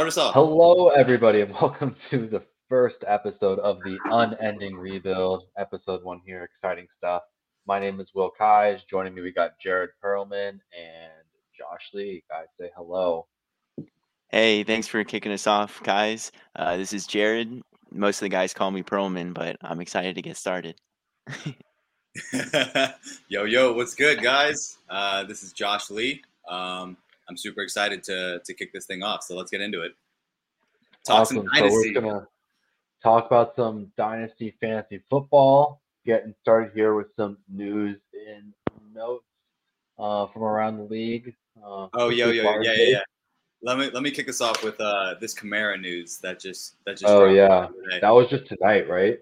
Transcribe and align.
Start 0.00 0.08
us 0.08 0.16
off. 0.16 0.32
Hello, 0.32 0.88
everybody, 0.88 1.42
and 1.42 1.52
welcome 1.60 1.94
to 2.08 2.26
the 2.26 2.42
first 2.70 3.04
episode 3.06 3.58
of 3.58 3.80
the 3.84 3.98
Unending 4.06 4.74
Rebuild, 4.74 5.42
episode 5.58 6.02
one 6.02 6.22
here. 6.24 6.42
Exciting 6.42 6.86
stuff. 6.96 7.20
My 7.66 7.78
name 7.78 8.00
is 8.00 8.08
Will 8.14 8.30
Keyes. 8.30 8.80
Joining 8.88 9.14
me, 9.14 9.20
we 9.20 9.30
got 9.30 9.60
Jared 9.62 9.90
Pearlman 10.02 10.52
and 10.52 11.26
Josh 11.54 11.90
Lee. 11.92 12.24
Guys, 12.30 12.46
say 12.58 12.70
hello. 12.74 13.26
Hey, 14.30 14.64
thanks 14.64 14.86
for 14.86 15.04
kicking 15.04 15.32
us 15.32 15.46
off, 15.46 15.82
guys. 15.82 16.32
Uh, 16.56 16.78
this 16.78 16.94
is 16.94 17.06
Jared. 17.06 17.60
Most 17.92 18.22
of 18.22 18.22
the 18.22 18.30
guys 18.30 18.54
call 18.54 18.70
me 18.70 18.82
Pearlman, 18.82 19.34
but 19.34 19.58
I'm 19.60 19.82
excited 19.82 20.14
to 20.14 20.22
get 20.22 20.38
started. 20.38 20.76
yo, 23.28 23.44
yo, 23.44 23.74
what's 23.74 23.94
good, 23.94 24.22
guys? 24.22 24.78
Uh, 24.88 25.24
this 25.24 25.42
is 25.42 25.52
Josh 25.52 25.90
Lee. 25.90 26.22
Um, 26.48 26.96
I'm 27.30 27.36
super 27.36 27.62
excited 27.62 28.02
to 28.04 28.40
to 28.44 28.54
kick 28.54 28.72
this 28.72 28.86
thing 28.86 29.02
off. 29.04 29.22
So 29.22 29.36
let's 29.36 29.50
get 29.50 29.60
into 29.60 29.82
it. 29.82 29.92
Talk 31.06 31.20
awesome. 31.20 31.48
So 31.54 31.62
we're 31.62 31.94
gonna 31.94 32.28
talk 33.02 33.26
about 33.26 33.54
some 33.54 33.92
dynasty 33.96 34.56
fantasy 34.60 35.00
football. 35.08 35.80
Getting 36.04 36.34
started 36.42 36.72
here 36.74 36.94
with 36.94 37.06
some 37.16 37.38
news 37.48 37.98
and 38.28 38.52
notes 38.92 39.24
uh, 39.98 40.26
from 40.26 40.42
around 40.42 40.78
the 40.78 40.84
league. 40.84 41.34
Uh, 41.62 41.88
oh, 41.94 42.08
yo, 42.08 42.30
yo, 42.30 42.60
yeah, 42.60 42.72
yeah, 42.74 42.88
yeah. 42.88 43.00
Let 43.62 43.78
me 43.78 43.90
let 43.92 44.02
me 44.02 44.10
kick 44.10 44.28
us 44.28 44.40
off 44.40 44.64
with 44.64 44.80
uh, 44.80 45.14
this 45.20 45.34
Kamara 45.34 45.80
news 45.80 46.18
that 46.18 46.40
just 46.40 46.76
that 46.86 46.92
just. 46.92 47.04
Oh 47.06 47.26
yeah, 47.26 47.68
that 48.00 48.10
was 48.10 48.28
just 48.28 48.46
tonight, 48.46 48.88
right? 48.88 49.18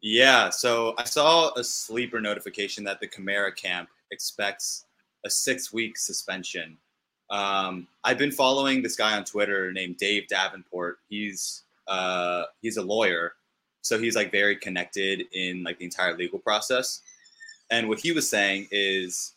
Yeah. 0.00 0.50
So 0.50 0.94
I 0.98 1.04
saw 1.04 1.52
a 1.54 1.62
sleeper 1.62 2.20
notification 2.20 2.82
that 2.84 2.98
the 2.98 3.06
Kamara 3.06 3.54
camp 3.54 3.88
expects 4.10 4.86
a 5.24 5.30
six 5.30 5.72
week 5.72 5.96
suspension 5.96 6.76
um, 7.32 7.88
I've 8.04 8.18
been 8.18 8.30
following 8.30 8.82
this 8.82 8.94
guy 8.94 9.16
on 9.16 9.24
Twitter 9.24 9.72
named 9.72 9.96
Dave 9.96 10.28
Davenport. 10.28 10.98
He's 11.08 11.62
uh, 11.88 12.44
he's 12.60 12.76
a 12.76 12.82
lawyer, 12.82 13.32
so 13.80 13.98
he's 13.98 14.14
like 14.14 14.30
very 14.30 14.54
connected 14.54 15.24
in 15.32 15.64
like 15.64 15.78
the 15.78 15.86
entire 15.86 16.14
legal 16.14 16.38
process. 16.38 17.00
And 17.70 17.88
what 17.88 17.98
he 17.98 18.12
was 18.12 18.28
saying 18.28 18.68
is 18.70 19.32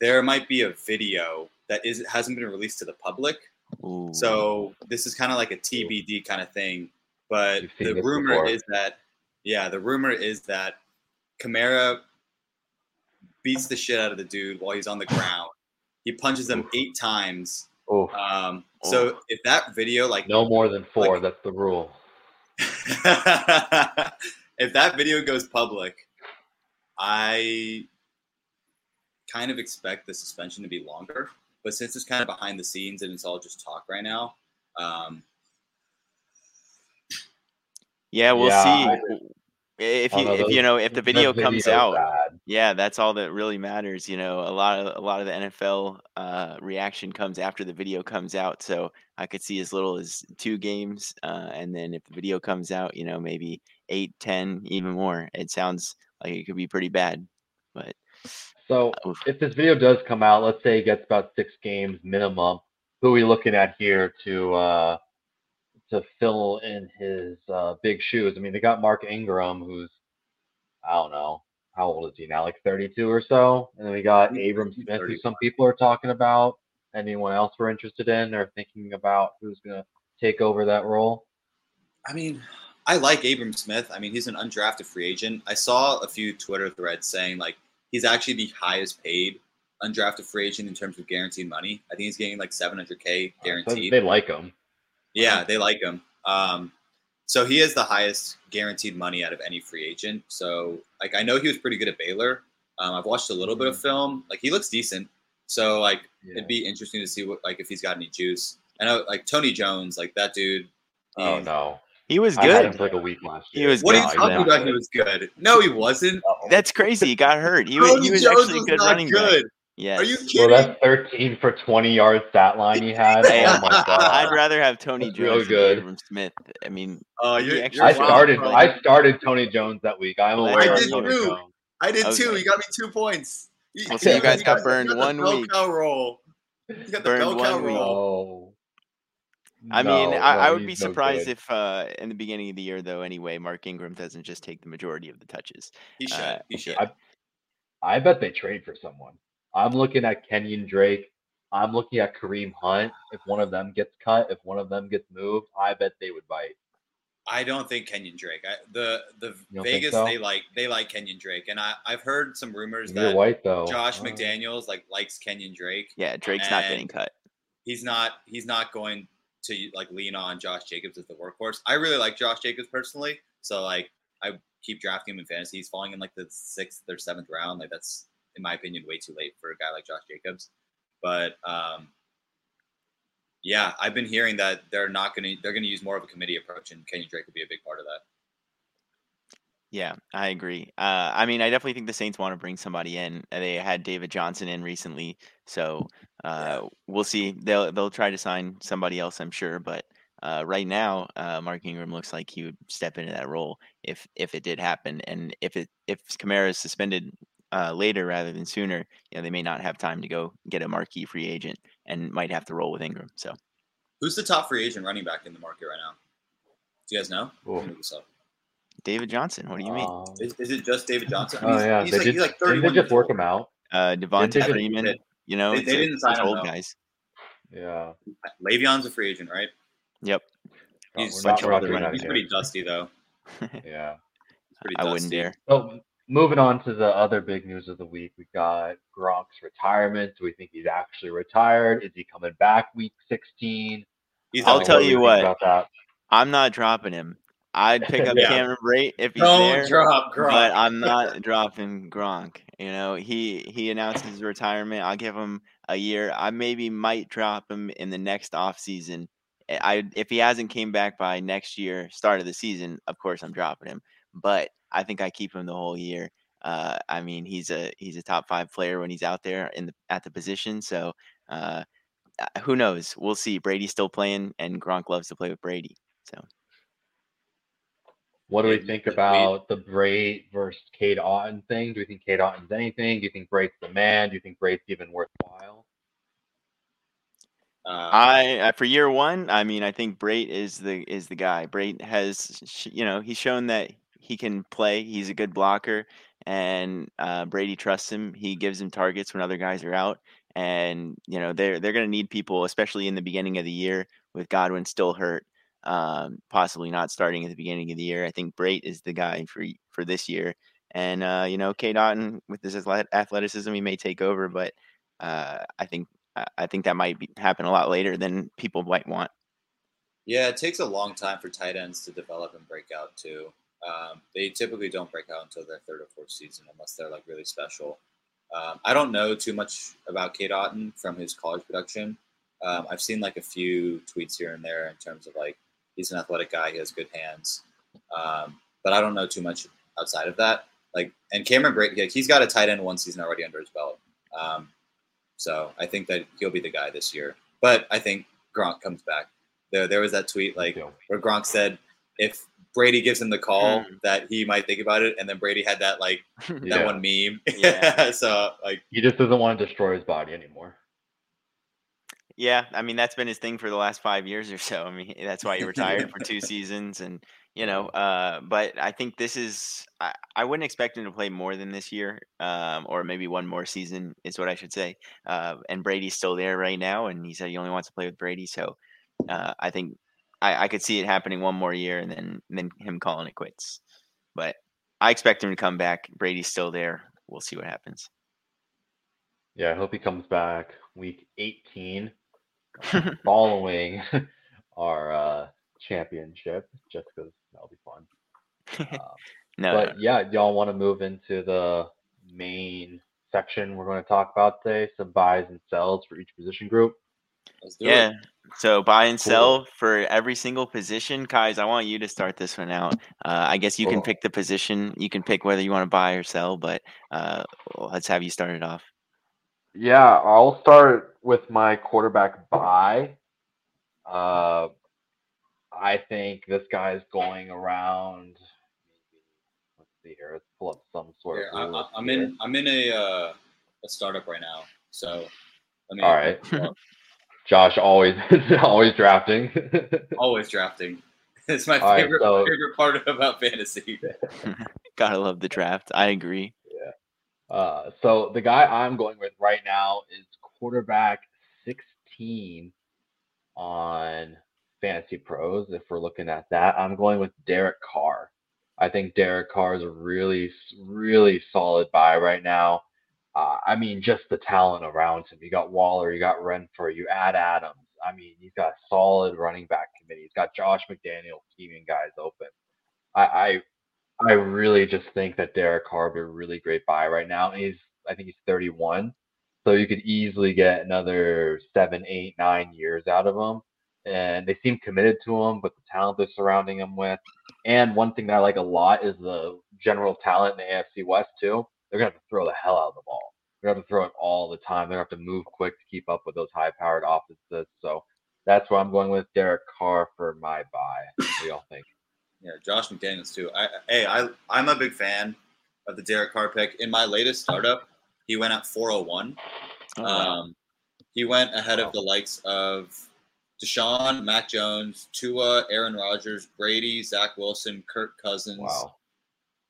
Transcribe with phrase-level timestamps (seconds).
[0.00, 3.36] there might be a video that is hasn't been released to the public.
[3.84, 4.10] Ooh.
[4.12, 6.88] So this is kind of like a TBD kind of thing.
[7.28, 8.48] But the rumor before.
[8.48, 8.98] is that
[9.42, 10.74] yeah, the rumor is that
[11.40, 11.98] Kamara
[13.42, 15.50] beats the shit out of the dude while he's on the ground
[16.06, 17.68] he punches them eight times.
[17.90, 18.08] Oh.
[18.08, 21.90] Um, so if that video, like no more than four, like, that's the rule.
[22.58, 23.02] if
[24.72, 26.06] that video goes public,
[26.98, 27.86] I
[29.30, 31.30] kind of expect the suspension to be longer.
[31.64, 34.36] But since it's kind of behind the scenes and it's all just talk right now,
[34.78, 35.24] um,
[38.12, 39.18] yeah, we'll yeah, see
[39.78, 42.25] if you if you know if the video comes out bad.
[42.46, 45.32] Yeah that's all that really matters you know a lot of a lot of the
[45.32, 49.98] nfl uh, reaction comes after the video comes out so i could see as little
[49.98, 54.14] as two games uh, and then if the video comes out you know maybe eight
[54.20, 57.26] ten even more it sounds like it could be pretty bad
[57.74, 57.94] but
[58.68, 61.98] so uh, if this video does come out let's say it gets about six games
[62.02, 62.58] minimum
[63.02, 64.96] who are we looking at here to uh
[65.88, 68.34] to fill in his uh, big shoes.
[68.36, 69.88] I mean, they got Mark Ingram, who's
[70.84, 71.42] I don't know
[71.76, 75.02] how old is he now, like 32 or so, and then we got Abram Smith,
[75.02, 76.58] who some people are talking about.
[76.94, 79.84] Anyone else we're interested in or thinking about who's gonna
[80.18, 81.26] take over that role?
[82.06, 82.40] I mean,
[82.86, 83.90] I like Abram Smith.
[83.92, 85.42] I mean, he's an undrafted free agent.
[85.46, 87.56] I saw a few Twitter threads saying like
[87.90, 89.40] he's actually the highest paid
[89.82, 91.82] undrafted free agent in terms of guaranteed money.
[91.92, 93.92] I think he's getting like 700k guaranteed.
[93.92, 94.52] they like him.
[95.14, 96.00] Yeah, they like him.
[96.24, 96.72] Um,
[97.26, 100.22] so he has the highest guaranteed money out of any free agent.
[100.28, 102.42] So like I know he was pretty good at Baylor.
[102.78, 103.82] Um, I've watched a little bit of mm-hmm.
[103.82, 104.24] film.
[104.30, 105.08] Like he looks decent.
[105.46, 106.32] So like yeah.
[106.36, 108.58] it'd be interesting to see what like if he's got any juice.
[108.80, 110.68] I know like Tony Jones, like that dude.
[111.18, 111.80] Oh no.
[112.08, 112.72] He was good.
[112.76, 113.64] for like a week last year.
[113.64, 113.82] He was.
[113.82, 114.04] What good.
[114.04, 114.64] are you talking about?
[114.64, 115.28] He was good.
[115.36, 116.22] No, he wasn't.
[116.48, 117.06] That's crazy.
[117.06, 117.68] He got hurt.
[117.68, 119.42] He, was, he was Jones actually was good running good.
[119.42, 119.52] Back.
[119.76, 119.98] Yeah.
[119.98, 120.50] Are you kidding?
[120.50, 123.26] Well, that 13 for 20 yard stat line he had.
[123.26, 124.00] oh my god!
[124.00, 125.84] I'd rather have Tony That's Jones good.
[125.84, 126.32] than Smith.
[126.64, 128.40] I mean, uh, you're, you're I started.
[128.40, 130.18] I started Tony Jones that week.
[130.18, 130.58] I'm aware.
[130.58, 131.36] I did too.
[131.82, 132.34] I did too.
[132.34, 133.50] He got me two points.
[133.74, 135.52] He, okay, you guys got, got burned got one bell week.
[135.52, 136.20] Roll.
[136.68, 138.54] You got the burned bell cow roll.
[139.70, 142.56] I mean, no, I, I, would be surprised no if uh, in the beginning of
[142.56, 143.02] the year, though.
[143.02, 145.72] Anyway, Mark Ingram doesn't just take the majority of the touches.
[145.98, 146.20] He should.
[146.20, 146.76] Uh, he should.
[146.78, 146.90] I,
[147.82, 149.14] I bet they trade for someone.
[149.56, 151.10] I'm looking at Kenyan Drake.
[151.50, 152.92] I'm looking at Kareem Hunt.
[153.12, 156.10] If one of them gets cut, if one of them gets moved, I bet they
[156.10, 156.56] would bite.
[157.28, 158.44] I don't think Kenyan Drake.
[158.46, 160.04] I, the the Vegas so?
[160.04, 163.42] they like they like Kenyan Drake, and I I've heard some rumors You're that white
[163.42, 163.66] though.
[163.66, 164.04] Josh oh.
[164.04, 165.92] McDaniels like likes Kenyan Drake.
[165.96, 167.12] Yeah, Drake's not getting cut.
[167.64, 168.12] He's not.
[168.26, 169.08] He's not going
[169.44, 171.60] to like lean on Josh Jacobs as the workhorse.
[171.66, 173.90] I really like Josh Jacobs personally, so like
[174.22, 175.56] I keep drafting him in fantasy.
[175.56, 177.58] He's falling in like the sixth or seventh round.
[177.58, 178.06] Like that's
[178.36, 180.50] in my opinion, way too late for a guy like Josh Jacobs.
[181.02, 181.88] But um,
[183.42, 186.02] yeah, I've been hearing that they're not going to they're going to use more of
[186.02, 188.00] a committee approach, and Kenny Drake will be a big part of that.
[189.70, 190.72] Yeah, I agree.
[190.78, 193.24] Uh, I mean, I definitely think the Saints want to bring somebody in.
[193.30, 195.86] They had David Johnson in recently, so
[196.24, 197.36] uh, we'll see.
[197.42, 199.58] They'll they'll try to sign somebody else, I'm sure.
[199.58, 199.84] But
[200.22, 204.06] uh, right now, uh, Mark Ingram looks like he would step into that role if
[204.16, 207.12] if it did happen, and if it if Kamara is suspended
[207.52, 210.62] uh, later rather than sooner, you know, they may not have time to go get
[210.62, 213.08] a marquee free agent and might have to roll with Ingram.
[213.14, 213.34] So,
[214.00, 215.94] who's the top free agent running back in the market right now?
[216.88, 217.30] Do you guys know?
[218.84, 219.48] David Johnson.
[219.48, 219.86] What do you mean?
[219.88, 221.40] Um, is, is, it just David Johnson?
[221.42, 223.50] Oh yeah, he's, they like, did, he's like they just work him out.
[223.72, 224.94] Uh, Devonta Freeman.
[225.26, 226.76] You know, they, they didn't sign old guys.
[227.52, 227.92] Yeah,
[228.44, 229.48] Le'Veon's a free agent, right?
[230.02, 230.22] Yep.
[230.96, 232.88] He's, we're not- we're pretty, he's pretty dusty though.
[233.64, 233.94] Yeah.
[234.48, 235.34] He's pretty I wouldn't dare.
[235.48, 240.12] So moving on to the other big news of the week, we got Gronk's retirement.
[240.18, 241.82] Do we think he's actually retired?
[241.84, 243.84] Is he coming back week 16?
[244.32, 245.20] He's I'll tell you what.
[245.20, 245.68] about that.
[246.10, 247.16] I'm not dropping him.
[247.54, 248.28] I'd pick up Yeah.
[248.28, 249.66] Cameron Brate if he's Don't there.
[249.68, 250.30] drop Gronk.
[250.30, 252.36] but I'm not dropping Gronk.
[252.58, 254.82] You know, he he announced his retirement.
[254.82, 256.12] I'll give him a year.
[256.14, 259.08] I maybe might drop him in the next off season.
[259.48, 262.98] Eh, I if he hasn't came back by next year, start of the season, of
[262.98, 263.80] course I'm dropping him.
[264.14, 266.10] But I think I keep him the whole year.
[266.42, 269.66] Uh, I mean, he's a he's a top five player when he's out there in
[269.66, 270.60] the at the position.
[270.62, 270.92] So
[271.28, 271.64] uh,
[272.18, 272.94] uh, who knows?
[272.96, 273.38] We'll see.
[273.38, 275.76] Brady's still playing, and Gronk loves to play with Brady.
[276.04, 276.22] So
[278.28, 281.72] What do we think about the Brate versus Cade Otton thing?
[281.72, 282.98] Do we think Cade Otton's anything?
[282.98, 284.10] Do you think Brate's the man?
[284.10, 285.64] Do you think Brate's even worthwhile?
[287.64, 291.16] Uh, I uh, for year one, I mean, I think Brate is the is the
[291.16, 291.46] guy.
[291.46, 293.72] Brate has, sh- you know, he's shown that
[294.06, 294.82] he can play.
[294.84, 295.86] He's a good blocker,
[296.26, 298.14] and uh, Brady trusts him.
[298.14, 299.98] He gives him targets when other guys are out,
[300.34, 303.50] and you know they're they're going to need people, especially in the beginning of the
[303.50, 305.26] year with Godwin still hurt,
[305.64, 308.04] um, possibly not starting at the beginning of the year.
[308.04, 310.34] I think Brate is the guy for for this year,
[310.70, 314.52] and uh, you know, Cade Otton with his athleticism, he may take over, but
[315.00, 315.88] uh, I think
[316.38, 319.10] I think that might be, happen a lot later than people might want.
[320.06, 323.32] Yeah, it takes a long time for tight ends to develop and break out too.
[323.66, 327.02] Um, they typically don't break out until their third or fourth season, unless they're like
[327.06, 327.78] really special.
[328.34, 331.96] Um, I don't know too much about Cade Otton from his college production.
[332.44, 335.36] Um, I've seen like a few tweets here and there in terms of like
[335.74, 337.42] he's an athletic guy, he has good hands,
[337.96, 339.46] um, but I don't know too much
[339.78, 340.44] outside of that.
[340.74, 343.48] Like, and Cameron Brate, like, he's got a tight end one season already under his
[343.48, 343.78] belt.
[344.18, 344.48] Um,
[345.16, 347.16] so I think that he'll be the guy this year.
[347.40, 349.06] But I think Gronk comes back.
[349.52, 351.58] There, there was that tweet like where Gronk said
[351.98, 353.80] if Brady gives him the call Mm.
[353.84, 356.64] that he might think about it, and then Brady had that like that Yeah.
[356.64, 357.20] one meme.
[357.36, 357.92] Yeah.
[357.92, 360.56] so like He just doesn't want to destroy his body anymore.
[362.18, 364.64] Yeah, I mean that's been his thing for the last five years or so.
[364.64, 367.04] I mean that's why he retired for two seasons, and
[367.34, 367.66] you know.
[367.68, 371.52] Uh, but I think this is I, I wouldn't expect him to play more than
[371.52, 374.76] this year, um, or maybe one more season is what I should say.
[375.06, 377.84] Uh, and Brady's still there right now, and he said he only wants to play
[377.84, 378.56] with Brady, so
[379.10, 379.76] uh, I think
[380.22, 383.06] I, I could see it happening one more year, and then and then him calling
[383.06, 383.60] it quits.
[384.14, 384.36] But
[384.80, 385.88] I expect him to come back.
[385.96, 386.82] Brady's still there.
[387.08, 387.88] We'll see what happens.
[389.34, 391.90] Yeah, I hope he comes back week 18
[392.72, 393.82] uh, following
[394.56, 395.26] our uh,
[395.60, 397.86] championship, just because that'll be fun.
[398.80, 398.94] Uh,
[399.38, 401.66] no, but yeah, y'all want to move into the
[402.10, 402.80] main
[403.12, 406.74] section we're going to talk about today some buys and sells for each position group.
[407.42, 407.90] Let's do Yeah.
[407.90, 407.96] it.
[408.38, 409.10] So buy and Cool.
[409.10, 411.06] sell for every single position.
[411.06, 412.74] Keyes, I want you to start this one out.
[413.04, 414.74] Uh, I guess you can pick the position.
[414.76, 417.22] You can pick whether you want to buy or sell, but uh,
[417.56, 418.62] let's have you start it off.
[419.54, 422.96] Yeah, I'll start with my quarterback buy.
[423.86, 424.48] Uh,
[425.52, 428.16] I think this guy's going around.
[429.58, 430.10] Let's see here.
[430.14, 431.38] Let's pull up some sort Here, of.
[431.38, 433.12] I, I, list I'm in I'm in a uh,
[433.64, 435.06] a startup right now, so
[435.70, 435.82] let me.
[435.82, 436.20] All right.
[437.28, 437.94] Josh always
[438.42, 439.30] always drafting.
[439.98, 440.82] Always drafting.
[441.28, 443.80] It's my All right, favorite so- favorite part about fantasy.
[444.76, 445.72] Gotta love the draft.
[445.74, 446.34] I agree.
[446.48, 447.34] Yeah.
[447.36, 450.06] Uh, so the guy I'm going with right now is
[450.38, 451.00] quarterback
[451.44, 452.52] 16
[453.36, 454.16] on
[454.60, 455.48] Fantasy Pros.
[455.50, 458.12] If we're looking at that, I'm going with Derek Carr.
[458.58, 460.30] I think Derek Carr is a really,
[460.62, 462.62] really solid buy right now.
[463.16, 465.18] Uh, I mean, just the talent around him.
[465.22, 467.54] You got Waller, you got Renfrow, you add Adams.
[467.84, 470.02] I mean, he's got solid running back committee.
[470.02, 472.28] He's got Josh McDaniel scheming guys open.
[472.94, 473.42] I, I
[474.08, 477.30] I really just think that Derek Carr be a really great buy right now.
[477.30, 477.54] He's
[477.88, 478.92] I think he's 31,
[479.46, 483.40] so you could easily get another seven, eight, nine years out of him.
[483.90, 486.98] And they seem committed to him, but the talent they're surrounding him with.
[487.46, 490.84] And one thing that I like a lot is the general talent in the AFC
[490.84, 491.46] West too.
[491.76, 493.12] They're gonna have to throw the hell out of the ball.
[493.42, 494.70] They're gonna have to throw it all the time.
[494.70, 497.46] They're gonna have to move quick to keep up with those high-powered offenses.
[497.60, 497.84] So
[498.24, 500.84] that's what I'm going with Derek Carr for my buy.
[500.96, 501.66] What do y'all think?
[502.22, 503.30] Yeah, Josh McDaniels too.
[503.34, 505.14] I hey, I I'm a big fan
[505.68, 506.56] of the Derek Carr pick.
[506.60, 507.68] In my latest startup,
[508.06, 509.18] he went at 401.
[509.76, 509.88] Oh, wow.
[510.20, 510.36] Um,
[510.94, 511.66] he went ahead Wow.
[511.66, 512.74] of the likes of
[513.44, 518.38] Deshaun, Mac Jones, Tua, Aaron Rodgers, Brady, Zach Wilson, Kirk Cousins.
[518.40, 518.76] Wow.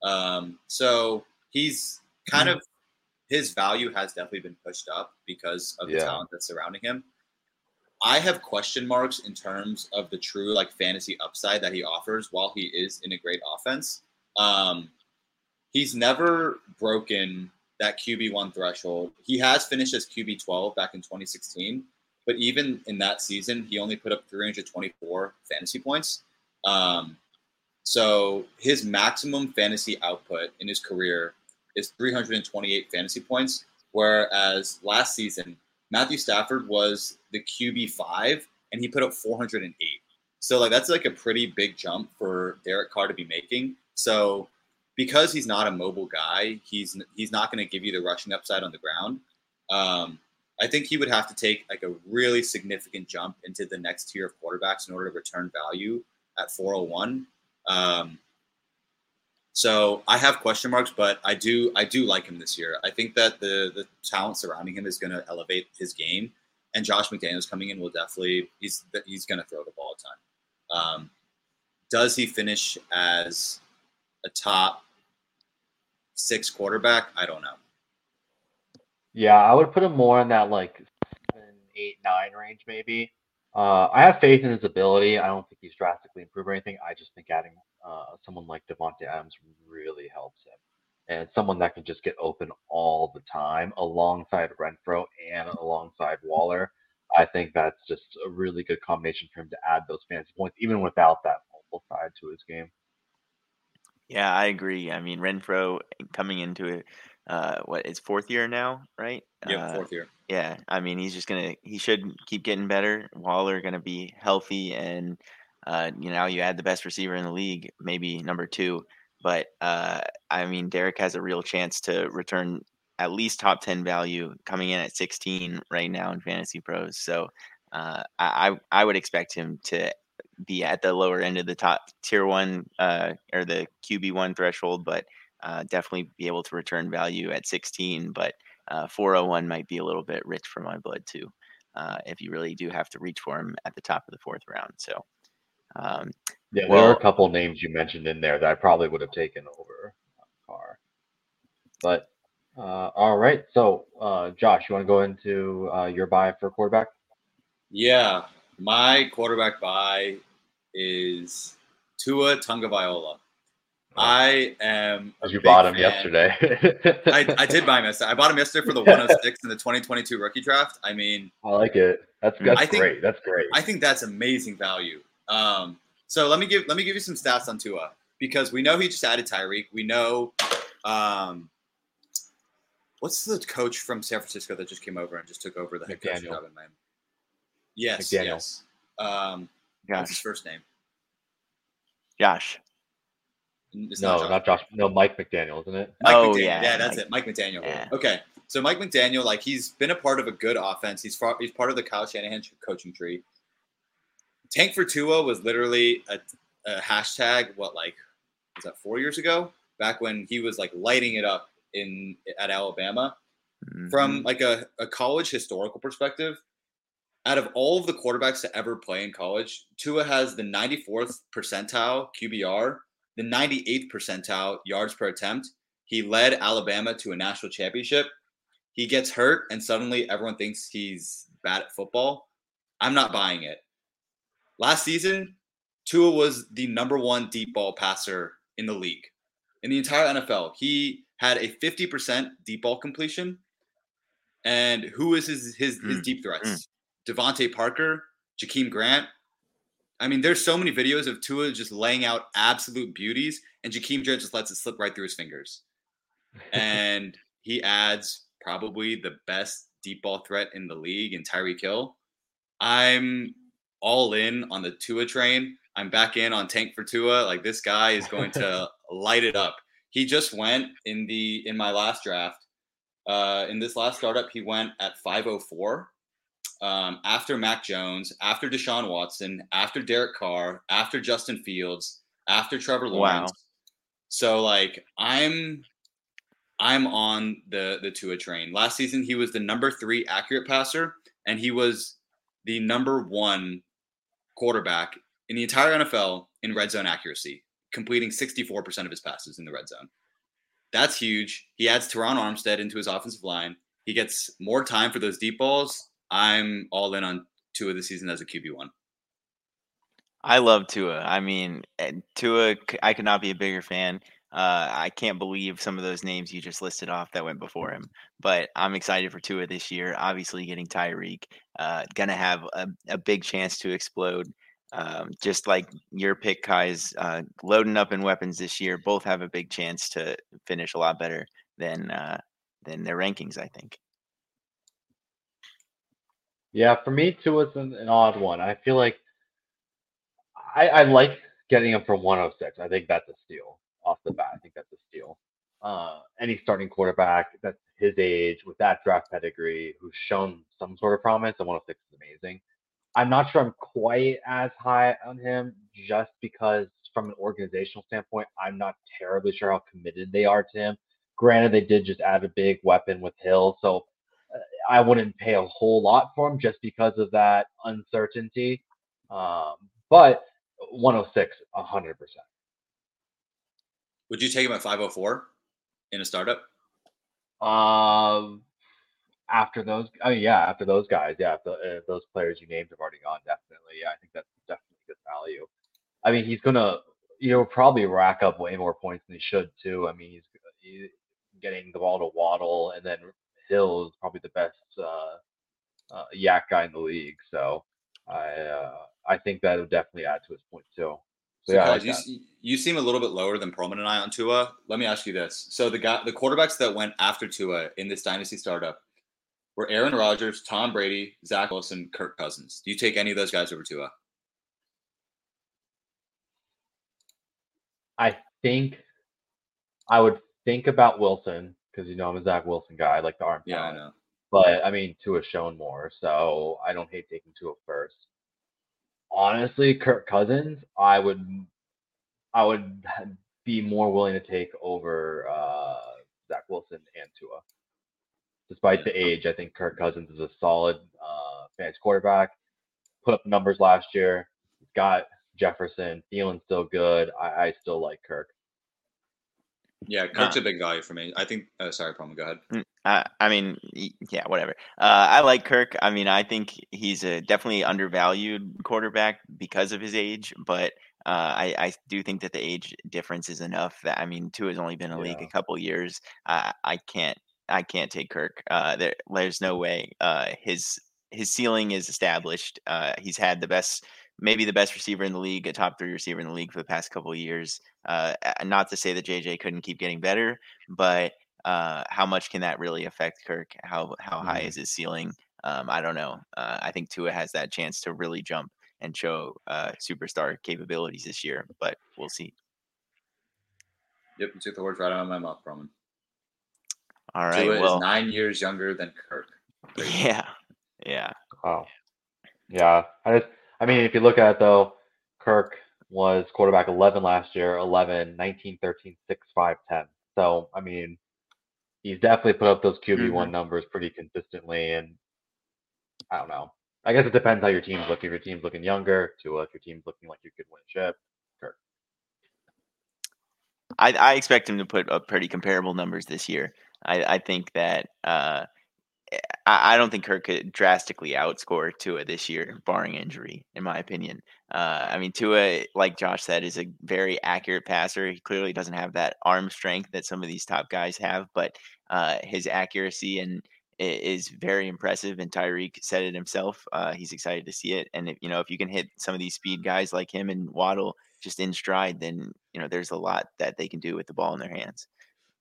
[0.02, 2.62] Um, so he's kind of
[3.28, 7.04] his value has definitely been pushed up because of the talent that's surrounding him.
[8.02, 12.28] I have question marks in terms of the true like fantasy upside that he offers
[12.30, 14.02] while he is in a great offense.
[14.36, 14.90] Um,
[15.72, 19.12] he's never broken that QB1 threshold.
[19.24, 21.84] He has finished as QB12 back in 2016,
[22.26, 26.22] but even in that season, he only put up 324 fantasy points.
[26.64, 27.16] Um,
[27.82, 31.34] so his maximum fantasy output in his career
[31.76, 35.56] is 328 fantasy points, whereas last season
[35.90, 39.74] Matthew Stafford was the QB five and he put up 408.
[40.40, 43.76] So like that's like a pretty big jump for Derek Carr to be making.
[43.94, 44.48] So
[44.96, 48.32] because he's not a mobile guy, he's he's not going to give you the rushing
[48.32, 49.20] upside on the ground.
[49.70, 50.18] Um,
[50.60, 54.10] I think he would have to take like a really significant jump into the next
[54.10, 56.02] tier of quarterbacks in order to return value
[56.38, 57.26] at 401.
[57.68, 58.18] Um,
[59.56, 62.76] so I have question marks, but I do I do like him this year.
[62.84, 66.30] I think that the the talent surrounding him is going to elevate his game,
[66.74, 70.76] and Josh McDaniels coming in will definitely he's he's going to throw the ball a
[70.76, 70.82] ton.
[70.82, 71.10] Um,
[71.90, 73.60] does he finish as
[74.26, 74.82] a top
[76.16, 77.08] six quarterback?
[77.16, 77.56] I don't know.
[79.14, 80.82] Yeah, I would put him more in that like
[81.32, 83.10] seven, eight, nine range maybe.
[83.54, 85.18] Uh, I have faith in his ability.
[85.18, 86.76] I don't think he's drastically improved or anything.
[86.86, 87.52] I just think adding
[87.86, 89.34] uh, someone like Davante Adams
[89.68, 90.58] really helps him.
[91.08, 96.72] And someone that can just get open all the time alongside Renfrow and alongside Waller.
[97.16, 100.56] I think that's just a really good combination for him to add those fantasy points,
[100.58, 102.70] even without that mobile side to his game.
[104.08, 104.90] Yeah, I agree.
[104.90, 105.80] I mean, Renfrow
[106.12, 106.86] coming into it,
[107.28, 109.22] uh, what it's fourth year now, right?
[109.48, 110.08] Yeah, uh, fourth year.
[110.28, 113.08] Yeah, I mean, he's just gonna he should keep getting better.
[113.14, 115.18] Waller gonna be healthy, and
[115.66, 118.84] uh, you know, you add the best receiver in the league, maybe number two.
[119.22, 122.60] But uh, I mean, Derek has a real chance to return
[122.98, 126.98] at least top ten value, coming in at 16 right now in Fantasy Pros.
[126.98, 127.28] So
[127.72, 129.92] uh, I I would expect him to
[130.46, 134.34] be at the lower end of the top tier one uh, or the QB one
[134.34, 135.04] threshold, but
[135.42, 138.12] uh, definitely be able to return value at 16.
[138.12, 138.34] But
[138.68, 141.28] uh, 401 might be a little bit rich for my blood too,
[141.74, 144.18] uh, if you really do have to reach for him at the top of the
[144.18, 144.72] fourth round.
[144.78, 145.04] So,
[145.78, 146.10] um,
[146.52, 149.00] yeah, well, there are a couple names you mentioned in there that I probably would
[149.00, 149.94] have taken over
[150.46, 150.78] Carr.
[151.82, 152.08] But
[152.56, 156.50] uh, all right, so uh, Josh, you want to go into uh, your buy for
[156.50, 156.88] quarterback?
[157.70, 158.22] Yeah,
[158.58, 160.16] my quarterback buy
[160.72, 161.56] is
[161.98, 163.18] Tua Tagovailoa.
[163.98, 165.14] I am.
[165.26, 165.80] You bought him fan.
[165.80, 167.00] yesterday.
[167.06, 168.10] I, I did buy him yesterday.
[168.10, 170.78] I bought him yesterday for the 106 in the 2022 rookie draft.
[170.84, 172.02] I mean, I like it.
[172.20, 173.02] That's that's I great.
[173.02, 173.46] that's great.
[173.54, 175.00] I think that's amazing value.
[175.28, 178.62] Um, so let me give let me give you some stats on Tua because we
[178.62, 179.66] know he just added Tyreek.
[179.72, 180.32] We know,
[180.84, 181.48] um,
[183.00, 185.86] what's the coach from San Francisco that just came over and just took over the
[185.86, 186.72] head coach job in Miami?
[187.74, 188.24] Yes, McDaniel.
[188.24, 188.62] yes.
[188.98, 189.48] Um,
[189.86, 190.60] what's his first name?
[192.18, 192.60] Josh.
[193.74, 194.30] It's no, not Josh.
[194.30, 194.60] not Josh.
[194.72, 195.94] No, Mike McDaniel, isn't it?
[196.02, 196.40] Mike oh McDaniel.
[196.40, 197.04] yeah, yeah, that's Mike.
[197.04, 197.10] it.
[197.10, 197.62] Mike McDaniel.
[197.64, 197.88] Yeah.
[197.92, 201.02] Okay, so Mike McDaniel, like he's been a part of a good offense.
[201.02, 203.22] He's far, he's part of the Kyle Shanahan coaching tree.
[204.50, 206.18] Tank for Tua was literally a,
[206.66, 207.56] a hashtag.
[207.56, 207.94] What like
[208.56, 209.52] was that four years ago?
[209.78, 213.16] Back when he was like lighting it up in at Alabama.
[213.64, 213.88] Mm-hmm.
[213.88, 216.36] From like a, a college historical perspective,
[217.26, 221.20] out of all of the quarterbacks to ever play in college, Tua has the 94th
[221.34, 222.78] percentile QBR,
[223.16, 225.48] the 98th percentile yards per attempt.
[225.86, 228.06] He led Alabama to a national championship.
[228.74, 232.28] He gets hurt, and suddenly everyone thinks he's bad at football.
[232.80, 233.64] I'm not buying it.
[234.58, 235.34] Last season,
[235.84, 239.04] Tua was the number one deep ball passer in the league.
[239.62, 243.38] In the entire NFL, he had a 50% deep ball completion.
[244.44, 246.02] And who is his his, his mm.
[246.02, 246.68] deep threats?
[247.08, 247.14] Mm.
[247.14, 248.04] DeVante Parker,
[248.40, 249.06] Jakeem Grant.
[249.98, 254.04] I mean, there's so many videos of Tua just laying out absolute beauties, and Jakeem
[254.04, 255.62] Grant just lets it slip right through his fingers.
[256.52, 261.96] and he adds probably the best deep ball threat in the league in Tyreek Hill.
[262.60, 263.34] I'm
[263.80, 265.56] all in on the Tua train.
[265.76, 267.24] I'm back in on Tank for Tua.
[267.24, 269.56] Like this guy is going to light it up.
[269.90, 272.44] He just went in the in my last draft.
[273.06, 275.88] Uh, in this last startup, he went at 504
[276.60, 282.88] um, after Mac Jones, after Deshaun Watson, after Derek Carr, after Justin Fields, after Trevor
[282.88, 283.30] Lawrence.
[283.30, 283.36] Wow.
[284.08, 285.62] So like I'm
[286.58, 288.52] I'm on the the Tua train.
[288.52, 290.94] Last season he was the number 3 accurate passer
[291.26, 291.96] and he was
[292.44, 293.62] the number 1
[294.36, 294.94] quarterback
[295.28, 299.52] in the entire NFL in red zone accuracy, completing 64% of his passes in the
[299.52, 299.88] red zone.
[300.72, 301.46] That's huge.
[301.56, 303.56] He adds Terron Armstead into his offensive line.
[303.84, 308.08] He gets more time for those deep balls I'm all in on Tua this season
[308.08, 308.70] as a QB one.
[310.22, 311.00] I love Tua.
[311.00, 314.00] I mean, eh, Tua, I could not be a bigger fan.
[314.32, 317.70] Uh, I can't believe some of those names you just listed off that went before
[317.70, 317.88] him.
[318.20, 319.94] But I'm excited for Tua this year.
[319.96, 321.24] Obviously, getting Tyreek,
[321.58, 324.26] uh, gonna have a, a big chance to explode.
[324.72, 328.78] Um, just like your pick, Keyes uh, loading up in weapons this year.
[328.84, 330.16] Both have a big chance to
[330.46, 331.24] finish a lot better
[331.56, 332.20] than uh,
[332.64, 333.38] than their rankings.
[333.38, 333.78] I think.
[336.52, 338.40] Yeah, for me, Tua's an, an odd one.
[338.40, 338.98] I feel like
[340.54, 341.18] I, I like
[341.48, 342.58] getting him for 106.
[342.58, 344.32] I think that's a steal off the bat.
[344.34, 345.16] I think that's a steal.
[345.62, 350.94] Uh, any starting quarterback that's his age with that draft pedigree who's shown some sort
[350.94, 352.40] of promise, and 106 is amazing.
[352.94, 355.54] I'm not sure I'm quite as high on him
[355.88, 360.58] just because, from an organizational standpoint, I'm not terribly sure how committed they are to
[360.58, 360.76] him.
[361.16, 363.86] Granted, they did just add a big weapon with Hill, so
[364.34, 364.38] uh,
[364.68, 368.62] I wouldn't pay a whole lot for him just because of that uncertainty.
[369.10, 369.54] Um,
[369.90, 370.22] but
[370.70, 371.94] 106, 100%.
[374.10, 375.24] Would you take him at 504
[375.92, 376.42] in a startup?
[377.40, 378.42] Um,
[379.30, 382.98] after those, oh yeah, after those guys, yeah, the, those players you named have already
[383.04, 385.46] gone, definitely, yeah, I think that's definitely good value.
[386.04, 386.78] I mean, he's gonna,
[387.18, 389.88] you know, probably rack up way more points than he should too.
[389.88, 390.22] I mean, he's,
[390.60, 390.90] he's
[391.42, 392.98] getting the ball to Waddle, and then
[393.48, 397.16] Hill is probably the best uh, uh, YAC guy in the league.
[397.30, 397.64] So
[398.08, 398.76] I, uh,
[399.08, 400.96] I think that would definitely add to his point too.
[401.46, 403.98] So, yeah, guys, like you, you seem a little bit lower than Pearlman and I
[403.98, 404.52] on Tua.
[404.66, 407.86] Let me ask you this: so the guy, the quarterbacks that went after Tua in
[407.86, 408.80] this dynasty startup
[409.56, 412.62] were Aaron Rodgers, Tom Brady, Zach Wilson, Kirk Cousins.
[412.64, 413.90] Do you take any of those guys over Tua?
[417.96, 418.78] I think
[419.88, 422.96] I would think about Wilson because you know I'm a Zach Wilson guy.
[422.96, 423.42] I like the arm.
[423.46, 423.76] Yeah, talent.
[423.76, 423.90] I know.
[424.32, 428.08] But I mean, Tua's shown more, so I don't hate taking Tua first
[429.12, 431.46] honestly, Kirk Cousins, I would,
[432.34, 432.82] I would
[433.44, 435.76] be more willing to take over uh,
[436.28, 437.40] Zach Wilson and Tua.
[438.48, 442.30] Despite the age, I think Kirk Cousins is a solid uh, fantasy quarterback.
[443.04, 444.28] Put up numbers last year.
[444.58, 445.04] He's got
[445.38, 446.02] Jefferson.
[446.12, 447.10] Thielen's still good.
[447.20, 448.30] I, I still like Kirk.
[449.86, 451.12] Yeah, Kirk's uh, a big value for me.
[451.16, 451.46] I think.
[451.60, 452.14] Uh, sorry, Palmer.
[452.14, 452.38] Go ahead.
[452.52, 453.58] Mm, uh, I mean,
[454.10, 454.54] yeah, whatever.
[454.78, 455.76] Uh, I like Kirk.
[455.82, 460.72] I mean, I think he's a definitely undervalued quarterback because of his age, but
[461.04, 463.78] uh, I, I do think that the age difference is enough.
[463.84, 465.12] That I mean, Tua has only been in the yeah.
[465.12, 466.00] league a couple years.
[466.26, 467.18] I can't.
[467.48, 468.42] I can't take Kirk.
[468.50, 469.92] Uh, there, there's no way.
[470.00, 470.78] Uh, his
[471.10, 472.58] his ceiling is established.
[472.66, 473.84] Uh, he's had the best
[474.20, 476.58] maybe the best receiver in the league, a top three receiver in the league for
[476.58, 477.60] the past couple of years.
[477.86, 481.12] Uh, not to say that JJ couldn't keep getting better, but
[481.44, 483.54] uh, how much can that really affect Kirk?
[483.62, 484.48] How how high mm-hmm.
[484.48, 485.12] is his ceiling?
[485.44, 486.18] Um, I don't know.
[486.36, 488.50] Uh, I think Tua has that chance to really jump
[488.80, 492.34] and show uh, superstar capabilities this year, but we'll see.
[494.18, 495.68] Yep, you took the words right out of my mouth, Roman.
[497.14, 497.44] All right.
[497.44, 499.26] Tua well, is nine years younger than Kirk.
[499.98, 500.24] Yeah.
[500.86, 501.12] Yeah.
[501.42, 501.66] Wow.
[502.48, 502.84] Yeah.
[503.04, 504.74] I just I mean, if you look at it though,
[505.20, 505.54] Kirk
[505.90, 509.84] was quarterback 11 last year, 11, 19, 13, 6, 5, 10.
[510.16, 510.98] So, I mean,
[511.82, 513.30] he's definitely put up those QB1 mm-hmm.
[513.30, 514.72] numbers pretty consistently.
[514.72, 514.94] And
[516.10, 516.52] I don't know.
[516.84, 518.08] I guess it depends how your team's looking.
[518.08, 520.86] If your team's looking younger, to if your team's looking like you could win a
[520.86, 520.96] chip,
[521.40, 521.56] Kirk.
[523.76, 526.54] I, I expect him to put up pretty comparable numbers this year.
[526.84, 528.46] I, I think that uh,
[529.46, 534.20] I, don't think Kirk could drastically outscore Tua this year, barring injury, in my opinion.
[534.50, 538.10] Uh, I mean, Tua, like Josh said, is a very accurate passer.
[538.10, 541.56] He clearly doesn't have that arm strength that some of these top guys have, but
[541.90, 543.42] uh, his accuracy and
[543.78, 545.18] is very impressive.
[545.18, 546.64] And Tyreek said it himself.
[546.72, 547.88] Uh, he's excited to see it.
[547.94, 550.30] And if, you know, if you can hit some of these speed guys like him
[550.30, 553.94] and Waddle just in stride, then you know there's a lot that they can do
[553.94, 554.86] with the ball in their hands.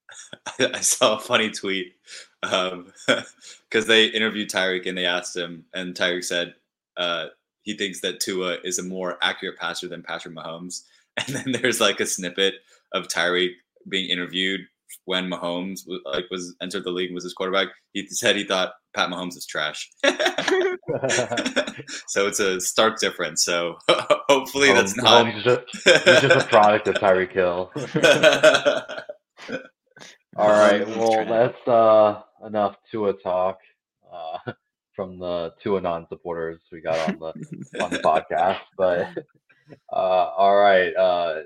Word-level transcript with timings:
I 0.59 0.81
saw 0.81 1.17
a 1.17 1.19
funny 1.19 1.49
tweet 1.49 1.93
because 2.41 2.73
um, 2.73 2.91
they 3.87 4.05
interviewed 4.05 4.49
Tyreek 4.49 4.87
and 4.87 4.97
they 4.97 5.05
asked 5.05 5.35
him, 5.35 5.65
and 5.73 5.95
Tyreek 5.95 6.23
said 6.23 6.55
uh, 6.97 7.27
he 7.63 7.75
thinks 7.75 8.01
that 8.01 8.19
Tua 8.19 8.57
is 8.63 8.79
a 8.79 8.83
more 8.83 9.17
accurate 9.21 9.57
passer 9.57 9.87
than 9.87 10.03
Patrick 10.03 10.35
Mahomes. 10.35 10.83
And 11.17 11.33
then 11.33 11.53
there's 11.53 11.79
like 11.79 12.01
a 12.01 12.05
snippet 12.05 12.55
of 12.91 13.07
Tyreek 13.07 13.51
being 13.87 14.09
interviewed 14.09 14.59
when 15.05 15.29
Mahomes 15.29 15.87
like 16.03 16.25
was 16.29 16.53
entered 16.61 16.83
the 16.83 16.91
league 16.91 17.07
and 17.07 17.15
was 17.15 17.23
his 17.23 17.33
quarterback. 17.33 17.69
He 17.93 18.05
said 18.07 18.35
he 18.35 18.43
thought 18.43 18.73
Pat 18.93 19.09
Mahomes 19.09 19.37
is 19.37 19.45
trash. 19.45 19.89
so 22.07 22.27
it's 22.27 22.41
a 22.41 22.59
stark 22.59 22.99
difference. 22.99 23.45
So 23.45 23.77
hopefully 23.89 24.71
um, 24.71 24.75
that's 24.75 24.97
not. 24.97 25.33
He's 25.33 25.43
just, 25.43 25.61
he's 25.71 26.21
just 26.21 26.47
a 26.47 26.49
product 26.49 26.89
of 26.89 26.95
Tyreek 26.95 27.31
Hill. 27.31 27.71
All 30.35 30.49
right. 30.49 30.87
Well, 30.87 31.25
that's 31.25 31.67
uh, 31.67 32.21
enough 32.45 32.75
Tua 32.91 33.13
talk 33.13 33.59
uh, 34.11 34.51
from 34.95 35.19
the 35.19 35.53
Tua 35.61 35.81
non 35.81 36.07
supporters 36.09 36.61
we 36.71 36.81
got 36.81 36.97
on 37.09 37.19
the 37.19 37.83
on 37.83 37.89
the 37.91 37.99
podcast. 37.99 38.59
But 38.77 39.07
uh, 39.91 39.95
all 39.95 40.55
right, 40.55 40.95
uh, 40.95 41.41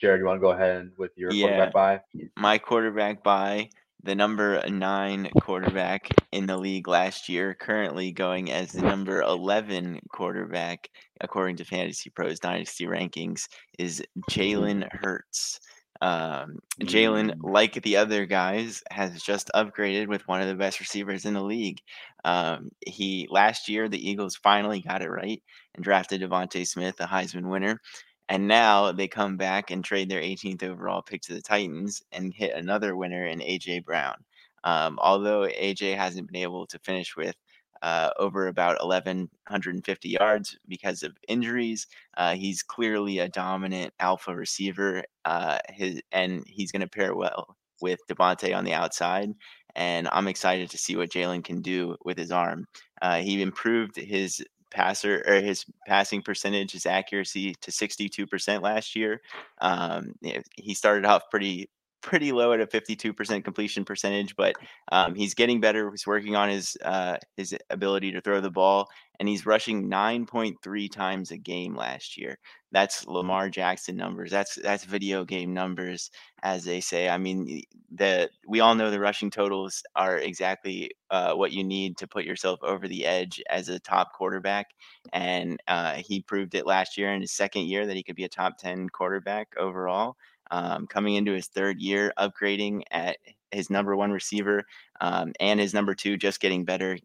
Jared, 0.00 0.20
you 0.20 0.26
want 0.26 0.36
to 0.36 0.40
go 0.40 0.50
ahead 0.50 0.90
with 0.98 1.12
your 1.16 1.32
yeah. 1.32 1.46
quarterback 1.46 1.72
buy? 1.72 2.00
My 2.36 2.58
quarterback 2.58 3.22
buy 3.22 3.70
the 4.04 4.14
number 4.14 4.62
nine 4.68 5.30
quarterback 5.40 6.08
in 6.30 6.46
the 6.46 6.58
league 6.58 6.86
last 6.86 7.28
year, 7.28 7.54
currently 7.54 8.12
going 8.12 8.50
as 8.50 8.72
the 8.72 8.82
number 8.82 9.22
11 9.22 10.00
quarterback, 10.12 10.90
according 11.22 11.56
to 11.56 11.64
Fantasy 11.64 12.10
Pros 12.10 12.38
Dynasty 12.38 12.84
rankings, 12.84 13.48
is 13.78 14.04
Jalen 14.30 14.86
Hurts. 14.92 15.58
Um, 16.00 16.58
Jalen, 16.80 17.34
mm. 17.34 17.52
like 17.52 17.82
the 17.82 17.96
other 17.96 18.26
guys, 18.26 18.82
has 18.90 19.22
just 19.22 19.50
upgraded 19.54 20.08
with 20.08 20.26
one 20.26 20.40
of 20.40 20.48
the 20.48 20.54
best 20.54 20.80
receivers 20.80 21.24
in 21.24 21.34
the 21.34 21.42
league. 21.42 21.80
Um, 22.24 22.70
he 22.86 23.26
last 23.30 23.68
year 23.68 23.88
the 23.88 24.10
Eagles 24.10 24.36
finally 24.36 24.80
got 24.80 25.02
it 25.02 25.10
right 25.10 25.42
and 25.74 25.84
drafted 25.84 26.20
DeVonta 26.20 26.66
Smith, 26.66 26.96
a 27.00 27.06
Heisman 27.06 27.48
winner. 27.48 27.80
And 28.28 28.48
now 28.48 28.92
they 28.92 29.08
come 29.08 29.36
back 29.36 29.70
and 29.70 29.84
trade 29.84 30.08
their 30.08 30.22
18th 30.22 30.62
overall 30.62 31.02
pick 31.02 31.20
to 31.22 31.34
the 31.34 31.42
Titans 31.42 32.02
and 32.10 32.32
hit 32.32 32.54
another 32.54 32.96
winner 32.96 33.26
in 33.26 33.40
AJ 33.40 33.84
Brown. 33.84 34.16
Um, 34.64 34.98
although 35.00 35.42
AJ 35.42 35.96
hasn't 35.96 36.32
been 36.32 36.42
able 36.42 36.66
to 36.68 36.78
finish 36.78 37.16
with 37.16 37.36
uh, 37.84 38.10
over 38.18 38.46
about 38.46 38.82
1,150 38.82 40.08
yards 40.08 40.56
because 40.66 41.02
of 41.02 41.12
injuries, 41.28 41.86
uh, 42.16 42.34
he's 42.34 42.62
clearly 42.62 43.18
a 43.18 43.28
dominant 43.28 43.92
alpha 44.00 44.34
receiver. 44.34 45.04
Uh, 45.26 45.58
his 45.68 46.00
and 46.10 46.44
he's 46.46 46.72
going 46.72 46.80
to 46.80 46.88
pair 46.88 47.14
well 47.14 47.56
with 47.82 48.00
DeVonta 48.08 48.56
on 48.56 48.64
the 48.64 48.72
outside. 48.72 49.34
And 49.76 50.08
I'm 50.12 50.28
excited 50.28 50.70
to 50.70 50.78
see 50.78 50.96
what 50.96 51.10
Jalen 51.10 51.44
can 51.44 51.60
do 51.60 51.96
with 52.04 52.16
his 52.16 52.32
arm. 52.32 52.66
Uh, 53.02 53.18
he 53.18 53.42
improved 53.42 53.96
his 53.96 54.42
passer 54.70 55.22
or 55.26 55.34
his 55.42 55.66
passing 55.86 56.22
percentage, 56.22 56.72
his 56.72 56.86
accuracy 56.86 57.54
to 57.60 57.70
62% 57.70 58.62
last 58.62 58.96
year. 58.96 59.20
Um, 59.60 60.14
he 60.56 60.72
started 60.72 61.04
off 61.04 61.28
pretty 61.30 61.68
pretty 62.04 62.32
low 62.32 62.52
at 62.52 62.60
a 62.60 62.66
52% 62.66 63.42
completion 63.42 63.84
percentage, 63.84 64.36
but 64.36 64.54
um, 64.92 65.14
he's 65.14 65.34
getting 65.34 65.58
better. 65.58 65.90
He's 65.90 66.06
working 66.06 66.36
on 66.36 66.50
his 66.50 66.76
uh, 66.84 67.16
his 67.36 67.56
ability 67.70 68.12
to 68.12 68.20
throw 68.20 68.42
the 68.42 68.50
ball, 68.50 68.88
and 69.18 69.28
he's 69.28 69.46
rushing 69.46 69.88
9.3 69.88 70.92
times 70.92 71.30
a 71.30 71.38
game 71.38 71.74
last 71.74 72.18
year. 72.18 72.38
That's 72.72 73.06
Lamar 73.06 73.48
Jackson 73.48 73.96
numbers. 73.96 74.30
That's 74.30 74.56
that's 74.56 74.84
video 74.84 75.24
game 75.24 75.54
numbers, 75.54 76.10
as 76.42 76.64
they 76.64 76.80
say. 76.80 77.08
I 77.08 77.16
mean, 77.16 77.62
the 77.90 78.28
we 78.46 78.60
all 78.60 78.74
know 78.74 78.90
the 78.90 79.00
rushing 79.00 79.30
totals 79.30 79.82
are 79.96 80.18
exactly 80.18 80.90
uh, 81.10 81.32
what 81.32 81.52
you 81.52 81.64
need 81.64 81.96
to 81.98 82.06
put 82.06 82.24
yourself 82.24 82.60
over 82.62 82.86
the 82.86 83.06
edge 83.06 83.42
as 83.48 83.70
a 83.70 83.80
top 83.80 84.12
quarterback, 84.12 84.66
and 85.14 85.58
uh, 85.68 85.94
he 85.94 86.20
proved 86.20 86.54
it 86.54 86.66
last 86.66 86.98
year 86.98 87.14
in 87.14 87.22
his 87.22 87.32
second 87.32 87.62
year 87.62 87.86
that 87.86 87.96
he 87.96 88.02
could 88.02 88.16
be 88.16 88.24
a 88.24 88.28
top 88.28 88.58
10 88.58 88.90
quarterback 88.90 89.48
overall 89.56 90.16
um, 90.50 90.86
coming 90.86 91.14
into 91.14 91.32
his 91.32 91.46
third 91.46 91.80
year, 91.80 92.12
upgrading 92.18 92.82
at 92.90 93.18
his 93.50 93.70
number 93.70 93.96
one 93.96 94.10
receiver 94.10 94.64
um, 95.00 95.32
and 95.40 95.60
his 95.60 95.74
number 95.74 95.94
two, 95.94 96.16
just 96.16 96.40
getting 96.40 96.64
better, 96.64 96.98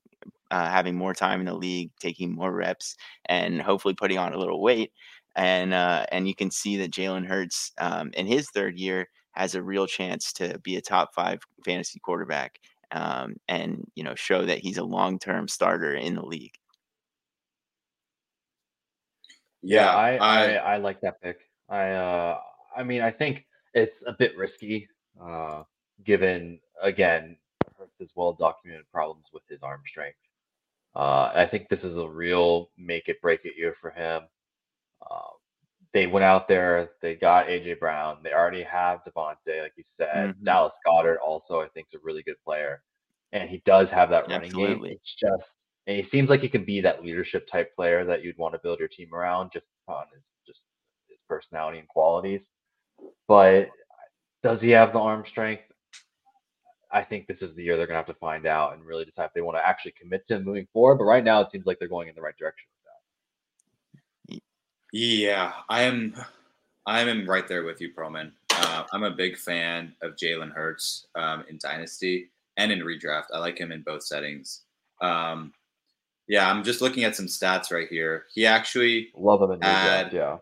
uh, 0.52 0.70
having 0.70 0.96
more 0.96 1.14
time 1.14 1.40
in 1.40 1.46
the 1.46 1.54
league, 1.54 1.92
taking 2.00 2.34
more 2.34 2.52
reps, 2.52 2.96
and 3.26 3.62
hopefully 3.62 3.94
putting 3.94 4.18
on 4.18 4.34
a 4.34 4.38
little 4.38 4.62
weight. 4.62 4.92
And 5.36 5.74
uh, 5.74 6.06
and 6.12 6.28
you 6.28 6.36
can 6.36 6.52
see 6.52 6.78
that 6.78 6.92
Jalen 6.92 7.26
Hurts 7.26 7.72
um, 7.78 8.12
in 8.16 8.26
his 8.26 8.50
third 8.50 8.78
year 8.78 9.08
has 9.32 9.56
a 9.56 9.64
real 9.64 9.88
chance 9.88 10.34
to 10.34 10.60
be 10.60 10.76
a 10.76 10.82
top 10.82 11.14
five 11.14 11.40
fantasy 11.64 12.00
quarterback, 12.00 12.60
um, 12.92 13.36
and 13.48 13.86
you 13.96 14.04
know 14.04 14.16
show 14.16 14.44
that 14.46 14.60
he's 14.60 14.78
a 14.78 14.84
long 14.84 15.20
term 15.20 15.48
starter 15.48 15.94
in 15.94 16.16
the 16.16 16.26
league. 16.26 16.56
Yeah, 19.62 19.94
I, 19.94 20.16
I, 20.16 20.44
I, 20.44 20.54
I 20.56 20.78
like 20.78 21.02
that 21.02 21.22
pick. 21.22 21.38
I 21.70 21.92
uh 21.92 22.40
I 22.76 22.84
mean, 22.84 23.02
I 23.02 23.12
think 23.12 23.46
it's 23.74 23.96
a 24.08 24.14
bit 24.14 24.38
risky, 24.38 24.88
uh, 25.22 25.64
given 26.06 26.60
again 26.82 27.38
his 27.98 28.10
well 28.16 28.34
documented 28.34 28.90
problems 28.92 29.26
with 29.34 29.44
his 29.50 29.60
arm 29.62 29.82
strength. 29.88 30.18
Uh, 30.96 31.32
I 31.36 31.48
think 31.50 31.70
this 31.70 31.84
is 31.84 31.96
a 31.98 32.08
real 32.08 32.70
make 32.78 33.08
it 33.08 33.22
break 33.22 33.42
it 33.44 33.54
year 33.58 33.76
for 33.80 33.92
him. 33.92 34.24
Uh, 35.10 35.30
they 35.94 36.08
went 36.08 36.24
out 36.24 36.48
there, 36.48 36.90
they 37.02 37.16
got 37.16 37.48
AJ 37.48 37.80
Brown, 37.80 38.18
they 38.24 38.34
already 38.34 38.64
have 38.64 39.00
DeVonta, 39.06 39.64
like 39.64 39.74
you 39.76 39.84
said. 39.98 40.08
Mm-hmm. 40.16 40.44
Dallas 40.44 40.74
Goedert 40.86 41.18
also, 41.26 41.62
I 41.62 41.68
think, 41.70 41.88
is 41.92 42.00
a 42.00 42.06
really 42.06 42.24
good 42.24 42.36
player, 42.46 42.82
and 43.32 43.50
he 43.50 43.62
does 43.66 43.88
have 43.90 44.10
that 44.10 44.28
running 44.28 44.50
Absolutely. 44.50 44.90
game. 44.90 44.98
It's 44.98 45.16
just, 45.20 45.50
and 45.88 45.98
he 45.98 46.10
seems 46.12 46.30
like 46.30 46.42
he 46.42 46.50
can 46.50 46.66
be 46.66 46.82
that 46.82 47.04
leadership 47.04 47.48
type 47.52 47.76
player 47.76 48.06
that 48.06 48.24
you'd 48.24 48.38
want 48.38 48.54
to 48.54 48.60
build 48.62 48.80
your 48.80 48.88
team 48.88 49.14
around, 49.14 49.52
just 49.52 49.66
on 49.88 50.04
his 50.14 50.22
just 50.46 50.60
his 51.08 51.18
personality 51.28 51.80
and 51.80 51.88
qualities. 51.88 52.42
But 53.28 53.70
does 54.44 54.62
he 54.62 54.70
have 54.72 54.94
the 54.94 55.00
arm 55.00 55.24
strength? 55.28 55.64
I 56.92 57.04
think 57.04 57.28
this 57.28 57.42
is 57.42 57.56
the 57.56 57.64
year 57.64 57.78
they're 57.78 57.86
going 57.86 57.94
to 57.96 58.06
have 58.06 58.08
to 58.08 58.20
find 58.20 58.48
out 58.48 58.74
and 58.74 58.84
really 58.84 59.06
decide 59.06 59.26
if 59.26 59.34
they 59.34 59.42
want 59.42 59.58
to 59.58 59.68
actually 59.68 59.94
commit 60.00 60.28
to 60.28 60.36
him 60.36 60.44
moving 60.44 60.68
forward. 60.74 60.96
But 60.96 61.04
right 61.04 61.24
now, 61.24 61.42
it 61.42 61.52
seems 61.52 61.66
like 61.66 61.78
they're 61.78 61.88
going 61.88 62.08
in 62.08 62.16
the 62.16 62.22
right 62.22 62.36
direction 62.38 62.68
with 64.28 64.38
that. 64.38 64.42
Yeah, 64.92 65.54
I 65.70 65.84
am. 65.84 66.16
I 66.88 67.02
am 67.02 67.30
right 67.30 67.48
there 67.48 67.64
with 67.64 67.80
you, 67.80 67.94
Proman. 67.94 68.32
Uh, 68.52 68.84
I'm 68.92 69.04
a 69.04 69.12
big 69.12 69.38
fan 69.38 69.94
of 70.02 70.16
Jalen 70.16 70.52
Hurts 70.52 71.06
um, 71.14 71.44
in 71.48 71.60
Dynasty 71.62 72.32
and 72.58 72.72
in 72.72 72.80
redraft. 72.80 73.26
I 73.32 73.38
like 73.38 73.60
him 73.60 73.72
in 73.72 73.84
both 73.84 74.02
settings. 74.04 74.62
Um, 75.00 75.54
yeah, 76.28 76.50
I'm 76.50 76.64
just 76.64 76.82
looking 76.82 77.04
at 77.04 77.16
some 77.16 77.28
stats 77.28 77.72
right 77.72 77.88
here. 77.88 78.26
He 78.34 78.46
actually 78.46 79.10
love 79.16 79.42
him 79.42 79.52
in 79.52 79.60
redraft. 79.60 80.14
Yeah, 80.14 80.38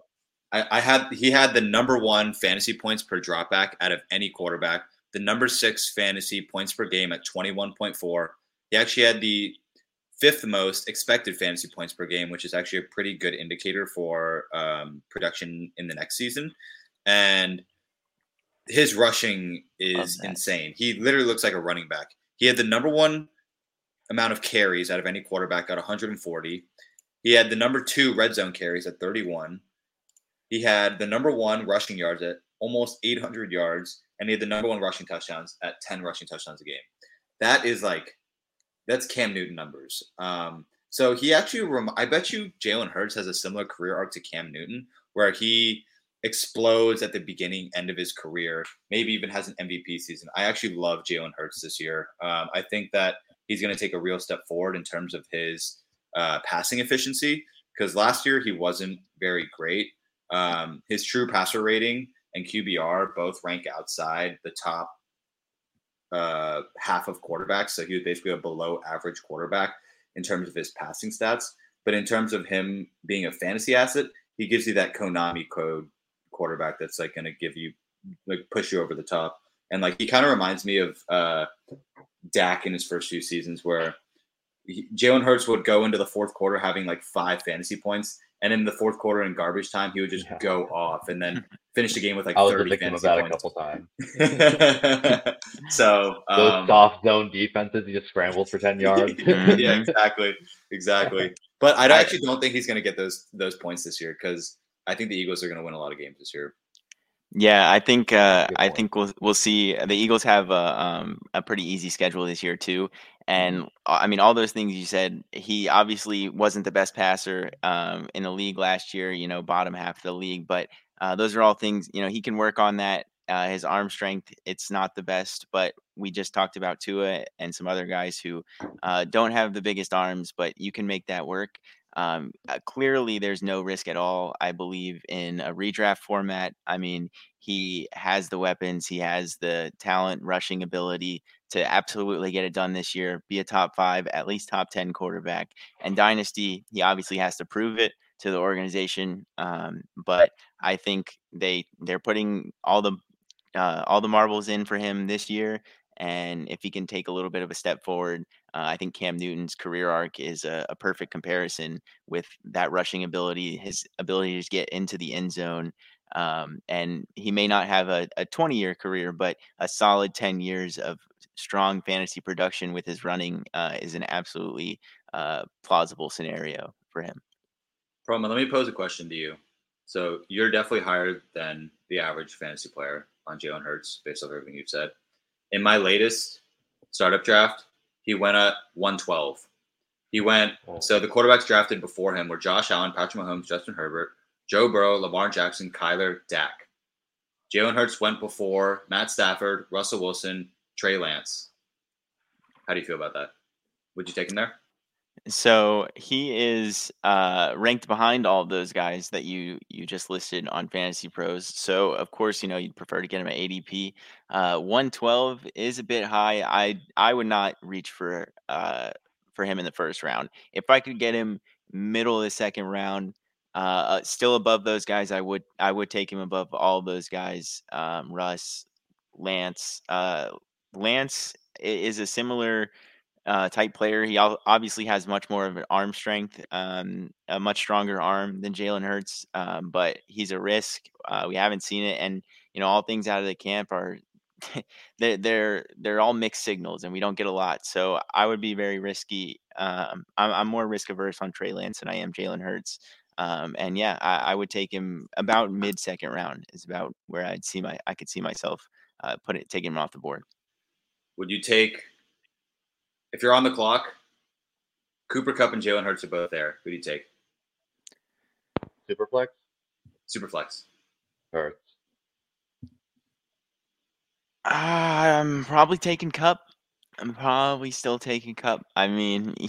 I, 0.51 0.65
I 0.71 0.79
had 0.79 1.11
he 1.11 1.31
had 1.31 1.53
the 1.53 1.61
number 1.61 1.97
one 1.97 2.33
fantasy 2.33 2.73
points 2.73 3.03
per 3.03 3.19
dropback 3.19 3.73
out 3.81 3.91
of 3.91 4.01
any 4.11 4.29
quarterback. 4.29 4.83
The 5.13 5.19
number 5.19 5.47
six 5.47 5.93
fantasy 5.93 6.41
points 6.41 6.73
per 6.73 6.85
game 6.85 7.11
at 7.11 7.25
21.4. 7.25 8.27
He 8.71 8.77
actually 8.77 9.03
had 9.03 9.21
the 9.21 9.55
fifth 10.19 10.45
most 10.45 10.89
expected 10.89 11.37
fantasy 11.37 11.69
points 11.73 11.93
per 11.93 12.05
game, 12.05 12.29
which 12.29 12.45
is 12.45 12.53
actually 12.53 12.79
a 12.79 12.89
pretty 12.91 13.17
good 13.17 13.33
indicator 13.33 13.87
for 13.87 14.45
um, 14.53 15.01
production 15.09 15.71
in 15.77 15.87
the 15.87 15.95
next 15.95 16.17
season. 16.17 16.53
And 17.05 17.61
his 18.67 18.95
rushing 18.95 19.63
is 19.79 20.19
insane. 20.23 20.73
He 20.75 20.93
literally 20.95 21.25
looks 21.25 21.43
like 21.43 21.53
a 21.53 21.59
running 21.59 21.87
back. 21.87 22.07
He 22.35 22.45
had 22.45 22.57
the 22.57 22.63
number 22.63 22.89
one 22.89 23.29
amount 24.09 24.33
of 24.33 24.41
carries 24.41 24.91
out 24.91 24.99
of 24.99 25.05
any 25.05 25.21
quarterback 25.21 25.69
at 25.69 25.77
140. 25.77 26.63
He 27.23 27.33
had 27.33 27.49
the 27.49 27.55
number 27.55 27.81
two 27.81 28.13
red 28.13 28.35
zone 28.35 28.51
carries 28.51 28.87
at 28.87 28.99
31. 28.99 29.59
He 30.49 30.61
had 30.61 30.99
the 30.99 31.07
number 31.07 31.31
one 31.31 31.65
rushing 31.65 31.97
yards 31.97 32.21
at 32.21 32.37
almost 32.59 32.99
800 33.03 33.51
yards, 33.51 34.01
and 34.19 34.29
he 34.29 34.33
had 34.33 34.41
the 34.41 34.45
number 34.45 34.67
one 34.67 34.79
rushing 34.79 35.05
touchdowns 35.05 35.57
at 35.63 35.81
10 35.81 36.01
rushing 36.01 36.27
touchdowns 36.27 36.61
a 36.61 36.65
game. 36.65 36.75
That 37.39 37.65
is 37.65 37.83
like, 37.83 38.11
that's 38.87 39.05
Cam 39.05 39.33
Newton 39.33 39.55
numbers. 39.55 40.01
Um, 40.19 40.65
so 40.89 41.15
he 41.15 41.33
actually, 41.33 41.63
rem- 41.63 41.89
I 41.97 42.05
bet 42.05 42.31
you 42.31 42.51
Jalen 42.63 42.91
Hurts 42.91 43.15
has 43.15 43.27
a 43.27 43.33
similar 43.33 43.65
career 43.65 43.95
arc 43.95 44.11
to 44.13 44.21
Cam 44.21 44.51
Newton, 44.51 44.87
where 45.13 45.31
he 45.31 45.83
explodes 46.23 47.03
at 47.03 47.13
the 47.13 47.19
beginning, 47.19 47.69
end 47.75 47.89
of 47.89 47.97
his 47.97 48.13
career, 48.13 48.65
maybe 48.89 49.13
even 49.13 49.29
has 49.29 49.47
an 49.47 49.55
MVP 49.61 49.99
season. 49.99 50.29
I 50.35 50.43
actually 50.43 50.75
love 50.75 51.03
Jalen 51.03 51.31
Hurts 51.37 51.61
this 51.61 51.79
year. 51.79 52.07
Um, 52.23 52.47
I 52.53 52.63
think 52.69 52.91
that 52.93 53.15
he's 53.47 53.61
going 53.61 53.73
to 53.73 53.79
take 53.79 53.93
a 53.93 53.99
real 53.99 54.19
step 54.19 54.41
forward 54.47 54.75
in 54.75 54.83
terms 54.83 55.13
of 55.13 55.25
his 55.31 55.83
uh, 56.15 56.39
passing 56.45 56.79
efficiency 56.79 57.43
because 57.77 57.95
last 57.95 58.25
year 58.25 58.39
he 58.39 58.51
wasn't 58.51 58.99
very 59.19 59.47
great. 59.57 59.87
Um, 60.29 60.81
his 60.89 61.05
true 61.05 61.27
passer 61.27 61.61
rating 61.63 62.07
and 62.35 62.45
QBR 62.45 63.15
both 63.15 63.39
rank 63.43 63.65
outside 63.67 64.37
the 64.43 64.51
top 64.51 64.91
uh, 66.11 66.61
half 66.77 67.07
of 67.07 67.21
quarterbacks. 67.21 67.71
So 67.71 67.85
he 67.85 67.93
was 67.93 68.03
basically 68.03 68.31
a 68.31 68.37
below 68.37 68.81
average 68.87 69.21
quarterback 69.21 69.75
in 70.15 70.23
terms 70.23 70.47
of 70.47 70.55
his 70.55 70.71
passing 70.71 71.11
stats. 71.11 71.45
But 71.85 71.93
in 71.93 72.05
terms 72.05 72.33
of 72.33 72.45
him 72.45 72.87
being 73.05 73.25
a 73.25 73.31
fantasy 73.31 73.75
asset, 73.75 74.07
he 74.37 74.47
gives 74.47 74.67
you 74.67 74.73
that 74.73 74.93
Konami 74.93 75.47
code 75.49 75.87
quarterback 76.31 76.79
that's 76.79 76.99
like 76.99 77.15
going 77.15 77.25
to 77.25 77.31
give 77.31 77.55
you, 77.55 77.73
like, 78.25 78.39
push 78.51 78.71
you 78.71 78.81
over 78.81 78.93
the 78.93 79.03
top. 79.03 79.39
And 79.71 79.81
like 79.81 79.99
he 79.99 80.07
kind 80.07 80.25
of 80.25 80.31
reminds 80.31 80.63
me 80.65 80.77
of 80.77 80.97
uh, 81.09 81.45
Dak 82.31 82.65
in 82.65 82.73
his 82.73 82.85
first 82.85 83.09
few 83.09 83.21
seasons, 83.21 83.65
where 83.65 83.95
Jalen 84.95 85.23
Hurts 85.23 85.47
would 85.47 85.65
go 85.65 85.85
into 85.85 85.97
the 85.97 86.05
fourth 86.05 86.33
quarter 86.33 86.57
having 86.57 86.85
like 86.85 87.03
five 87.03 87.41
fantasy 87.43 87.75
points, 87.75 88.19
and 88.41 88.53
in 88.53 88.65
the 88.65 88.71
fourth 88.71 88.99
quarter 88.99 89.23
in 89.23 89.33
garbage 89.33 89.71
time, 89.71 89.91
he 89.93 90.01
would 90.01 90.09
just 90.09 90.25
yeah. 90.25 90.37
go 90.39 90.65
off 90.65 91.09
and 91.09 91.21
then 91.21 91.43
finish 91.75 91.93
the 91.93 91.99
game 91.99 92.15
with 92.15 92.25
like 92.25 92.37
I 92.37 92.43
was 92.43 92.53
30 92.53 92.69
victim 92.69 92.93
of 92.93 93.01
that 93.01 93.19
points. 93.19 93.43
a 93.43 93.49
couple 93.49 93.51
times. 93.51 93.87
so 95.69 96.21
those 96.29 96.53
um, 96.53 96.67
soft 96.67 97.03
zone 97.03 97.31
defenses, 97.31 97.87
he 97.87 97.93
just 97.93 98.07
scrambled 98.07 98.49
for 98.49 98.59
10 98.59 98.79
yards. 98.79 99.13
yeah, 99.25 99.79
exactly. 99.79 100.35
Exactly. 100.71 101.33
But 101.59 101.77
I 101.77 101.87
actually 101.99 102.19
don't 102.19 102.39
think 102.39 102.53
he's 102.53 102.67
going 102.67 102.75
to 102.75 102.81
get 102.81 102.97
those 102.97 103.27
those 103.33 103.55
points 103.55 103.83
this 103.83 103.99
year 103.99 104.15
because 104.19 104.57
I 104.85 104.93
think 104.93 105.09
the 105.09 105.17
Eagles 105.17 105.43
are 105.43 105.47
going 105.47 105.57
to 105.57 105.63
win 105.63 105.73
a 105.73 105.79
lot 105.79 105.91
of 105.91 105.97
games 105.97 106.17
this 106.19 106.33
year. 106.33 106.53
Yeah, 107.33 107.69
I 107.69 107.79
think 107.79 108.13
uh, 108.13 108.47
I 108.55 108.69
think 108.69 108.95
we'll 108.95 109.11
we'll 109.19 109.33
see. 109.33 109.73
The 109.73 109.95
Eagles 109.95 110.23
have 110.23 110.49
a 110.49 110.81
um, 110.81 111.19
a 111.33 111.41
pretty 111.41 111.63
easy 111.63 111.89
schedule 111.89 112.25
this 112.25 112.41
year 112.41 112.55
too, 112.55 112.89
and 113.27 113.63
uh, 113.85 113.99
I 114.01 114.07
mean 114.07 114.19
all 114.19 114.33
those 114.33 114.51
things 114.51 114.73
you 114.73 114.85
said. 114.85 115.23
He 115.31 115.69
obviously 115.69 116.29
wasn't 116.29 116.65
the 116.65 116.71
best 116.71 116.95
passer 116.95 117.51
um, 117.63 118.07
in 118.13 118.23
the 118.23 118.31
league 118.31 118.57
last 118.57 118.93
year. 118.93 119.11
You 119.11 119.27
know, 119.27 119.41
bottom 119.41 119.73
half 119.73 119.97
of 119.97 120.03
the 120.03 120.13
league, 120.13 120.47
but 120.47 120.69
uh, 121.01 121.15
those 121.15 121.35
are 121.35 121.41
all 121.41 121.53
things 121.53 121.89
you 121.93 122.01
know 122.01 122.09
he 122.09 122.21
can 122.21 122.37
work 122.37 122.59
on 122.59 122.77
that. 122.77 123.05
Uh, 123.29 123.49
his 123.49 123.65
arm 123.65 123.89
strength, 123.89 124.33
it's 124.45 124.71
not 124.71 124.95
the 124.95 125.03
best, 125.03 125.47
but 125.51 125.73
we 125.97 126.09
just 126.09 126.33
talked 126.33 126.55
about 126.55 126.79
Tua 126.79 127.25
and 127.39 127.53
some 127.53 127.67
other 127.67 127.85
guys 127.85 128.17
who 128.17 128.41
uh, 128.83 129.03
don't 129.03 129.31
have 129.31 129.53
the 129.53 129.61
biggest 129.61 129.93
arms, 129.93 130.31
but 130.35 130.53
you 130.57 130.71
can 130.71 130.87
make 130.87 131.05
that 131.07 131.27
work. 131.27 131.57
Um, 131.97 132.31
uh, 132.47 132.59
clearly, 132.65 133.19
there's 133.19 133.41
no 133.41 133.61
risk 133.61 133.87
at 133.87 133.97
all. 133.97 134.33
I 134.39 134.51
believe 134.51 135.01
in 135.09 135.41
a 135.41 135.53
redraft 135.53 135.97
format. 135.97 136.53
I 136.67 136.77
mean, 136.77 137.09
he 137.39 137.89
has 137.93 138.29
the 138.29 138.37
weapons, 138.37 138.87
he 138.87 138.99
has 138.99 139.37
the 139.41 139.71
talent, 139.79 140.21
rushing 140.23 140.63
ability 140.63 141.23
to 141.51 141.71
absolutely 141.71 142.31
get 142.31 142.45
it 142.45 142.53
done 142.53 142.73
this 142.73 142.93
year, 142.93 143.23
be 143.29 143.39
a 143.39 143.43
top 143.43 143.75
five, 143.75 144.07
at 144.07 144.27
least 144.27 144.49
top 144.49 144.69
10 144.69 144.93
quarterback. 144.93 145.49
And 145.81 145.95
Dynasty, 145.95 146.65
he 146.71 146.81
obviously 146.81 147.17
has 147.17 147.37
to 147.37 147.45
prove 147.45 147.79
it 147.79 147.93
to 148.19 148.31
the 148.31 148.37
organization. 148.37 149.25
Um, 149.37 149.81
but 149.95 150.31
I 150.61 150.75
think 150.75 151.17
they 151.31 151.65
they're 151.79 151.99
putting 151.99 152.51
all 152.63 152.81
the 152.81 152.93
uh, 153.55 153.83
all 153.87 154.01
the 154.01 154.07
marbles 154.07 154.49
in 154.49 154.65
for 154.65 154.77
him 154.77 155.07
this 155.07 155.29
year, 155.29 155.61
and 155.97 156.47
if 156.49 156.59
he 156.61 156.69
can 156.69 156.85
take 156.85 157.07
a 157.07 157.11
little 157.11 157.29
bit 157.29 157.41
of 157.41 157.49
a 157.49 157.55
step 157.55 157.83
forward, 157.83 158.23
uh, 158.53 158.63
I 158.65 158.77
think 158.77 158.93
Cam 158.93 159.17
Newton's 159.17 159.55
career 159.55 159.89
arc 159.89 160.19
is 160.19 160.45
a, 160.45 160.65
a, 160.69 160.75
perfect 160.75 161.11
comparison 161.11 161.81
with 162.07 162.27
that 162.45 162.71
rushing 162.71 163.03
ability, 163.03 163.57
his 163.57 163.83
ability 163.97 164.41
to 164.41 164.49
get 164.49 164.69
into 164.69 164.97
the 164.97 165.13
end 165.13 165.31
zone. 165.31 165.71
Um, 166.15 166.61
and 166.67 167.05
he 167.15 167.31
may 167.31 167.47
not 167.47 167.67
have 167.67 167.89
a, 167.89 168.07
a 168.17 168.25
20 168.25 168.55
year 168.55 168.75
career, 168.75 169.11
but 169.11 169.37
a 169.59 169.67
solid 169.67 170.13
10 170.13 170.39
years 170.39 170.77
of 170.77 170.99
strong 171.35 171.81
fantasy 171.81 172.21
production 172.21 172.73
with 172.73 172.85
his 172.85 173.03
running 173.03 173.43
uh, 173.53 173.77
is 173.81 173.95
an 173.95 174.05
absolutely 174.09 174.79
uh, 175.13 175.43
plausible 175.63 176.09
scenario 176.09 176.73
for 176.89 177.01
him. 177.01 177.21
Proma, 178.07 178.29
let 178.29 178.37
me 178.37 178.49
pose 178.49 178.67
a 178.67 178.71
question 178.71 179.09
to 179.09 179.15
you. 179.15 179.35
So 179.85 180.19
you're 180.27 180.51
definitely 180.51 180.81
higher 180.81 181.23
than 181.33 181.71
the 181.89 181.99
average 181.99 182.35
fantasy 182.35 182.69
player 182.69 183.07
on 183.25 183.39
Jalen 183.39 183.63
Hurts 183.63 184.01
based 184.03 184.23
off 184.23 184.31
everything 184.31 184.55
you've 184.55 184.69
said. 184.69 184.91
In 185.51 185.61
my 185.61 185.77
latest 185.77 186.41
startup 186.91 187.23
draft, 187.23 187.65
he 188.01 188.13
went 188.13 188.37
at 188.37 188.55
112. 188.73 189.45
He 190.11 190.21
went 190.21 190.53
so 190.79 190.99
the 190.99 191.07
quarterbacks 191.07 191.45
drafted 191.45 191.81
before 191.81 192.15
him 192.15 192.27
were 192.27 192.37
Josh 192.37 192.71
Allen, 192.71 192.93
Patrick 192.95 193.23
Mahomes, 193.23 193.45
Justin 193.45 193.73
Herbert, 193.73 194.11
Joe 194.47 194.69
Burrow, 194.69 194.97
Lamar 194.97 195.29
Jackson, 195.29 195.71
Kyler, 195.71 196.19
Dak. 196.29 196.67
Jalen 197.53 197.75
Hurts 197.75 198.01
went 198.01 198.19
before 198.19 198.83
Matt 198.89 199.11
Stafford, 199.11 199.67
Russell 199.71 200.01
Wilson, 200.01 200.49
Trey 200.77 200.97
Lance. 200.97 201.49
How 202.67 202.73
do 202.73 202.79
you 202.79 202.85
feel 202.85 202.95
about 202.97 203.13
that? 203.13 203.29
Would 203.95 204.07
you 204.07 204.13
take 204.13 204.29
him 204.29 204.35
there? 204.35 204.53
So 205.27 205.87
he 205.95 206.37
is 206.37 206.91
uh, 207.03 207.53
ranked 207.57 207.87
behind 207.87 208.25
all 208.25 208.41
of 208.41 208.49
those 208.49 208.71
guys 208.71 209.09
that 209.09 209.23
you 209.23 209.59
you 209.67 209.85
just 209.85 210.09
listed 210.09 210.47
on 210.47 210.69
Fantasy 210.69 211.09
Pros. 211.09 211.47
So 211.47 211.93
of 211.93 212.11
course, 212.11 212.41
you 212.41 212.49
know 212.49 212.57
you'd 212.57 212.75
prefer 212.75 213.01
to 213.01 213.07
get 213.07 213.21
him 213.21 213.27
at 213.27 213.33
ADP. 213.33 213.93
Uh, 214.29 214.59
112 214.59 215.47
is 215.55 215.79
a 215.79 215.83
bit 215.83 216.05
high. 216.05 216.43
I 216.43 216.81
I 216.95 217.13
would 217.13 217.27
not 217.27 217.55
reach 217.61 217.91
for 217.91 218.31
uh, 218.47 218.91
for 219.33 219.43
him 219.43 219.59
in 219.59 219.65
the 219.65 219.71
first 219.71 220.03
round. 220.03 220.29
If 220.53 220.69
I 220.69 220.79
could 220.79 220.99
get 220.99 221.13
him 221.13 221.41
middle 221.71 222.17
of 222.17 222.23
the 222.23 222.29
second 222.29 222.65
round, 222.65 223.13
uh, 223.57 224.01
still 224.03 224.35
above 224.35 224.63
those 224.63 224.85
guys, 224.85 225.11
I 225.11 225.19
would 225.19 225.43
I 225.57 225.71
would 225.71 225.89
take 225.89 226.11
him 226.11 226.19
above 226.19 226.53
all 226.53 226.83
those 226.83 227.09
guys. 227.09 227.63
Um, 227.71 228.13
Russ, 228.13 228.67
Lance, 229.15 229.81
uh, 229.89 230.29
Lance 230.75 231.33
is 231.59 231.97
a 231.97 232.05
similar 232.05 232.69
uh, 233.25 233.49
type 233.49 233.73
player. 233.73 234.05
He 234.05 234.17
obviously 234.19 234.85
has 234.85 235.07
much 235.07 235.27
more 235.31 235.47
of 235.47 235.57
an 235.57 235.65
arm 235.71 235.91
strength, 235.91 236.39
um, 236.51 237.09
a 237.27 237.39
much 237.39 237.57
stronger 237.57 237.99
arm 237.99 238.41
than 238.41 238.53
Jalen 238.53 238.83
Hurts, 238.83 239.25
um, 239.33 239.71
but 239.71 239.97
he's 240.05 240.31
a 240.31 240.39
risk. 240.39 240.83
Uh, 241.07 241.25
we 241.27 241.35
haven't 241.35 241.63
seen 241.63 241.83
it, 241.83 241.99
and 241.99 242.21
you 242.53 242.59
know 242.59 242.67
all 242.67 242.83
things 242.83 243.07
out 243.07 243.21
of 243.21 243.25
the 243.25 243.33
camp 243.33 243.71
are 243.71 243.97
they're 244.99 245.17
they're 245.17 245.65
they're 245.79 245.99
all 245.99 246.13
mixed 246.13 246.43
signals, 246.43 246.83
and 246.83 246.93
we 246.93 246.99
don't 246.99 247.17
get 247.17 247.25
a 247.25 247.31
lot. 247.31 247.65
So 247.65 247.99
I 248.13 248.27
would 248.27 248.39
be 248.39 248.53
very 248.53 248.77
risky. 248.77 249.41
Um, 249.57 250.05
I'm, 250.15 250.31
I'm, 250.31 250.47
more 250.47 250.67
risk 250.67 250.91
averse 250.91 251.17
on 251.21 251.31
Trey 251.31 251.53
Lance 251.53 251.79
than 251.79 251.89
I 251.89 251.95
am 251.95 252.13
Jalen 252.13 252.41
Hurts. 252.41 252.77
Um, 253.17 253.55
and 253.57 253.77
yeah, 253.77 253.97
I, 254.01 254.31
I, 254.31 254.35
would 254.35 254.49
take 254.49 254.71
him 254.71 255.07
about 255.17 255.51
mid 255.51 255.79
second 255.79 256.11
round 256.11 256.45
is 256.53 256.65
about 256.65 256.95
where 257.07 257.25
I'd 257.25 257.43
see 257.43 257.61
my 257.61 257.77
I 257.87 257.95
could 257.95 258.09
see 258.09 258.21
myself 258.21 258.69
uh, 259.03 259.17
put 259.25 259.35
it 259.35 259.49
taking 259.49 259.71
him 259.71 259.77
off 259.77 259.91
the 259.91 259.97
board. 259.97 260.23
Would 261.17 261.31
you 261.31 261.41
take 261.41 261.81
if 263.13 263.23
you're 263.23 263.33
on 263.33 263.43
the 263.43 263.51
clock, 263.51 263.85
Cooper 265.09 265.33
Kupp 265.33 265.53
and 265.53 265.61
Jalen 265.61 265.83
Hurts 265.83 266.03
are 266.03 266.07
both 266.07 266.29
there. 266.29 266.57
Who 266.63 266.71
do 266.71 266.75
you 266.75 266.81
take? 266.81 267.03
Superflex. 268.89 269.27
Superflex. 270.07 270.63
Hurts. 271.31 271.57
I'm 274.45 275.43
probably 275.45 275.77
taking 275.77 276.11
Kupp. 276.11 276.39
I'm 276.99 277.13
probably 277.13 277.71
still 277.71 277.99
taking 277.99 278.35
Kupp. 278.35 278.65
I 278.75 278.87
mean, 278.87 279.35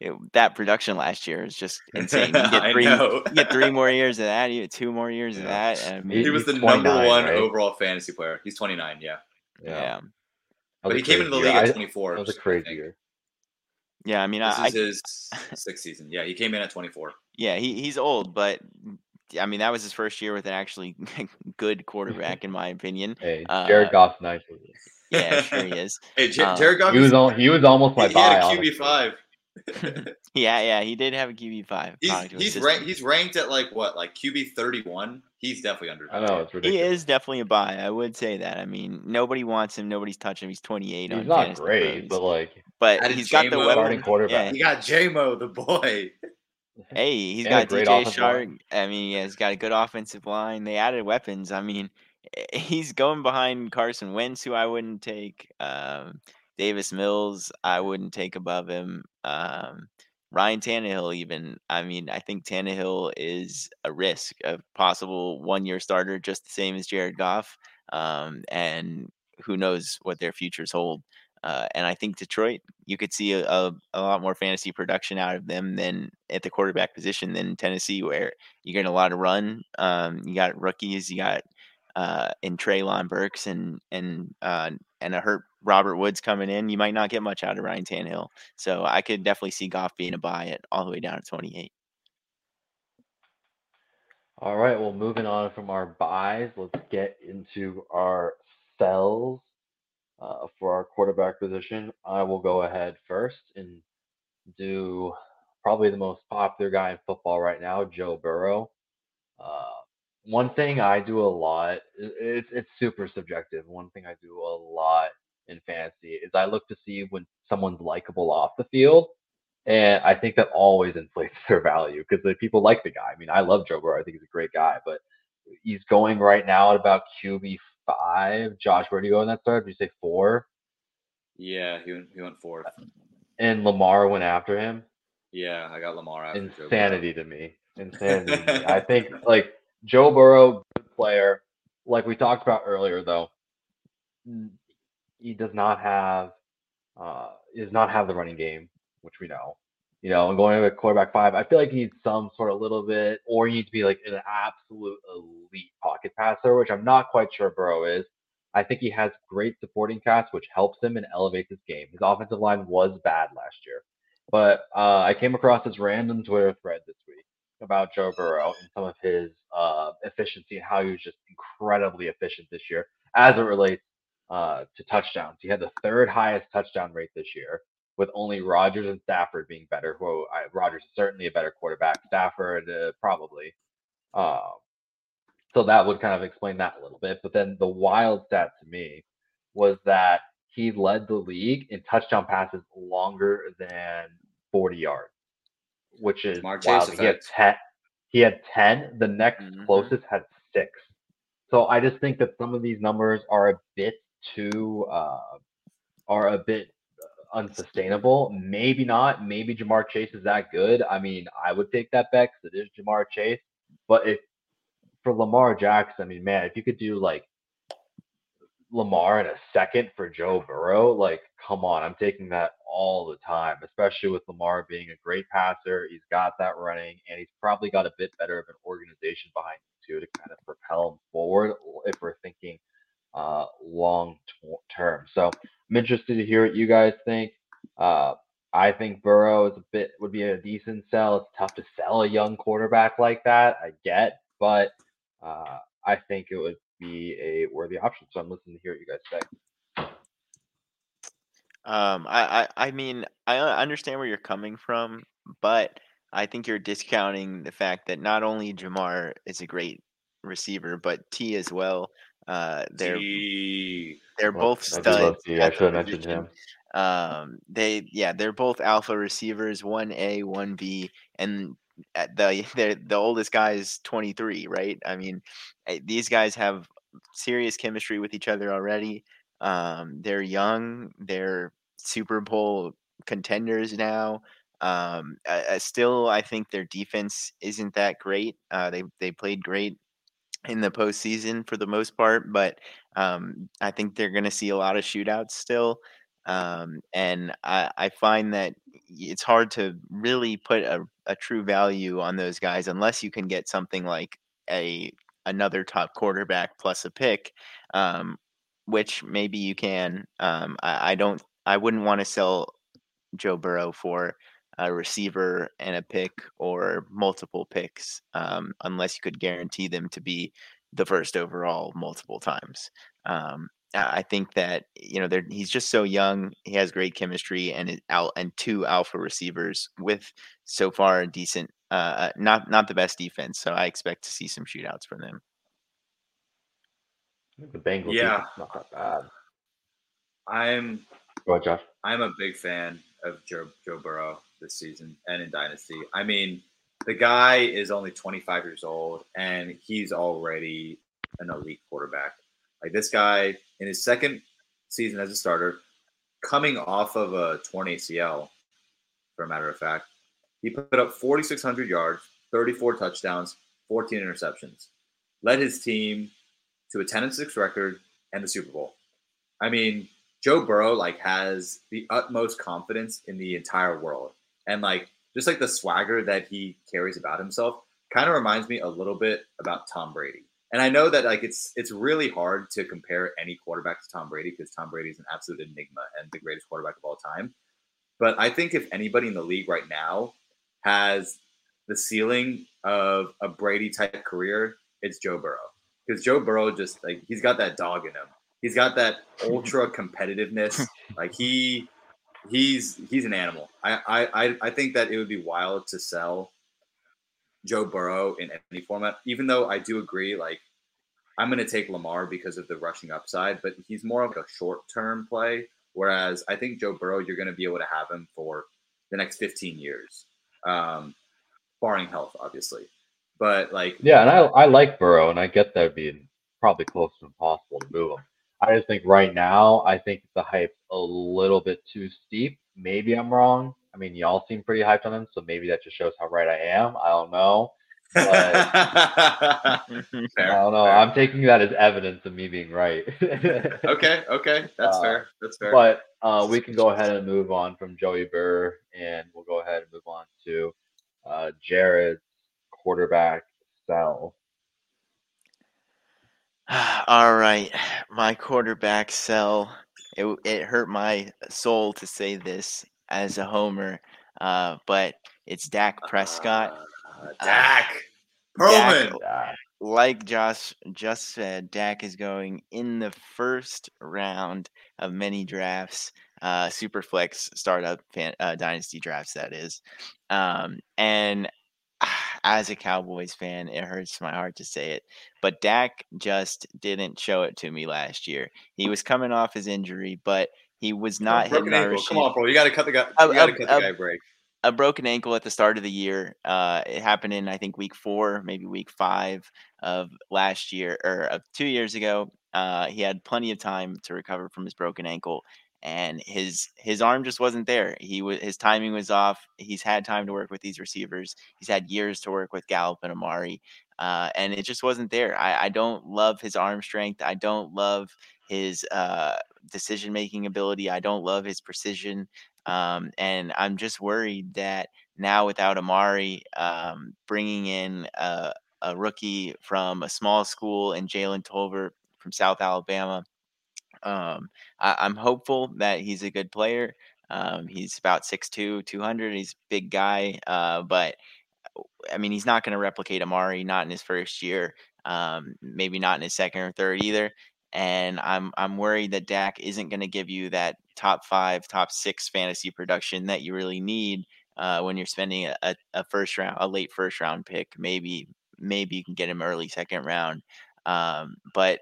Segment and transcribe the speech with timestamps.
[0.00, 2.28] it, that production last year is just insane.
[2.28, 4.50] You get three, you get three more years of that.
[4.50, 5.42] You get two more years yeah.
[5.42, 5.92] of that.
[5.92, 7.34] I mean, he was the number one right?
[7.34, 8.40] overall fantasy player.
[8.44, 8.98] He's 29.
[9.00, 9.16] Yeah.
[9.62, 9.70] Yeah.
[9.70, 10.00] yeah.
[10.82, 11.64] But he came into the league year.
[11.64, 12.14] at 24.
[12.14, 12.96] That was a crazy year.
[14.04, 15.02] Yeah, I mean, this I, is his
[15.54, 16.10] sixth season.
[16.10, 17.12] Yeah, he came in at 24.
[17.36, 18.60] Yeah, he, he's old, but
[19.38, 20.96] I mean, that was his first year with an actually
[21.56, 23.16] good quarterback, in my opinion.
[23.20, 24.40] Hey, Jared uh, Goff's nice.
[25.10, 25.98] Yeah, sure he is.
[26.16, 26.94] hey, J- um, Jared Goff.
[26.94, 27.38] He was on.
[27.38, 28.20] He was almost my he, buy.
[28.20, 29.12] He had a QB five.
[30.34, 31.96] yeah, yeah, he did have a QB five.
[32.00, 35.22] He's he's ranked he's ranked at like what, like QB thirty one.
[35.38, 36.12] He's definitely under.
[36.12, 36.86] I know it's ridiculous.
[36.86, 37.76] He is definitely a buy.
[37.76, 38.58] I would say that.
[38.58, 39.88] I mean, nobody wants him.
[39.88, 40.50] Nobody's touching him.
[40.50, 41.12] He's twenty eight.
[41.12, 44.02] He's not great, but like, but he's got the weapon.
[44.02, 44.46] quarterback.
[44.46, 44.52] Yeah.
[44.52, 46.10] He got JMO, the boy.
[46.94, 48.58] Hey, he's got DJ Chark.
[48.70, 50.64] I mean, he's got a good offensive line.
[50.64, 51.50] They added weapons.
[51.52, 51.90] I mean,
[52.52, 55.50] he's going behind Carson Wentz, who I wouldn't take.
[55.60, 56.20] Um,
[56.56, 59.04] Davis Mills, I wouldn't take above him.
[59.24, 59.88] Um,
[60.30, 61.56] Ryan Tannehill, even.
[61.70, 66.50] I mean, I think Tannehill is a risk, a possible one year starter, just the
[66.50, 67.56] same as Jared Goff.
[67.92, 69.08] Um, and
[69.44, 71.02] who knows what their futures hold.
[71.44, 75.18] Uh, and I think Detroit, you could see a, a, a, lot more fantasy production
[75.18, 78.32] out of them than at the quarterback position than Tennessee, where
[78.64, 79.62] you get a lot of run.
[79.78, 81.42] Um, you got rookies, you got
[81.96, 84.70] uh, in Treylon Burks and and uh,
[85.00, 87.84] and a hurt Robert Woods coming in, you might not get much out of Ryan
[87.84, 88.28] Tannehill.
[88.56, 91.22] So I could definitely see Goff being a buy it all the way down to
[91.22, 91.72] 28.
[94.40, 94.78] All right.
[94.78, 98.34] Well, moving on from our buys, let's get into our
[98.78, 99.40] sells
[100.20, 101.92] uh, for our quarterback position.
[102.04, 103.78] I will go ahead first and
[104.56, 105.12] do
[105.62, 108.70] probably the most popular guy in football right now, Joe Burrow.
[109.38, 109.70] Uh,
[110.24, 113.66] one thing I do a lot, it's it's super subjective.
[113.66, 115.10] One thing I do a lot
[115.48, 119.08] in fantasy is I look to see when someone's likable off the field.
[119.66, 123.12] And I think that always inflates their value because the people like the guy.
[123.14, 124.00] I mean, I love Joe Burrow.
[124.00, 124.98] I think he's a great guy, but
[125.62, 127.56] he's going right now at about QB
[127.88, 128.58] five.
[128.58, 129.64] Josh, where do you go in that start?
[129.64, 130.46] Did you say four?
[131.36, 132.66] Yeah, he went, he went fourth.
[133.38, 134.82] And Lamar went after him.
[135.32, 137.54] Yeah, I got Lamar after Insanity to me.
[137.76, 138.44] Insanity.
[138.44, 138.64] to me.
[138.66, 141.42] I think like Joe Burrow, good player.
[141.86, 143.30] Like we talked about earlier, though,
[145.18, 146.32] he does not have
[147.00, 148.68] uh, he does not have the running game,
[149.02, 149.56] which we know.
[150.00, 152.60] You know, and going to quarterback five, I feel like he needs some sort of
[152.60, 156.84] little bit, or he needs to be like an absolute elite pocket passer, which I'm
[156.84, 158.04] not quite sure Burrow is.
[158.54, 161.86] I think he has great supporting cast, which helps him and elevates his game.
[161.90, 163.82] His offensive line was bad last year,
[164.30, 167.24] but uh, I came across this random Twitter thread this week
[167.60, 172.06] about Joe Burrow and some of his uh, efficiency and how he was just incredibly
[172.06, 173.82] efficient this year as it relates
[174.30, 175.38] uh, to touchdowns.
[175.40, 177.62] He had the third highest touchdown rate this year,
[177.98, 179.96] with only Rodgers and Stafford being better.
[179.98, 181.98] Who I, Rodgers is certainly a better quarterback.
[182.06, 183.52] Stafford uh, probably.
[184.14, 184.50] Uh,
[185.52, 187.20] so that would kind of explain that a little bit.
[187.22, 189.04] But then the wild stat to me
[189.54, 194.06] was that he led the league in touchdown passes longer than
[194.52, 195.12] 40 yards,
[195.98, 196.90] which is Mark wild.
[196.92, 197.54] He had 10.
[198.08, 198.98] He had 10.
[198.98, 199.64] The next mm-hmm.
[199.66, 200.22] closest had
[200.54, 200.70] six.
[201.50, 203.94] So I just think that some of these numbers are a bit
[204.34, 205.18] too uh,
[206.06, 206.72] are a bit
[207.34, 208.36] unsustainable.
[208.40, 209.26] Maybe not.
[209.26, 210.82] Maybe Ja'Marr Chase is that good.
[210.82, 213.40] I mean, I would take that bet because it is Ja'Marr Chase.
[213.86, 214.18] But if
[215.02, 217.24] for Lamar Jackson, I mean, man, if you could do like
[218.70, 223.16] Lamar in a second for Joe Burrow, like, come on, I'm taking that all the
[223.26, 225.86] time, especially with Lamar being a great passer.
[225.90, 229.56] He's got that running, and he's probably got a bit better of an organization behind
[229.56, 231.54] him too to kind of propel him forward
[231.86, 232.58] if we're thinking
[233.14, 234.18] uh, long
[234.74, 235.06] term.
[235.12, 235.30] So
[235.70, 237.32] I'm interested to hear what you guys think.
[237.76, 238.14] Uh,
[238.52, 241.16] I think Burrow is a bit would be a decent sell.
[241.16, 243.56] It's tough to sell a young quarterback like that.
[243.62, 244.70] I get, but
[245.22, 248.06] uh, I think it would be a worthy option.
[248.10, 249.20] So I'm listening to hear what you guys say.
[251.64, 255.02] Um, I, I, I mean, I understand where you're coming from,
[255.42, 255.78] but
[256.12, 259.82] I think you're discounting the fact that not only Ja'Marr is a great
[260.24, 261.90] receiver, but T as well.
[262.28, 264.00] Uh, they're T.
[264.18, 265.22] they're well, both studs.
[265.26, 266.28] I, I should have mentioned him.
[266.74, 271.56] Um, they yeah, they're both alpha receivers, one A, one B, and
[271.94, 274.78] the the oldest guy is 23, right?
[274.84, 275.22] I mean,
[275.66, 276.68] eh, these guys have
[277.14, 279.04] serious chemistry with each other already.
[279.40, 280.92] Um, they're young.
[280.98, 282.72] They're Super Bowl
[283.06, 284.22] contenders now.
[284.60, 288.36] Um, uh, still, I think their defense isn't that great.
[288.50, 289.78] Uh, they they played great
[290.46, 292.58] in the postseason for the most part, but
[292.96, 295.80] um, I think they're going to see a lot of shootouts still.
[296.26, 298.54] Um, and I, I, find that
[298.90, 303.28] it's hard to really put a, a, true value on those guys unless you can
[303.28, 304.18] get something like
[304.50, 304.92] a
[305.24, 307.32] another top quarterback plus a pick,
[307.72, 308.18] um,
[308.66, 310.06] which maybe you can.
[310.20, 311.22] Um, I, I, don't.
[311.46, 312.52] I wouldn't want to sell
[313.16, 314.16] Joe Burrow for
[314.58, 320.00] a receiver and a pick or multiple picks um, unless you could guarantee them to
[320.00, 320.32] be
[320.72, 322.70] the first overall multiple times.
[323.06, 326.32] Um, I think that you know he's just so young.
[326.44, 330.10] He has great chemistry and out and two alpha receivers with
[330.44, 333.38] so far a decent, uh, uh, not not the best defense.
[333.38, 335.20] So I expect to see some shootouts from them.
[337.38, 339.02] The Bengals, yeah, not that bad.
[340.26, 340.86] I'm.
[341.26, 341.60] Go ahead, Josh.
[341.84, 345.78] I'm a big fan of Joe Joe Burrow this season and in Dynasty.
[345.94, 346.42] I mean,
[346.86, 350.78] the guy is only 25 years old and he's already
[351.18, 352.12] an elite quarterback.
[352.62, 354.22] Like this guy in his second
[354.68, 355.58] season as a starter,
[356.28, 358.28] coming off of a torn ACL,
[359.16, 359.86] for a matter of fact,
[360.42, 363.36] he put up 4,600 yards, 34 touchdowns,
[363.68, 364.68] 14 interceptions,
[365.22, 366.10] led his team
[366.70, 367.80] to a 10 and 6 record
[368.12, 368.74] and the Super Bowl.
[369.40, 369.88] I mean,
[370.22, 374.12] Joe Burrow like has the utmost confidence in the entire world,
[374.48, 377.60] and like just like the swagger that he carries about himself,
[377.92, 380.24] kind of reminds me a little bit about Tom Brady.
[380.52, 384.08] And I know that like it's it's really hard to compare any quarterback to Tom
[384.08, 387.34] Brady because Tom Brady is an absolute enigma and the greatest quarterback of all time.
[388.00, 390.14] But I think if anybody in the league right now
[390.62, 391.18] has
[391.66, 395.36] the ceiling of a Brady type career, it's Joe Burrow.
[395.86, 398.08] Because Joe Burrow just like he's got that dog in him.
[398.40, 400.66] He's got that ultra competitiveness.
[400.96, 401.68] like he
[402.30, 403.48] he's he's an animal.
[403.62, 406.32] I, I I think that it would be wild to sell
[407.44, 410.40] Joe Burrow in any format, even though I do agree, like,
[411.18, 414.24] I'm going to take Lamar because of the rushing upside, but he's more of a
[414.28, 415.46] short term play.
[415.72, 418.44] Whereas I think Joe Burrow, you're going to be able to have him for
[418.90, 420.06] the next 15 years,
[420.46, 420.94] um,
[421.60, 422.66] barring health, obviously.
[423.18, 426.08] But like, yeah, and I, I like Burrow, and I get that being
[426.40, 428.04] probably close to impossible to move him.
[428.40, 432.38] I just think right now, I think the hype's a little bit too steep.
[432.56, 433.54] Maybe I'm wrong.
[433.74, 436.28] I mean, y'all seem pretty hyped on him, so maybe that just shows how right
[436.28, 436.76] I am.
[436.76, 437.52] I don't know.
[437.94, 439.60] But I
[440.16, 440.66] don't know.
[440.66, 442.84] I'm taking that as evidence of me being right.
[443.02, 445.06] okay, okay, that's uh, fair.
[445.20, 445.52] That's fair.
[445.52, 449.40] But uh, we can go ahead and move on from Joey Burr, and we'll go
[449.40, 450.54] ahead and move on to
[451.06, 452.00] uh, Jared's
[452.50, 453.22] quarterback
[453.66, 454.14] sell.
[456.86, 457.50] All right,
[457.90, 459.54] my quarterback sell.
[459.96, 463.80] It it hurt my soul to say this as a homer,
[464.20, 464.94] uh, but
[465.26, 466.58] it's Dak Prescott.
[467.02, 467.82] Uh, Dak.
[468.38, 468.92] Dak,
[469.60, 475.92] like Josh just said, Dak is going in the first round of many drafts,
[476.22, 479.60] uh, Superflex startup fan, uh, dynasty drafts, that is.
[480.08, 481.28] Um, and
[482.24, 484.82] as a Cowboys fan, it hurts my heart to say it,
[485.22, 488.30] but Dak just didn't show it to me last year.
[488.56, 491.82] He was coming off his injury, but he was not hitting ankle.
[491.88, 492.26] Come on, bro!
[492.26, 492.86] You got to cut the guy.
[493.00, 494.00] You got to cut the guy break.
[494.44, 496.14] A broken ankle at the start of the year.
[496.24, 499.28] Uh, it happened in I think week four, maybe week five
[499.62, 502.12] of last year or of two years ago.
[502.32, 505.24] Uh, he had plenty of time to recover from his broken ankle,
[505.62, 507.76] and his his arm just wasn't there.
[507.80, 509.26] He was his timing was off.
[509.36, 511.16] He's had time to work with these receivers.
[511.38, 513.42] He's had years to work with Gallup and Amari,
[513.78, 515.18] uh, and it just wasn't there.
[515.18, 517.02] I, I, don't love his arm strength.
[517.02, 517.90] I don't love
[518.28, 519.16] his uh,
[519.50, 520.70] decision making ability.
[520.70, 522.08] I don't love his precision,
[522.46, 528.32] um, and I'm just worried that now without Amari, um, bringing in a,
[528.62, 533.04] a rookie from a small school and Jalen Tolbert from South Alabama
[533.82, 536.74] um, I, am hopeful that he's a good player.
[537.10, 539.14] Um, he's about 6'2, 200.
[539.14, 540.96] He's a big guy, uh, but
[541.92, 544.54] I mean, he's not going to replicate Amari, not in his first year,
[544.84, 547.10] um, maybe not in his second or third either.
[547.52, 551.72] And I'm I'm worried that Dak isn't going to give you that top five, top
[551.72, 554.04] six fantasy production that you really need
[554.36, 557.54] uh, when you're spending a, a, first round, a late first round pick.
[557.56, 558.08] Maybe
[558.38, 560.22] maybe you can get him early second round.
[560.66, 561.60] Um, but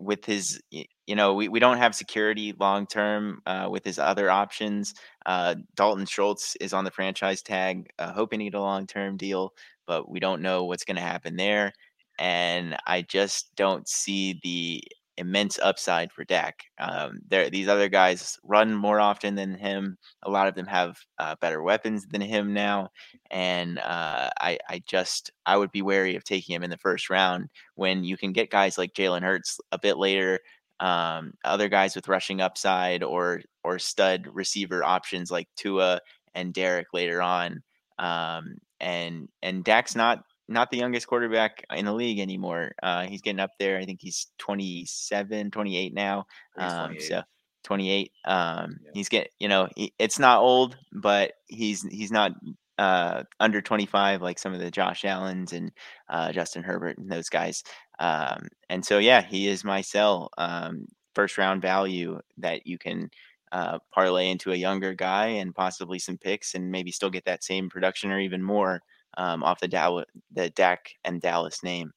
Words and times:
with 0.00 0.24
his 0.24 0.60
you 1.06 1.16
know, 1.16 1.34
we, 1.34 1.48
we 1.48 1.60
don't 1.60 1.78
have 1.78 1.94
security 1.94 2.54
long 2.58 2.86
term 2.86 3.42
uh, 3.46 3.68
with 3.70 3.84
his 3.84 3.98
other 3.98 4.30
options. 4.30 4.94
Uh, 5.26 5.56
Dalton 5.74 6.06
Schultz 6.06 6.56
is 6.56 6.72
on 6.72 6.84
the 6.84 6.90
franchise 6.90 7.42
tag, 7.42 7.90
uh, 7.98 8.12
hoping 8.12 8.38
to 8.38 8.46
get 8.46 8.54
a 8.54 8.60
long 8.60 8.86
term 8.86 9.16
deal, 9.16 9.52
but 9.86 10.08
we 10.10 10.20
don't 10.20 10.42
know 10.42 10.64
what's 10.64 10.84
going 10.84 10.96
to 10.96 11.02
happen 11.02 11.36
there. 11.36 11.72
And 12.18 12.76
I 12.86 13.02
just 13.02 13.54
don't 13.56 13.88
see 13.88 14.38
the 14.42 14.82
immense 15.22 15.58
upside 15.62 16.12
for 16.12 16.24
Dak. 16.24 16.64
Um, 16.78 17.20
there, 17.28 17.48
these 17.48 17.68
other 17.68 17.88
guys 17.88 18.38
run 18.44 18.74
more 18.74 19.00
often 19.00 19.34
than 19.34 19.54
him. 19.54 19.96
A 20.24 20.30
lot 20.30 20.48
of 20.48 20.54
them 20.54 20.66
have 20.66 20.98
uh, 21.18 21.34
better 21.40 21.62
weapons 21.62 22.06
than 22.06 22.20
him 22.20 22.52
now, 22.52 22.90
and 23.30 23.78
uh, 23.78 24.30
I, 24.40 24.58
I 24.68 24.82
just 24.86 25.32
I 25.46 25.56
would 25.56 25.72
be 25.72 25.82
wary 25.82 26.16
of 26.16 26.24
taking 26.24 26.54
him 26.54 26.62
in 26.62 26.70
the 26.70 26.76
first 26.76 27.10
round 27.10 27.48
when 27.74 28.04
you 28.04 28.16
can 28.16 28.32
get 28.32 28.50
guys 28.50 28.78
like 28.78 28.92
Jalen 28.92 29.22
Hurts 29.22 29.58
a 29.72 29.78
bit 29.78 29.96
later 29.96 30.40
um, 30.82 31.34
other 31.44 31.68
guys 31.68 31.94
with 31.94 32.08
rushing 32.08 32.40
upside 32.40 33.04
or 33.04 33.40
or 33.62 33.78
stud 33.78 34.26
receiver 34.32 34.82
options 34.82 35.30
like 35.30 35.48
Tua 35.56 36.00
and 36.34 36.52
Derek 36.52 36.88
later 36.92 37.22
on. 37.22 37.62
Um, 37.98 38.56
and 38.80 39.28
and 39.42 39.62
Dak's 39.62 39.94
not 39.94 40.24
not 40.52 40.70
the 40.70 40.78
youngest 40.78 41.06
quarterback 41.06 41.64
in 41.74 41.84
the 41.84 41.92
league 41.92 42.20
anymore. 42.20 42.72
Uh, 42.82 43.06
he's 43.06 43.22
getting 43.22 43.40
up 43.40 43.52
there. 43.58 43.78
I 43.78 43.84
think 43.84 44.00
he's 44.00 44.28
27, 44.38 45.50
28 45.50 45.94
now. 45.94 46.26
Um, 46.56 46.96
so 47.00 47.22
28. 47.64 48.12
Um, 48.24 48.80
yeah. 48.84 48.90
He's 48.94 49.08
getting, 49.08 49.30
you 49.38 49.48
know, 49.48 49.68
he, 49.76 49.92
it's 49.98 50.18
not 50.18 50.40
old, 50.40 50.76
but 50.92 51.32
he's 51.46 51.82
he's 51.82 52.10
not 52.10 52.32
uh, 52.78 53.22
under 53.40 53.60
25 53.60 54.22
like 54.22 54.38
some 54.38 54.54
of 54.54 54.60
the 54.60 54.70
Josh 54.70 55.04
Allen's 55.04 55.52
and 55.52 55.72
uh, 56.08 56.32
Justin 56.32 56.62
Herbert 56.62 56.98
and 56.98 57.10
those 57.10 57.28
guys. 57.28 57.62
Um, 57.98 58.48
and 58.68 58.84
so, 58.84 58.98
yeah, 58.98 59.22
he 59.22 59.48
is 59.48 59.64
my 59.64 59.80
sell 59.80 60.30
um, 60.38 60.86
first 61.14 61.38
round 61.38 61.62
value 61.62 62.20
that 62.38 62.66
you 62.66 62.78
can 62.78 63.10
uh, 63.52 63.78
parlay 63.92 64.30
into 64.30 64.50
a 64.50 64.56
younger 64.56 64.94
guy 64.94 65.26
and 65.26 65.54
possibly 65.54 65.98
some 65.98 66.16
picks 66.16 66.54
and 66.54 66.72
maybe 66.72 66.90
still 66.90 67.10
get 67.10 67.24
that 67.26 67.44
same 67.44 67.68
production 67.68 68.10
or 68.10 68.18
even 68.18 68.42
more 68.42 68.82
um, 69.16 69.42
off 69.42 69.60
the 69.60 69.68
Dow- 69.68 70.04
the 70.32 70.50
Dak 70.50 70.90
and 71.04 71.20
Dallas 71.20 71.62
name. 71.62 71.92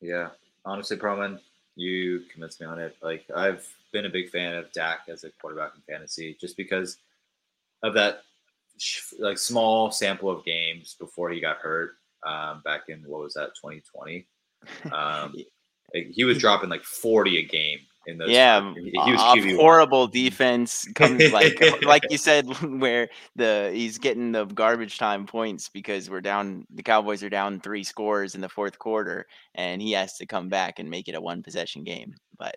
Yeah, 0.00 0.30
honestly, 0.64 0.96
Pearlman, 0.96 1.40
you 1.74 2.22
convinced 2.32 2.60
me 2.60 2.66
on 2.66 2.78
it. 2.78 2.96
Like 3.02 3.24
I've 3.34 3.66
been 3.92 4.06
a 4.06 4.10
big 4.10 4.30
fan 4.30 4.54
of 4.54 4.72
Dak 4.72 5.00
as 5.08 5.24
a 5.24 5.30
quarterback 5.40 5.72
in 5.74 5.82
fantasy, 5.82 6.36
just 6.40 6.56
because 6.56 6.98
of 7.82 7.94
that 7.94 8.22
like 9.18 9.38
small 9.38 9.90
sample 9.90 10.30
of 10.30 10.44
games 10.44 10.96
before 10.98 11.30
he 11.30 11.40
got 11.40 11.58
hurt 11.58 11.92
um, 12.24 12.60
back 12.64 12.88
in 12.88 13.02
what 13.06 13.22
was 13.22 13.34
that 13.34 13.54
2020 13.54 14.26
um, 14.92 15.34
he 15.94 16.24
was 16.24 16.38
dropping 16.38 16.68
like 16.68 16.82
40 16.82 17.38
a 17.38 17.42
game 17.44 17.78
in 18.06 18.18
those 18.18 18.30
yeah 18.30 18.60
was 18.60 19.56
horrible 19.56 20.06
defense 20.06 20.86
comes 20.94 21.32
like 21.32 21.60
like 21.82 22.02
you 22.10 22.18
said 22.18 22.46
where 22.80 23.08
the 23.34 23.70
he's 23.72 23.98
getting 23.98 24.32
the 24.32 24.44
garbage 24.46 24.98
time 24.98 25.26
points 25.26 25.68
because 25.68 26.08
we're 26.08 26.20
down 26.20 26.66
the 26.70 26.82
cowboys 26.82 27.22
are 27.22 27.30
down 27.30 27.60
three 27.60 27.84
scores 27.84 28.34
in 28.34 28.40
the 28.40 28.48
fourth 28.48 28.78
quarter 28.78 29.26
and 29.54 29.82
he 29.82 29.92
has 29.92 30.16
to 30.16 30.26
come 30.26 30.48
back 30.48 30.78
and 30.78 30.90
make 30.90 31.08
it 31.08 31.14
a 31.14 31.20
one 31.20 31.42
possession 31.42 31.84
game 31.84 32.14
but 32.38 32.56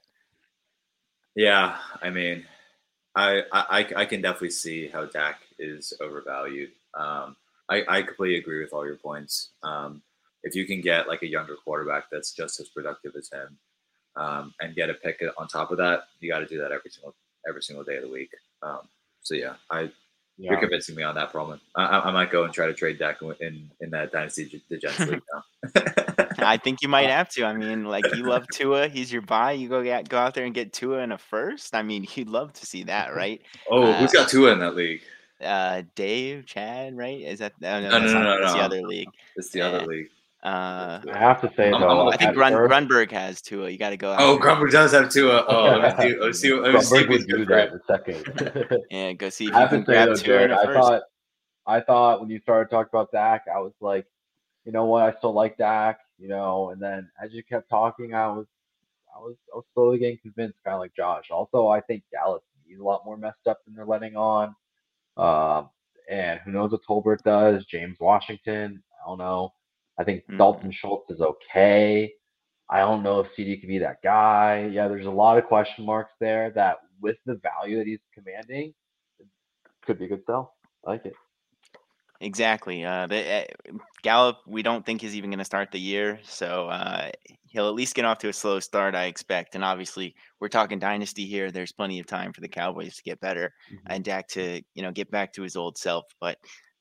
yeah 1.35 1.77
i 2.01 2.09
mean 2.09 2.45
I, 3.15 3.43
I 3.51 3.87
I 3.95 4.05
can 4.05 4.21
definitely 4.21 4.51
see 4.51 4.87
how 4.87 5.05
Dak 5.05 5.41
is 5.57 5.93
overvalued. 5.99 6.71
Um, 6.93 7.35
I, 7.67 7.83
I 7.87 8.01
completely 8.01 8.37
agree 8.37 8.63
with 8.63 8.73
all 8.73 8.85
your 8.85 8.97
points. 8.97 9.49
Um, 9.63 10.01
if 10.43 10.55
you 10.55 10.65
can 10.65 10.81
get 10.81 11.07
like 11.07 11.21
a 11.23 11.27
younger 11.27 11.55
quarterback 11.63 12.05
that's 12.11 12.33
just 12.33 12.59
as 12.59 12.69
productive 12.69 13.13
as 13.17 13.29
him, 13.29 13.57
um, 14.19 14.53
and 14.59 14.75
get 14.75 14.89
a 14.89 14.93
pick 14.93 15.23
on 15.37 15.47
top 15.47 15.71
of 15.71 15.77
that, 15.77 16.03
you 16.19 16.29
got 16.29 16.39
to 16.39 16.45
do 16.45 16.59
that 16.59 16.71
every 16.71 16.91
single 16.91 17.15
every 17.47 17.63
single 17.63 17.83
day 17.83 17.95
of 17.95 18.03
the 18.03 18.09
week. 18.09 18.31
Um, 18.61 18.81
so 19.21 19.33
yeah, 19.33 19.53
I 19.71 19.89
yeah. 20.37 20.51
you're 20.51 20.59
convincing 20.59 20.95
me 20.95 21.03
on 21.03 21.15
that, 21.15 21.31
problem. 21.31 21.59
I, 21.75 21.99
I, 21.99 22.11
might 22.11 22.29
go 22.29 22.43
and 22.43 22.53
try 22.53 22.67
to 22.67 22.73
trade 22.73 22.99
Dak 22.99 23.21
in 23.39 23.69
in 23.79 23.89
that 23.91 24.11
dynasty 24.11 24.61
Degens 24.69 25.09
league 25.09 25.21
now. 25.33 25.83
I 26.39 26.57
think 26.57 26.81
you 26.81 26.89
might 26.89 27.09
have 27.09 27.29
to. 27.29 27.45
I 27.45 27.53
mean, 27.53 27.85
like 27.85 28.05
you 28.15 28.23
love 28.23 28.45
Tua, 28.53 28.87
he's 28.87 29.11
your 29.11 29.21
buy. 29.21 29.53
You 29.53 29.69
go 29.69 29.83
get, 29.83 30.09
go 30.09 30.17
out 30.17 30.33
there 30.33 30.45
and 30.45 30.53
get 30.53 30.73
Tua 30.73 30.99
in 30.99 31.11
a 31.11 31.17
first. 31.17 31.73
I 31.75 31.83
mean, 31.83 32.07
you'd 32.15 32.29
love 32.29 32.53
to 32.53 32.65
see 32.65 32.83
that, 32.83 33.15
right? 33.15 33.41
Oh, 33.69 33.83
uh, 33.83 33.99
who's 33.99 34.11
got 34.11 34.29
Tua 34.29 34.51
in 34.53 34.59
that 34.59 34.75
league? 34.75 35.01
Uh, 35.41 35.83
Dave, 35.95 36.45
Chad, 36.45 36.97
right? 36.97 37.21
Is 37.21 37.39
that 37.39 37.53
no? 37.61 37.79
No, 37.81 37.89
no, 37.89 37.99
no, 37.99 38.23
no, 38.23 38.37
no, 38.39 38.53
the 38.53 38.59
other 38.59 38.81
league. 38.81 39.09
It's 39.37 39.51
the 39.51 39.61
other 39.61 39.85
league. 39.85 40.09
Uh, 40.41 41.01
I 41.13 41.17
have 41.17 41.41
to 41.41 41.51
say 41.57 41.69
though, 41.69 42.09
I 42.09 42.15
think 42.15 42.33
Grun, 42.33 42.53
Grunberg 42.53 43.11
has 43.11 43.41
Tua. 43.41 43.69
You 43.69 43.77
got 43.77 43.89
to 43.89 43.97
go. 43.97 44.15
Oh, 44.17 44.39
Grunberg 44.41 44.71
does 44.71 44.93
have 44.93 45.09
Tua. 45.09 45.43
Oh, 45.49 45.77
let 45.77 45.97
me 45.97 46.03
see. 46.03 46.19
Let's 46.19 46.39
see. 46.39 46.53
Let 46.53 46.73
me 46.73 46.81
see 46.81 47.07
would 47.07 47.27
do 47.27 47.45
that 47.45 47.69
in 47.69 47.75
a 47.75 47.79
second. 47.85 48.83
yeah, 48.89 49.13
go 49.13 49.29
see 49.29 49.47
if 49.47 49.53
I 49.53 49.63
you 49.63 49.69
can 49.69 49.83
grab 49.83 50.09
though, 50.09 50.15
Tua. 50.15 50.55
I 50.55 50.73
thought, 50.73 51.01
I 51.67 51.81
thought 51.81 52.21
when 52.21 52.29
you 52.29 52.39
started 52.39 52.69
talking 52.69 52.89
about 52.93 53.11
Dak, 53.11 53.45
I 53.53 53.59
was 53.59 53.73
like, 53.81 54.05
you 54.63 54.71
know 54.71 54.85
what? 54.85 55.03
I 55.03 55.17
still 55.17 55.33
like 55.33 55.57
Dak, 55.57 55.99
you 56.17 56.29
know. 56.29 56.69
And 56.69 56.81
then 56.81 57.09
as 57.21 57.33
you 57.33 57.43
kept 57.43 57.69
talking, 57.69 58.13
I 58.13 58.27
was, 58.27 58.45
I 59.13 59.19
was, 59.19 59.35
I 59.53 59.57
was 59.57 59.65
slowly 59.73 59.99
getting 59.99 60.19
convinced, 60.19 60.59
kind 60.63 60.75
of 60.75 60.79
like 60.79 60.95
Josh. 60.95 61.31
Also, 61.31 61.67
I 61.67 61.81
think 61.81 62.03
Dallas 62.13 62.43
needs 62.65 62.79
a 62.79 62.83
lot 62.83 63.05
more 63.05 63.17
messed 63.17 63.45
up 63.45 63.59
than 63.65 63.75
they're 63.75 63.85
letting 63.85 64.15
on. 64.15 64.55
Um, 65.17 65.69
and 66.09 66.39
who 66.45 66.51
knows 66.51 66.71
what 66.71 66.81
Tolbert 66.87 67.23
does? 67.23 67.65
James 67.65 67.97
Washington. 67.99 68.81
I 69.03 69.09
don't 69.09 69.17
know. 69.17 69.53
I 69.99 70.03
think 70.03 70.23
mm-hmm. 70.23 70.37
Dalton 70.37 70.71
Schultz 70.71 71.11
is 71.11 71.21
okay. 71.21 72.11
I 72.69 72.79
don't 72.79 73.03
know 73.03 73.19
if 73.19 73.27
CD 73.35 73.57
could 73.57 73.67
be 73.67 73.79
that 73.79 74.01
guy. 74.03 74.69
Yeah, 74.71 74.87
there's 74.87 75.07
a 75.07 75.11
lot 75.11 75.37
of 75.37 75.45
question 75.45 75.85
marks 75.85 76.13
there 76.19 76.51
that 76.51 76.77
with 77.01 77.17
the 77.25 77.39
value 77.43 77.77
that 77.77 77.87
he's 77.87 77.99
commanding, 78.13 78.73
could 79.85 79.99
be 79.99 80.05
a 80.05 80.09
good 80.09 80.23
sell. 80.25 80.53
I 80.85 80.91
like 80.91 81.05
it. 81.05 81.13
Exactly. 82.21 82.83
Uh, 82.83 83.07
the, 83.07 83.43
uh, 83.43 83.43
Gallup, 84.03 84.39
we 84.45 84.61
don't 84.61 84.85
think 84.85 85.03
is 85.03 85.15
even 85.15 85.29
going 85.29 85.39
to 85.39 85.45
start 85.45 85.71
the 85.71 85.79
year, 85.79 86.19
so 86.23 86.67
uh, 86.67 87.09
he'll 87.47 87.69
at 87.69 87.73
least 87.73 87.95
get 87.95 88.05
off 88.05 88.19
to 88.19 88.29
a 88.29 88.33
slow 88.33 88.59
start, 88.59 88.93
I 88.93 89.05
expect. 89.05 89.55
And 89.55 89.63
obviously, 89.63 90.15
we're 90.39 90.49
talking 90.49 90.79
dynasty 90.79 91.25
here. 91.25 91.49
There's 91.49 91.71
plenty 91.71 91.97
of 91.99 92.07
time 92.07 92.33
for 92.33 92.41
the 92.41 92.49
Cowboys 92.49 92.97
to 92.97 93.03
get 93.03 93.21
better 93.21 93.53
mm-hmm. 93.73 93.87
and 93.87 94.03
Dak 94.03 94.27
to, 94.29 94.61
you 94.75 94.83
know, 94.83 94.91
get 94.91 95.09
back 95.09 95.31
to 95.33 95.43
his 95.43 95.55
old 95.55 95.77
self. 95.77 96.05
But 96.19 96.37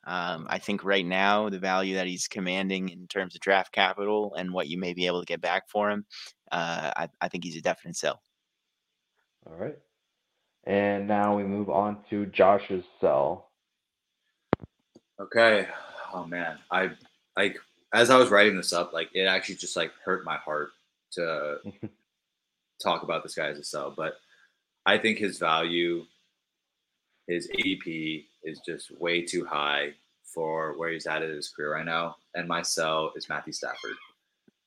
um, 0.08 0.46
I 0.48 0.58
think 0.58 0.84
right 0.84 1.04
now 1.04 1.50
the 1.50 1.58
value 1.58 1.96
that 1.96 2.06
he's 2.06 2.28
commanding 2.28 2.88
in 2.88 3.06
terms 3.08 3.34
of 3.34 3.42
draft 3.42 3.72
capital 3.72 4.34
and 4.34 4.52
what 4.52 4.66
you 4.66 4.78
may 4.78 4.94
be 4.94 5.06
able 5.06 5.20
to 5.20 5.26
get 5.26 5.42
back 5.42 5.68
for 5.68 5.90
him, 5.90 6.06
uh, 6.50 6.90
I, 6.96 7.08
I 7.20 7.28
think 7.28 7.44
he's 7.44 7.56
a 7.56 7.60
definite 7.60 7.94
sell. 7.94 8.22
All 9.46 9.56
right. 9.56 9.76
And 10.64 11.06
now 11.06 11.36
we 11.36 11.44
move 11.44 11.68
on 11.68 11.98
to 12.08 12.24
Josh's 12.26 12.84
sell. 13.02 13.50
Okay. 15.20 15.68
Oh 16.14 16.24
man, 16.24 16.58
I 16.70 16.90
like 17.36 17.58
as 17.92 18.08
I 18.08 18.16
was 18.16 18.30
writing 18.30 18.56
this 18.56 18.72
up, 18.72 18.94
like 18.94 19.10
it 19.12 19.24
actually 19.24 19.56
just 19.56 19.76
like 19.76 19.92
hurt 20.02 20.24
my 20.24 20.36
heart 20.36 20.70
to 21.12 21.58
talk 22.82 23.02
about 23.02 23.22
this 23.22 23.34
guy 23.34 23.48
as 23.48 23.58
a 23.58 23.64
sell, 23.64 23.92
but 23.94 24.14
I 24.86 24.96
think 24.96 25.18
his 25.18 25.38
value, 25.38 26.04
his 27.28 27.48
ADP 27.48 28.24
is 28.42 28.60
just 28.60 28.90
way 28.98 29.22
too 29.22 29.44
high 29.44 29.92
for 30.24 30.76
where 30.76 30.90
he's 30.90 31.06
at 31.06 31.22
in 31.22 31.30
his 31.30 31.48
career 31.48 31.74
right 31.74 31.84
now. 31.84 32.16
And 32.34 32.48
my 32.48 32.62
sell 32.62 33.12
is 33.14 33.28
Matthew 33.28 33.52
Stafford. 33.52 33.94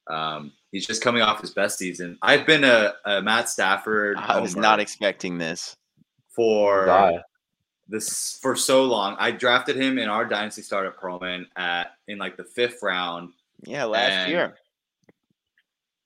Um, 0.07 0.51
he's 0.71 0.87
just 0.87 1.01
coming 1.01 1.21
off 1.21 1.41
his 1.41 1.51
best 1.51 1.77
season. 1.77 2.17
I've 2.21 2.45
been 2.45 2.63
a, 2.63 2.93
a 3.05 3.21
Matt 3.21 3.49
Stafford. 3.49 4.17
I 4.17 4.39
was 4.39 4.55
not 4.55 4.79
expecting 4.79 5.37
this 5.37 5.75
for 6.29 7.21
this 7.87 8.39
for 8.41 8.55
so 8.55 8.85
long. 8.85 9.15
I 9.19 9.31
drafted 9.31 9.75
him 9.75 9.97
in 9.97 10.09
our 10.09 10.25
dynasty 10.25 10.61
startup 10.61 10.99
Pearlman 10.99 11.45
at 11.55 11.93
in 12.07 12.17
like 12.17 12.37
the 12.37 12.43
fifth 12.43 12.81
round. 12.81 13.31
Yeah, 13.63 13.85
last 13.85 14.29
year. 14.29 14.55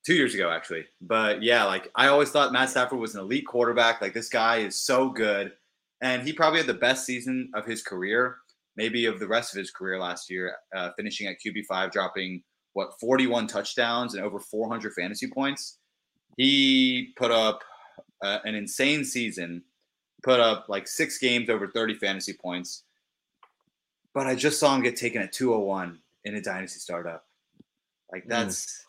Two 0.05 0.13
years 0.13 0.35
ago, 0.35 0.51
actually. 0.51 0.85
But 1.01 1.41
yeah, 1.41 1.63
like 1.63 1.91
I 1.95 2.07
always 2.07 2.29
thought 2.29 2.51
Matt 2.51 2.69
Stafford 2.69 2.99
was 2.99 3.15
an 3.15 3.21
elite 3.21 3.47
quarterback. 3.47 4.01
Like 4.01 4.13
this 4.13 4.29
guy 4.29 4.57
is 4.57 4.75
so 4.75 5.09
good. 5.09 5.53
And 6.01 6.23
he 6.23 6.33
probably 6.33 6.59
had 6.59 6.67
the 6.67 6.73
best 6.73 7.05
season 7.05 7.49
of 7.55 7.65
his 7.65 7.81
career, 7.81 8.37
maybe 8.75 9.05
of 9.05 9.19
the 9.19 9.27
rest 9.27 9.53
of 9.53 9.59
his 9.59 9.71
career 9.71 9.99
last 9.99 10.29
year, 10.29 10.55
uh, 10.75 10.91
finishing 10.97 11.27
at 11.27 11.37
QB5, 11.45 11.91
dropping 11.91 12.43
what 12.73 12.99
41 12.99 13.47
touchdowns 13.47 14.13
and 14.13 14.23
over 14.23 14.39
400 14.39 14.93
fantasy 14.93 15.27
points. 15.27 15.79
He 16.37 17.13
put 17.15 17.31
up 17.31 17.61
uh, 18.21 18.39
an 18.43 18.55
insane 18.55 19.05
season 19.05 19.63
put 20.25 20.39
up 20.39 20.65
like 20.67 20.87
six 20.87 21.19
games 21.19 21.49
over 21.49 21.67
30 21.67 21.95
fantasy 21.95 22.33
points. 22.33 22.83
But 24.13 24.25
I 24.27 24.33
just 24.35 24.59
saw 24.59 24.75
him 24.75 24.81
get 24.81 24.95
taken 24.95 25.21
at 25.21 25.31
201 25.31 25.99
in 26.23 26.35
a 26.35 26.41
dynasty 26.41 26.79
startup. 26.79 27.25
Like 28.11 28.25
mm. 28.25 28.29
that's 28.29 28.65
mm. 28.65 28.79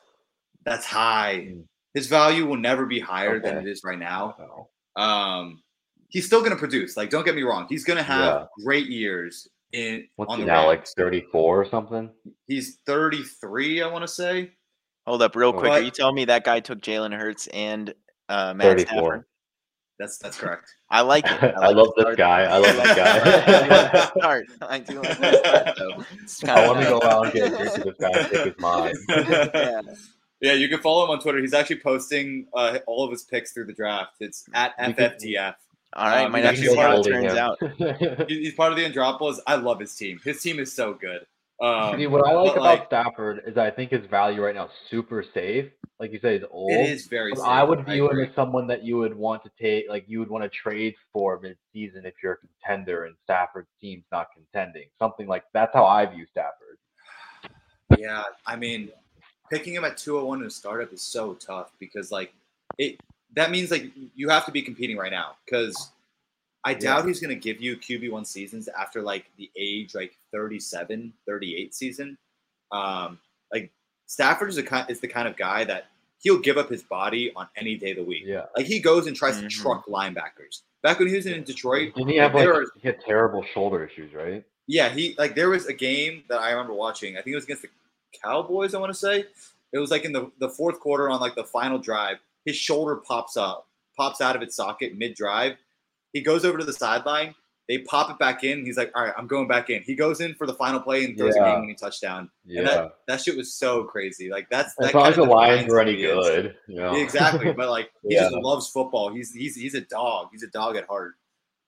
that's 0.64 0.86
high. 0.86 1.48
Mm. 1.50 1.64
His 1.94 2.06
value 2.06 2.46
will 2.46 2.56
never 2.56 2.86
be 2.86 3.00
higher 3.00 3.36
okay. 3.36 3.48
than 3.48 3.58
it 3.58 3.70
is 3.70 3.82
right 3.84 3.98
now. 3.98 4.68
Um, 4.96 5.62
he's 6.08 6.26
still 6.26 6.40
going 6.40 6.52
to 6.52 6.56
produce. 6.56 6.96
Like, 6.96 7.10
don't 7.10 7.24
get 7.24 7.34
me 7.34 7.42
wrong. 7.42 7.66
He's 7.68 7.84
going 7.84 7.98
to 7.98 8.02
have 8.02 8.24
yeah. 8.24 8.64
great 8.64 8.86
years 8.86 9.48
in 9.72 10.06
What's 10.16 10.32
on 10.32 10.40
the 10.40 10.46
now, 10.46 10.66
like 10.66 10.86
34 10.86 11.60
or 11.60 11.64
something. 11.68 12.10
He's 12.46 12.78
33, 12.86 13.82
I 13.82 13.88
want 13.88 14.02
to 14.02 14.08
say. 14.08 14.52
Hold 15.06 15.22
up, 15.22 15.36
real 15.36 15.52
quick. 15.52 15.70
But, 15.70 15.80
Are 15.80 15.84
you 15.84 15.90
telling 15.90 16.14
me 16.14 16.24
that 16.26 16.44
guy 16.44 16.60
took 16.60 16.80
Jalen 16.80 17.16
Hurts 17.16 17.46
and 17.48 17.94
uh, 18.28 18.54
Matt 18.54 18.78
34. 18.78 18.86
Stafford? 18.86 19.24
That's 19.98 20.18
that's 20.18 20.36
correct. 20.36 20.74
I 20.90 21.00
like 21.00 21.24
it. 21.24 21.42
I, 21.42 21.46
like 21.46 21.56
I 21.56 21.70
love 21.70 21.88
this 21.96 22.16
guy. 22.16 22.42
I 22.42 22.58
love 22.58 22.76
this 22.76 22.94
guy. 22.94 24.06
start. 24.18 24.46
I 24.60 24.78
do 24.78 25.00
like 25.00 25.18
this 25.18 26.32
start, 26.32 26.58
I 26.58 26.66
want 26.66 26.80
to 26.80 26.88
go 26.88 27.02
out 27.02 27.24
and 27.24 27.32
get 27.32 27.52
a 27.52 27.84
this 27.84 27.94
guy 27.98 28.10
and 28.10 28.30
take 28.30 28.44
his 28.44 28.58
mind. 28.58 28.96
yeah. 29.08 29.80
yeah, 30.40 30.52
you 30.52 30.68
can 30.68 30.80
follow 30.80 31.04
him 31.04 31.10
on 31.10 31.20
Twitter. 31.20 31.38
He's 31.38 31.54
actually 31.54 31.80
posting 31.80 32.46
uh, 32.54 32.78
all 32.86 33.04
of 33.04 33.10
his 33.10 33.22
picks 33.22 33.52
through 33.52 33.66
the 33.66 33.72
draft. 33.72 34.16
It's 34.20 34.44
at 34.52 34.76
FFTF. 34.78 35.54
All 35.96 36.04
right, 36.04 36.26
um, 36.26 36.32
my 36.32 36.42
next 36.42 36.62
how 36.74 37.00
turns 37.02 37.32
him. 37.32 37.38
out. 37.38 37.58
he's 38.28 38.52
part 38.52 38.70
of 38.70 38.76
the 38.76 38.84
Andropolis. 38.84 39.38
I 39.46 39.54
love 39.54 39.80
his 39.80 39.94
team. 39.94 40.20
His 40.22 40.42
team 40.42 40.58
is 40.58 40.70
so 40.70 40.92
good. 40.92 41.24
Um, 41.58 41.98
See, 41.98 42.06
what 42.06 42.26
I 42.26 42.34
like 42.34 42.52
about 42.52 42.62
like, 42.62 42.86
Stafford 42.88 43.42
is 43.46 43.56
I 43.56 43.70
think 43.70 43.92
his 43.92 44.04
value 44.04 44.44
right 44.44 44.54
now 44.54 44.66
is 44.66 44.72
super 44.90 45.24
safe. 45.32 45.70
Like 45.98 46.12
you 46.12 46.18
said, 46.20 46.34
he's 46.34 46.48
old. 46.50 46.70
It 46.70 46.90
is 46.90 47.06
very. 47.06 47.34
Safe. 47.34 47.42
I 47.42 47.64
would 47.64 47.86
view 47.86 48.10
I 48.10 48.12
him 48.12 48.20
as 48.20 48.34
someone 48.34 48.66
that 48.66 48.84
you 48.84 48.98
would 48.98 49.16
want 49.16 49.42
to 49.44 49.50
take, 49.58 49.88
like 49.88 50.04
you 50.06 50.18
would 50.18 50.28
want 50.28 50.44
to 50.44 50.50
trade 50.50 50.94
for 51.14 51.40
mid-season 51.40 52.04
if 52.04 52.12
you're 52.22 52.34
a 52.34 52.36
contender 52.36 53.04
and 53.06 53.16
Stafford's 53.24 53.70
team's 53.80 54.04
not 54.12 54.26
contending. 54.34 54.88
Something 54.98 55.26
like 55.26 55.44
that's 55.54 55.72
how 55.72 55.86
I 55.86 56.04
view 56.04 56.26
Stafford. 56.30 56.76
Yeah, 57.96 58.24
I 58.44 58.56
mean, 58.56 58.90
picking 59.50 59.72
him 59.72 59.84
at 59.86 59.96
201 59.96 60.42
in 60.42 60.46
a 60.46 60.50
startup 60.50 60.92
is 60.92 61.00
so 61.00 61.32
tough 61.32 61.72
because 61.78 62.12
like 62.12 62.34
it 62.76 63.00
that 63.36 63.50
means 63.50 63.70
like 63.70 63.92
you 64.14 64.28
have 64.28 64.44
to 64.46 64.52
be 64.52 64.62
competing 64.62 64.96
right 64.96 65.12
now 65.12 65.36
because 65.44 65.92
I 66.64 66.74
doubt 66.74 67.02
yeah. 67.02 67.08
he's 67.08 67.20
going 67.20 67.34
to 67.34 67.40
give 67.40 67.62
you 67.62 67.76
QB1 67.76 68.26
seasons 68.26 68.68
after 68.68 69.02
like 69.02 69.26
the 69.36 69.50
age 69.56 69.94
like 69.94 70.16
37, 70.32 71.12
38 71.26 71.74
season. 71.74 72.18
Um, 72.72 73.20
like 73.52 73.70
Stafford 74.06 74.48
is, 74.48 74.58
a 74.58 74.62
kind, 74.62 74.90
is 74.90 74.98
the 75.00 75.06
kind 75.06 75.28
of 75.28 75.36
guy 75.36 75.62
that 75.64 75.86
he'll 76.18 76.40
give 76.40 76.56
up 76.56 76.68
his 76.68 76.82
body 76.82 77.32
on 77.36 77.46
any 77.56 77.76
day 77.76 77.90
of 77.92 77.98
the 77.98 78.04
week. 78.04 78.24
Yeah. 78.26 78.46
Like 78.56 78.66
he 78.66 78.80
goes 78.80 79.06
and 79.06 79.14
tries 79.14 79.36
mm-hmm. 79.36 79.48
to 79.48 79.54
truck 79.54 79.86
linebackers. 79.86 80.62
Back 80.82 80.98
when 80.98 81.08
he 81.08 81.14
was 81.14 81.26
in 81.26 81.42
Detroit, 81.44 81.94
didn't 81.94 82.10
he 82.10 82.16
have 82.16 82.34
like 82.34 82.48
was, 82.48 82.70
he 82.80 82.88
had 82.88 83.00
terrible 83.00 83.44
shoulder 83.52 83.84
issues, 83.84 84.14
right? 84.14 84.44
Yeah, 84.66 84.88
he 84.88 85.14
like 85.18 85.34
there 85.34 85.50
was 85.50 85.66
a 85.66 85.72
game 85.72 86.24
that 86.28 86.40
I 86.40 86.50
remember 86.50 86.74
watching. 86.74 87.14
I 87.16 87.22
think 87.22 87.32
it 87.32 87.36
was 87.36 87.44
against 87.44 87.62
the 87.62 87.68
Cowboys. 88.22 88.74
I 88.74 88.78
want 88.78 88.92
to 88.92 88.98
say 88.98 89.24
it 89.72 89.78
was 89.78 89.90
like 89.90 90.04
in 90.04 90.12
the 90.12 90.30
the 90.38 90.48
fourth 90.48 90.78
quarter 90.78 91.10
on 91.10 91.20
like 91.20 91.34
the 91.34 91.44
final 91.44 91.78
drive. 91.78 92.18
His 92.46 92.56
shoulder 92.56 92.96
pops 92.96 93.36
up, 93.36 93.68
pops 93.96 94.22
out 94.22 94.36
of 94.36 94.40
its 94.40 94.56
socket 94.56 94.96
mid 94.96 95.14
drive, 95.14 95.56
he 96.16 96.22
goes 96.22 96.46
over 96.46 96.56
to 96.56 96.64
the 96.64 96.72
sideline. 96.72 97.34
They 97.68 97.78
pop 97.78 98.10
it 98.10 98.18
back 98.18 98.42
in. 98.42 98.64
He's 98.64 98.78
like, 98.78 98.90
all 98.94 99.04
right, 99.04 99.12
I'm 99.18 99.26
going 99.26 99.48
back 99.48 99.68
in. 99.68 99.82
He 99.82 99.94
goes 99.94 100.22
in 100.22 100.34
for 100.34 100.46
the 100.46 100.54
final 100.54 100.80
play 100.80 101.04
and 101.04 101.18
throws 101.18 101.34
yeah. 101.36 101.42
a 101.42 101.52
game-winning 101.52 101.76
touchdown. 101.76 102.30
Yeah. 102.46 102.60
And 102.60 102.68
that, 102.68 102.92
that 103.08 103.20
shit 103.20 103.36
was 103.36 103.52
so 103.52 103.84
crazy. 103.84 104.30
Like 104.30 104.48
that's 104.48 104.74
that 104.76 104.94
as 104.94 105.16
the 105.16 105.24
Lions 105.24 105.68
were 105.68 105.78
any 105.78 105.96
good. 105.96 106.56
Yeah. 106.68 106.96
Exactly. 106.96 107.52
But 107.52 107.68
like 107.68 107.90
he 108.02 108.14
yeah. 108.14 108.30
just 108.30 108.36
loves 108.36 108.70
football. 108.70 109.12
He's 109.12 109.34
he's 109.34 109.56
he's 109.56 109.74
a 109.74 109.82
dog. 109.82 110.28
He's 110.32 110.42
a 110.42 110.46
dog 110.46 110.76
at 110.76 110.86
heart. 110.86 111.16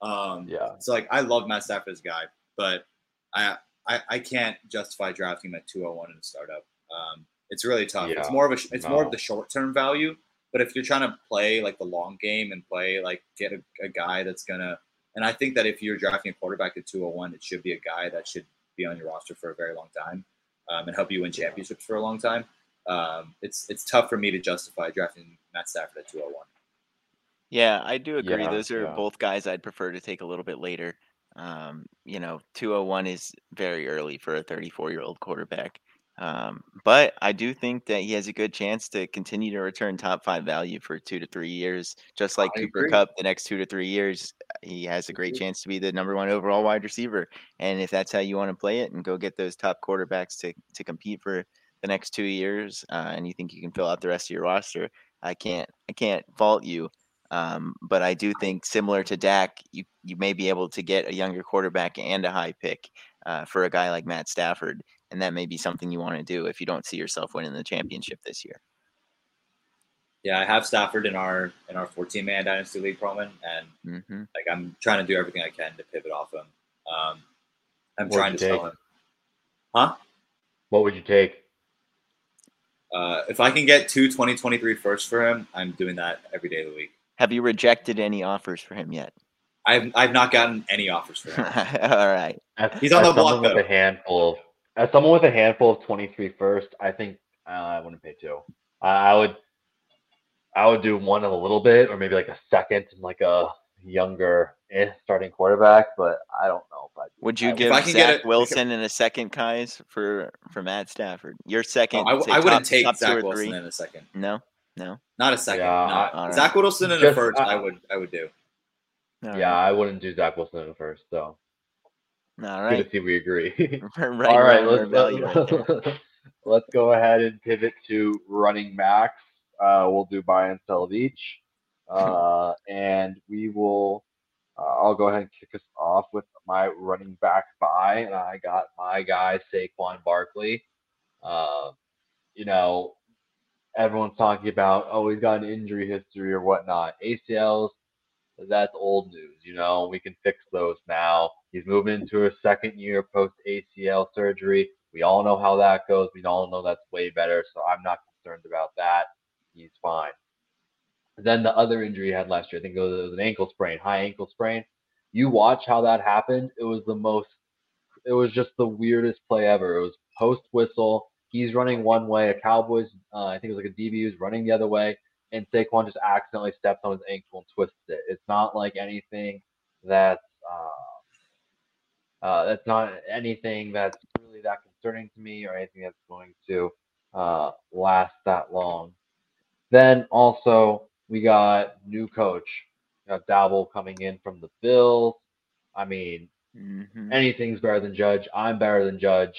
Um, 0.01 0.47
yeah. 0.49 0.77
So 0.79 0.93
like 0.93 1.09
I 1.11 1.21
love 1.21 1.47
Matt 1.47 1.65
Stafford 1.65 1.93
as 1.93 2.01
a 2.01 2.05
guy, 2.05 2.23
but 2.57 2.87
I, 3.35 3.57
I 3.87 4.01
I 4.09 4.19
can't 4.21 4.57
justify 4.69 5.13
drafting 5.13 5.51
him 5.51 5.57
at 5.57 5.67
201 5.67 6.11
in 6.11 6.17
a 6.17 6.23
startup. 6.23 6.65
Um, 6.91 7.27
it's 7.51 7.67
really 7.67 7.85
tough. 7.85 8.09
Yeah. 8.09 8.21
It's 8.21 8.31
more 8.31 8.47
of 8.47 8.53
a 8.53 8.75
it's 8.75 8.85
no. 8.85 8.93
more 8.93 9.05
of 9.05 9.11
the 9.11 9.19
short 9.19 9.51
term 9.51 9.75
value. 9.75 10.15
But 10.53 10.63
if 10.63 10.75
you're 10.75 10.85
trying 10.85 11.03
to 11.03 11.15
play 11.29 11.61
like 11.61 11.79
the 11.79 11.85
long 11.85 12.17
game 12.21 12.53
and 12.53 12.67
play 12.67 13.03
like 13.03 13.23
get 13.37 13.53
a, 13.53 13.63
a 13.85 13.89
guy 13.89 14.23
that's 14.23 14.45
gonna, 14.45 14.79
and 15.15 15.25
I 15.25 15.33
think 15.33 15.55
that 15.57 15.67
if 15.67 15.83
you're 15.83 15.97
drafting 15.97 16.31
a 16.31 16.35
quarterback 16.35 16.77
at 16.77 16.87
201, 16.87 17.35
it 17.35 17.43
should 17.43 17.63
be 17.63 17.73
a 17.73 17.81
guy 17.81 18.09
that 18.09 18.27
should 18.27 18.47
be 18.77 18.87
on 18.87 18.97
your 18.97 19.09
roster 19.09 19.35
for 19.35 19.51
a 19.51 19.55
very 19.55 19.75
long 19.75 19.89
time 19.97 20.25
um, 20.71 20.87
and 20.87 20.97
help 20.97 21.11
you 21.11 21.23
win 21.23 21.33
championships 21.33 21.85
for 21.85 21.97
a 21.97 22.01
long 22.01 22.19
time. 22.19 22.45
Um, 22.87 23.35
it's 23.43 23.67
it's 23.69 23.85
tough 23.85 24.09
for 24.09 24.17
me 24.17 24.31
to 24.31 24.39
justify 24.39 24.91
drafting 24.91 25.37
Matt 25.53 25.69
Stafford 25.69 26.05
at 26.05 26.09
201. 26.09 26.35
Yeah, 27.51 27.81
I 27.85 27.99
do 27.99 28.19
agree. 28.19 28.43
Yeah, 28.43 28.51
Those 28.51 28.71
are 28.71 28.85
yeah. 28.85 28.95
both 28.95 29.19
guys 29.19 29.47
I'd 29.47 29.63
prefer 29.63 29.93
to 29.93 30.01
take 30.01 30.21
a 30.21 30.27
little 30.27 30.45
bit 30.45 30.59
later. 30.59 30.95
Um, 31.37 31.87
you 32.05 32.21
know, 32.21 32.41
201 32.55 33.07
is 33.07 33.33
very 33.55 33.89
early 33.89 34.19
for 34.19 34.37
a 34.37 34.43
34 34.43 34.91
year 34.91 35.01
old 35.01 35.21
quarterback. 35.21 35.81
Um, 36.19 36.63
but 36.85 37.15
I 37.23 37.33
do 37.33 37.55
think 37.55 37.87
that 37.87 38.03
he 38.03 38.13
has 38.15 38.27
a 38.27 38.33
good 38.33 38.53
chance 38.53 38.89
to 38.91 39.07
continue 39.07 39.53
to 39.53 39.61
return 39.61 39.97
top 39.97 40.25
five 40.25 40.45
value 40.45 40.81
for 40.81 40.99
two 40.99 41.21
to 41.21 41.27
three 41.27 41.51
years, 41.51 41.95
just 42.17 42.39
like 42.39 42.51
I 42.57 42.61
Cooper 42.61 42.79
agree. 42.81 42.91
Kupp. 42.91 43.11
The 43.17 43.23
next 43.23 43.45
two 43.45 43.57
to 43.59 43.65
three 43.65 43.87
years, 43.87 44.35
he 44.63 44.85
has 44.85 45.09
a 45.09 45.13
great 45.13 45.37
chance 45.37 45.63
to 45.63 45.69
be 45.69 45.79
the 45.79 45.93
number 45.93 46.17
one 46.17 46.29
overall 46.29 46.65
wide 46.65 46.83
receiver. 46.83 47.29
And 47.61 47.81
if 47.81 47.91
that's 47.91 48.11
how 48.11 48.19
you 48.19 48.37
want 48.37 48.51
to 48.51 48.57
play 48.57 48.81
it, 48.81 48.93
and 48.93 49.05
go 49.05 49.17
get 49.17 49.37
those 49.37 49.55
top 49.55 49.79
quarterbacks 49.83 50.39
to 50.41 50.53
to 50.75 50.85
compete 50.85 51.23
for 51.23 51.45
the 51.83 51.89
next 51.89 52.11
two 52.11 52.25
years, 52.25 52.85
uh, 52.91 53.13
and 53.15 53.27
you 53.27 53.33
think 53.33 53.53
you 53.53 53.63
can 53.63 53.71
fill 53.71 53.87
out 53.87 54.01
the 54.01 54.09
rest 54.09 54.29
of 54.29 54.35
your 54.35 54.43
roster, 54.43 54.89
I 55.23 55.35
can't 55.35 55.69
I 55.89 55.93
can't 55.93 56.25
fault 56.37 56.65
you. 56.65 56.89
Um, 57.31 57.75
but 57.83 58.03
I 58.03 58.15
do 58.15 58.33
think 58.41 58.65
similar 58.65 59.05
to 59.05 59.17
Dak, 59.17 59.59
you 59.71 59.85
you 60.03 60.17
may 60.17 60.33
be 60.33 60.49
able 60.49 60.69
to 60.71 60.83
get 60.83 61.07
a 61.07 61.15
younger 61.15 61.45
quarterback 61.45 61.99
and 61.99 62.25
a 62.25 62.31
high 62.33 62.55
pick 62.61 62.89
uh, 63.27 63.45
for 63.45 63.65
a 63.65 63.71
guy 63.71 63.91
like 63.91 64.07
Matt 64.07 64.29
Stafford 64.29 64.83
and 65.11 65.23
that 65.23 65.33
may 65.33 65.47
be 65.47 65.57
something 65.57 65.91
you 65.91 66.01
want 66.01 66.17
to 66.17 66.23
do 66.23 66.47
if 66.47 66.61
you 66.61 66.67
don't 66.67 66.87
see 66.87 66.97
yourself 66.97 67.35
winning 67.35 67.53
the 67.53 67.65
championship 67.65 68.21
this 68.25 68.45
year. 68.45 68.61
Yeah, 70.25 70.41
I 70.41 70.45
have 70.45 70.67
Stafford 70.67 71.07
in 71.07 71.15
our 71.15 71.53
in 71.69 71.77
our 71.77 71.87
14 71.87 72.25
man 72.25 72.45
dynasty 72.45 72.81
league, 72.81 73.01
Pearlman, 73.01 73.31
and 73.43 73.67
mm-hmm. 73.87 74.21
like 74.21 74.45
I'm 74.51 74.77
trying 74.83 74.99
to 74.99 75.07
do 75.07 75.19
everything 75.19 75.43
I 75.43 75.51
can 75.51 75.77
to 75.77 75.85
pivot 75.85 76.11
off 76.11 76.33
him. 76.35 76.41
Um, 76.93 77.23
I'm 77.99 78.11
trying 78.11 78.33
to 78.33 78.39
sell 78.39 78.67
him. 78.67 78.73
Huh? 79.75 79.95
What 80.71 80.83
would 80.83 80.95
you 80.95 81.03
take? 81.03 81.45
Uh, 82.95 83.23
if 83.29 83.39
I 83.39 83.51
can 83.51 83.67
get 83.67 83.89
two 83.89 84.09
2023 84.09 84.75
firsts 84.75 85.09
for 85.09 85.29
him, 85.29 85.47
I'm 85.55 85.73
doing 85.73 85.97
that 85.97 86.21
every 86.35 86.49
day 86.49 86.63
of 86.63 86.71
the 86.71 86.77
week. 86.77 86.91
Have 87.17 87.33
you 87.33 87.43
rejected 87.43 88.01
any 88.01 88.23
offers 88.23 88.61
for 88.61 88.75
him 88.75 88.93
yet? 88.93 89.13
I've 89.67 89.93
I've 89.95 90.13
not 90.13 90.31
gotten 90.31 90.65
any 90.69 90.89
offers 90.89 91.19
for 91.19 91.31
him. 91.31 91.45
All 91.93 92.09
right. 92.09 92.41
He's 92.81 92.93
on 92.93 93.03
as 93.03 93.09
the 93.09 93.15
block, 93.15 93.43
with 93.43 93.53
though. 93.53 93.59
a 93.59 93.63
handful 93.63 94.33
of, 94.33 94.39
as 94.79 94.91
someone 94.93 95.13
with 95.13 95.25
a 95.25 95.31
handful 95.31 95.73
of 95.73 95.83
23 95.85 96.31
first, 96.39 96.69
I 96.81 96.93
think 96.93 97.19
uh, 97.47 97.51
I 97.51 97.81
wouldn't 97.81 98.03
pay 98.03 98.15
two. 98.21 98.39
I, 98.81 98.89
I 99.11 99.15
would, 99.17 99.37
I 100.55 100.67
would 100.67 100.83
do 100.83 100.97
one 100.97 101.25
a 101.25 101.37
little 101.37 101.61
bit, 101.61 101.91
or 101.91 101.97
maybe 101.97 102.15
like 102.15 102.29
a 102.29 102.39
second, 102.49 102.87
and 102.93 103.01
like 103.01 103.21
a 103.21 103.49
younger 103.85 104.55
eh, 104.71 104.91
starting 105.03 105.31
quarterback. 105.31 105.89
But 105.97 106.19
I 106.41 106.47
don't 106.47 106.63
know 106.71 106.91
if 106.93 106.99
I 106.99 107.07
Would 107.21 107.41
you 107.41 107.51
I- 107.51 107.53
give 107.53 107.73
I 107.73 107.81
can 107.81 107.93
get 107.93 108.07
Zach 108.07 108.21
it- 108.21 108.27
Wilson 108.27 108.71
in 108.71 108.81
a 108.81 108.89
second, 108.89 109.31
Keyes, 109.33 109.83
for 109.89 110.33
for 110.53 110.63
Matt 110.63 110.89
Stafford? 110.91 111.37
Your 111.45 111.63
second. 111.65 112.07
Oh, 112.09 112.19
I, 112.19 112.21
say 112.21 112.33
I 112.33 112.39
wouldn't 112.39 112.65
top- 112.65 112.71
take 112.71 112.85
top 112.85 112.95
two 112.95 112.99
Zach 113.07 113.23
Wilson 113.23 113.47
three? 113.49 113.57
in 113.57 113.65
a 113.65 113.73
second. 113.73 114.07
No, 114.15 114.41
no. 114.77 114.99
Not 115.19 115.33
a 115.33 115.39
second. 115.39 115.65
Yeah, 115.65 115.71
no. 115.89 115.95
I- 115.95 116.11
All 116.13 116.27
right. 116.27 116.35
Zach 116.35 116.55
Wilson 116.55 116.93
in 116.93 117.05
a 117.05 117.13
first, 117.13 117.41
I- 117.41 117.53
I 117.53 117.57
would 117.57 117.81
I 117.91 117.97
would 117.97 118.13
do. 118.13 118.29
All 119.25 119.37
yeah, 119.37 119.51
right. 119.51 119.69
I 119.69 119.73
wouldn't 119.73 120.01
do 120.01 120.15
Zach 120.15 120.37
Wilson 120.37 120.61
in 120.61 120.69
the 120.69 120.75
first. 120.75 121.03
So 121.11 121.37
All 122.43 122.71
good 122.71 122.85
to 122.85 122.91
see 122.91 123.01
we 123.01 123.17
agree. 123.17 123.53
right. 123.99 124.31
All 124.31 124.43
right, 124.43 124.65
let's 124.65 124.91
right 124.93 125.99
let's 126.45 126.67
go 126.73 126.93
ahead 126.93 127.21
and 127.21 127.41
pivot 127.43 127.75
to 127.89 128.21
running 128.29 128.77
backs. 128.77 129.23
Uh, 129.61 129.89
we'll 129.91 130.09
do 130.11 130.23
buy 130.23 130.51
and 130.51 130.61
sell 130.67 130.85
of 130.85 130.93
each, 130.93 131.21
uh, 131.91 132.53
and 132.69 133.17
we 133.29 133.49
will. 133.49 134.05
Uh, 134.57 134.83
I'll 134.83 134.95
go 134.95 135.09
ahead 135.09 135.23
and 135.23 135.31
kick 135.39 135.51
us 135.55 135.67
off 135.77 136.07
with 136.13 136.25
my 136.47 136.69
running 136.69 137.17
back 137.21 137.45
buy, 137.61 138.01
and 138.01 138.15
I 138.15 138.39
got 138.43 138.65
my 138.77 139.03
guy 139.03 139.41
Saquon 139.53 140.03
Barkley. 140.05 140.63
Uh, 141.23 141.73
you 142.35 142.45
know, 142.45 142.95
everyone's 143.77 144.17
talking 144.17 144.49
about 144.49 144.87
oh 144.91 145.09
he's 145.09 145.21
got 145.21 145.43
an 145.43 145.51
injury 145.51 145.89
history 145.89 146.33
or 146.33 146.41
whatnot. 146.41 146.95
ACLs, 147.05 147.71
that's 148.49 148.73
old 148.75 149.13
news. 149.13 149.39
You 149.43 149.55
know, 149.55 149.89
we 149.89 149.99
can 149.99 150.15
fix 150.23 150.39
those 150.53 150.77
now. 150.89 151.31
He's 151.53 151.67
moving 151.67 151.95
into 151.95 152.27
a 152.27 152.31
second 152.43 152.79
year 152.79 153.03
post 153.03 153.35
ACL 153.47 154.07
surgery. 154.15 154.71
We 154.93 155.03
all 155.03 155.23
know 155.23 155.39
how 155.39 155.57
that 155.57 155.83
goes. 155.89 156.09
We 156.15 156.25
all 156.25 156.51
know 156.51 156.63
that's 156.63 156.81
way 156.93 157.11
better. 157.11 157.45
So 157.55 157.63
I'm 157.65 157.83
not 157.83 157.99
concerned 158.23 158.43
about 158.47 158.71
that. 158.77 159.05
He's 159.55 159.71
fine. 159.83 160.13
Then 161.17 161.43
the 161.43 161.57
other 161.57 161.83
injury 161.83 162.07
he 162.07 162.13
had 162.13 162.29
last 162.29 162.53
year, 162.53 162.61
I 162.61 162.63
think 162.63 162.77
it 162.77 162.81
was, 162.81 163.13
an 163.13 163.21
ankle 163.21 163.49
sprain, 163.51 163.79
high 163.79 163.99
ankle 163.99 164.29
sprain. 164.31 164.65
You 165.13 165.29
watch 165.31 165.65
how 165.67 165.81
that 165.83 166.01
happened. 166.01 166.51
It 166.59 166.65
was 166.65 166.83
the 166.87 166.95
most, 166.95 167.29
it 168.05 168.13
was 168.13 168.31
just 168.33 168.51
the 168.57 168.67
weirdest 168.67 169.21
play 169.29 169.47
ever. 169.47 169.77
It 169.79 169.83
was 169.83 169.97
post 170.17 170.43
whistle. 170.53 171.11
He's 171.29 171.55
running 171.55 171.83
one 171.83 172.07
way. 172.07 172.31
A 172.31 172.41
Cowboys, 172.41 172.89
uh, 173.13 173.27
I 173.27 173.39
think 173.39 173.51
it 173.51 173.57
was 173.57 173.65
like 173.65 173.73
a 173.77 173.81
DB, 173.81 174.05
was 174.05 174.21
running 174.21 174.45
the 174.45 174.53
other 174.53 174.69
way 174.69 174.97
and 175.33 175.47
Saquon 175.53 175.87
just 175.87 175.99
accidentally 176.05 176.53
steps 176.59 176.81
on 176.85 176.93
his 176.93 177.01
ankle 177.09 177.41
and 177.41 177.47
twists 177.55 177.77
it. 177.89 178.01
It's 178.09 178.23
not 178.29 178.57
like 178.57 178.77
anything 178.77 179.43
that's 179.85 180.21
uh, 180.51 180.98
uh, 182.23 182.45
that's 182.45 182.67
not 182.67 182.93
anything 183.11 183.73
that's 183.73 183.99
really 184.27 184.41
that 184.43 184.59
concerning 184.63 185.11
to 185.15 185.21
me 185.21 185.47
or 185.47 185.55
anything 185.55 185.83
that's 185.83 185.95
going 186.09 186.35
to 186.49 186.71
uh, 187.15 187.53
last 187.73 188.13
that 188.25 188.53
long. 188.53 188.93
Then 189.71 190.07
also 190.11 190.85
we 191.09 191.21
got 191.23 191.77
new 191.87 192.07
coach, 192.09 192.49
we 193.07 193.11
got 193.11 193.27
Daboll 193.27 193.71
coming 193.73 194.01
in 194.01 194.19
from 194.23 194.41
the 194.41 194.51
Bills. 194.63 195.15
I 195.77 195.85
mean, 195.85 196.29
Mhm. 196.57 197.13
anything's 197.13 197.61
better 197.61 197.79
than 197.81 197.95
Judge. 197.95 198.27
I'm 198.35 198.59
better 198.59 198.85
than 198.85 198.99
Judge. 198.99 199.35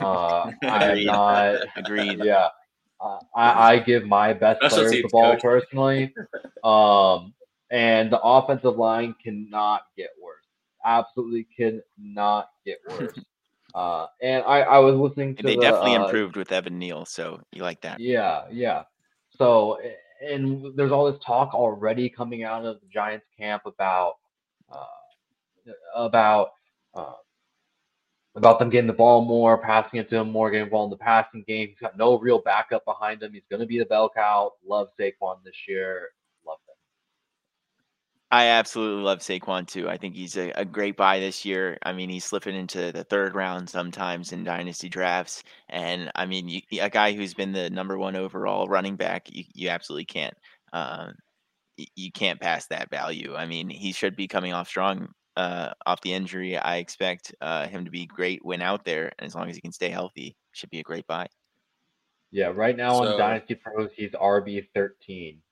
Uh, 0.00 0.50
I'm 0.62 1.04
not. 1.04 1.56
Agreed. 1.76 2.20
Yeah. 2.24 2.48
Uh, 3.00 3.18
I, 3.34 3.72
I 3.74 3.78
give 3.80 4.04
my 4.06 4.32
best 4.32 4.60
Special 4.60 4.78
players 4.78 4.92
the 5.02 5.08
ball 5.10 5.32
coach. 5.32 5.42
personally. 5.42 6.14
Um, 6.62 7.34
and 7.70 8.12
the 8.12 8.20
offensive 8.22 8.76
line 8.76 9.14
cannot 9.22 9.82
get. 9.96 10.10
Absolutely 10.84 11.46
cannot 11.56 12.50
get 12.64 12.78
worse. 12.88 13.18
uh, 13.74 14.06
and 14.20 14.44
I, 14.44 14.60
I 14.60 14.78
was 14.78 14.94
listening 14.96 15.36
to 15.36 15.42
They 15.42 15.56
the, 15.56 15.62
definitely 15.62 15.96
uh, 15.96 16.04
improved 16.04 16.36
with 16.36 16.52
Evan 16.52 16.78
Neal, 16.78 17.04
so 17.04 17.40
you 17.52 17.62
like 17.62 17.80
that. 17.82 18.00
yeah, 18.00 18.44
yeah. 18.50 18.84
So, 19.38 19.78
and 20.24 20.76
there's 20.76 20.92
all 20.92 21.10
this 21.10 21.20
talk 21.24 21.54
already 21.54 22.08
coming 22.08 22.44
out 22.44 22.64
of 22.64 22.80
the 22.80 22.86
Giants 22.92 23.26
camp 23.38 23.62
about 23.66 24.14
uh, 24.70 25.72
about 25.94 26.52
uh, 26.94 27.14
about 28.34 28.58
them 28.58 28.70
getting 28.70 28.86
the 28.86 28.92
ball 28.92 29.24
more, 29.24 29.58
passing 29.58 30.00
it 30.00 30.08
to 30.10 30.16
him 30.16 30.30
more, 30.30 30.50
getting 30.50 30.66
involved 30.66 30.92
in 30.92 30.98
the 30.98 31.04
passing 31.04 31.44
game. 31.46 31.68
He's 31.68 31.78
got 31.78 31.98
no 31.98 32.18
real 32.18 32.40
backup 32.40 32.84
behind 32.84 33.22
him. 33.22 33.32
He's 33.32 33.42
going 33.50 33.60
to 33.60 33.66
be 33.66 33.78
the 33.78 33.84
bell 33.84 34.10
cow. 34.14 34.52
Love 34.66 34.88
Saquon 34.98 35.42
this 35.44 35.56
year. 35.68 36.10
I 38.32 38.46
absolutely 38.46 39.02
love 39.04 39.18
Saquon 39.18 39.66
too. 39.66 39.90
I 39.90 39.98
think 39.98 40.14
he's 40.14 40.38
a, 40.38 40.52
a, 40.52 40.64
great 40.64 40.96
buy 40.96 41.20
this 41.20 41.44
year. 41.44 41.76
I 41.82 41.92
mean, 41.92 42.08
he's 42.08 42.24
slipping 42.24 42.56
into 42.56 42.90
the 42.90 43.04
third 43.04 43.34
round 43.34 43.68
sometimes 43.68 44.32
in 44.32 44.42
dynasty 44.42 44.88
drafts, 44.88 45.44
and 45.68 46.10
I 46.14 46.24
mean, 46.24 46.48
you, 46.48 46.62
a 46.80 46.88
guy 46.88 47.12
who's 47.12 47.34
been 47.34 47.52
the 47.52 47.68
number 47.68 47.98
one 47.98 48.16
overall 48.16 48.68
running 48.68 48.96
back, 48.96 49.28
you, 49.30 49.44
you 49.52 49.68
absolutely 49.68 50.06
can't—you 50.06 50.72
uh, 50.72 51.12
can't 52.14 52.40
pass 52.40 52.66
that 52.68 52.88
value. 52.88 53.34
I 53.36 53.44
mean, 53.44 53.68
he 53.68 53.92
should 53.92 54.16
be 54.16 54.28
coming 54.28 54.54
off 54.54 54.66
strong 54.66 55.08
uh, 55.36 55.74
off 55.84 56.00
the 56.00 56.14
injury. 56.14 56.56
I 56.56 56.76
expect 56.76 57.34
uh, 57.42 57.68
him 57.68 57.84
to 57.84 57.90
be 57.90 58.06
great 58.06 58.42
when 58.42 58.62
out 58.62 58.86
there, 58.86 59.12
and 59.18 59.26
as 59.26 59.34
long 59.34 59.50
as 59.50 59.56
he 59.56 59.60
can 59.60 59.72
stay 59.72 59.90
healthy, 59.90 60.36
should 60.52 60.70
be 60.70 60.80
a 60.80 60.84
great 60.84 61.06
buy. 61.06 61.26
Yeah, 62.30 62.50
right 62.54 62.78
now 62.78 62.94
so, 62.94 63.12
on 63.12 63.18
Dynasty 63.18 63.56
Pros, 63.56 63.90
he's 63.94 64.12
RB 64.12 64.66
thirteen. 64.74 65.42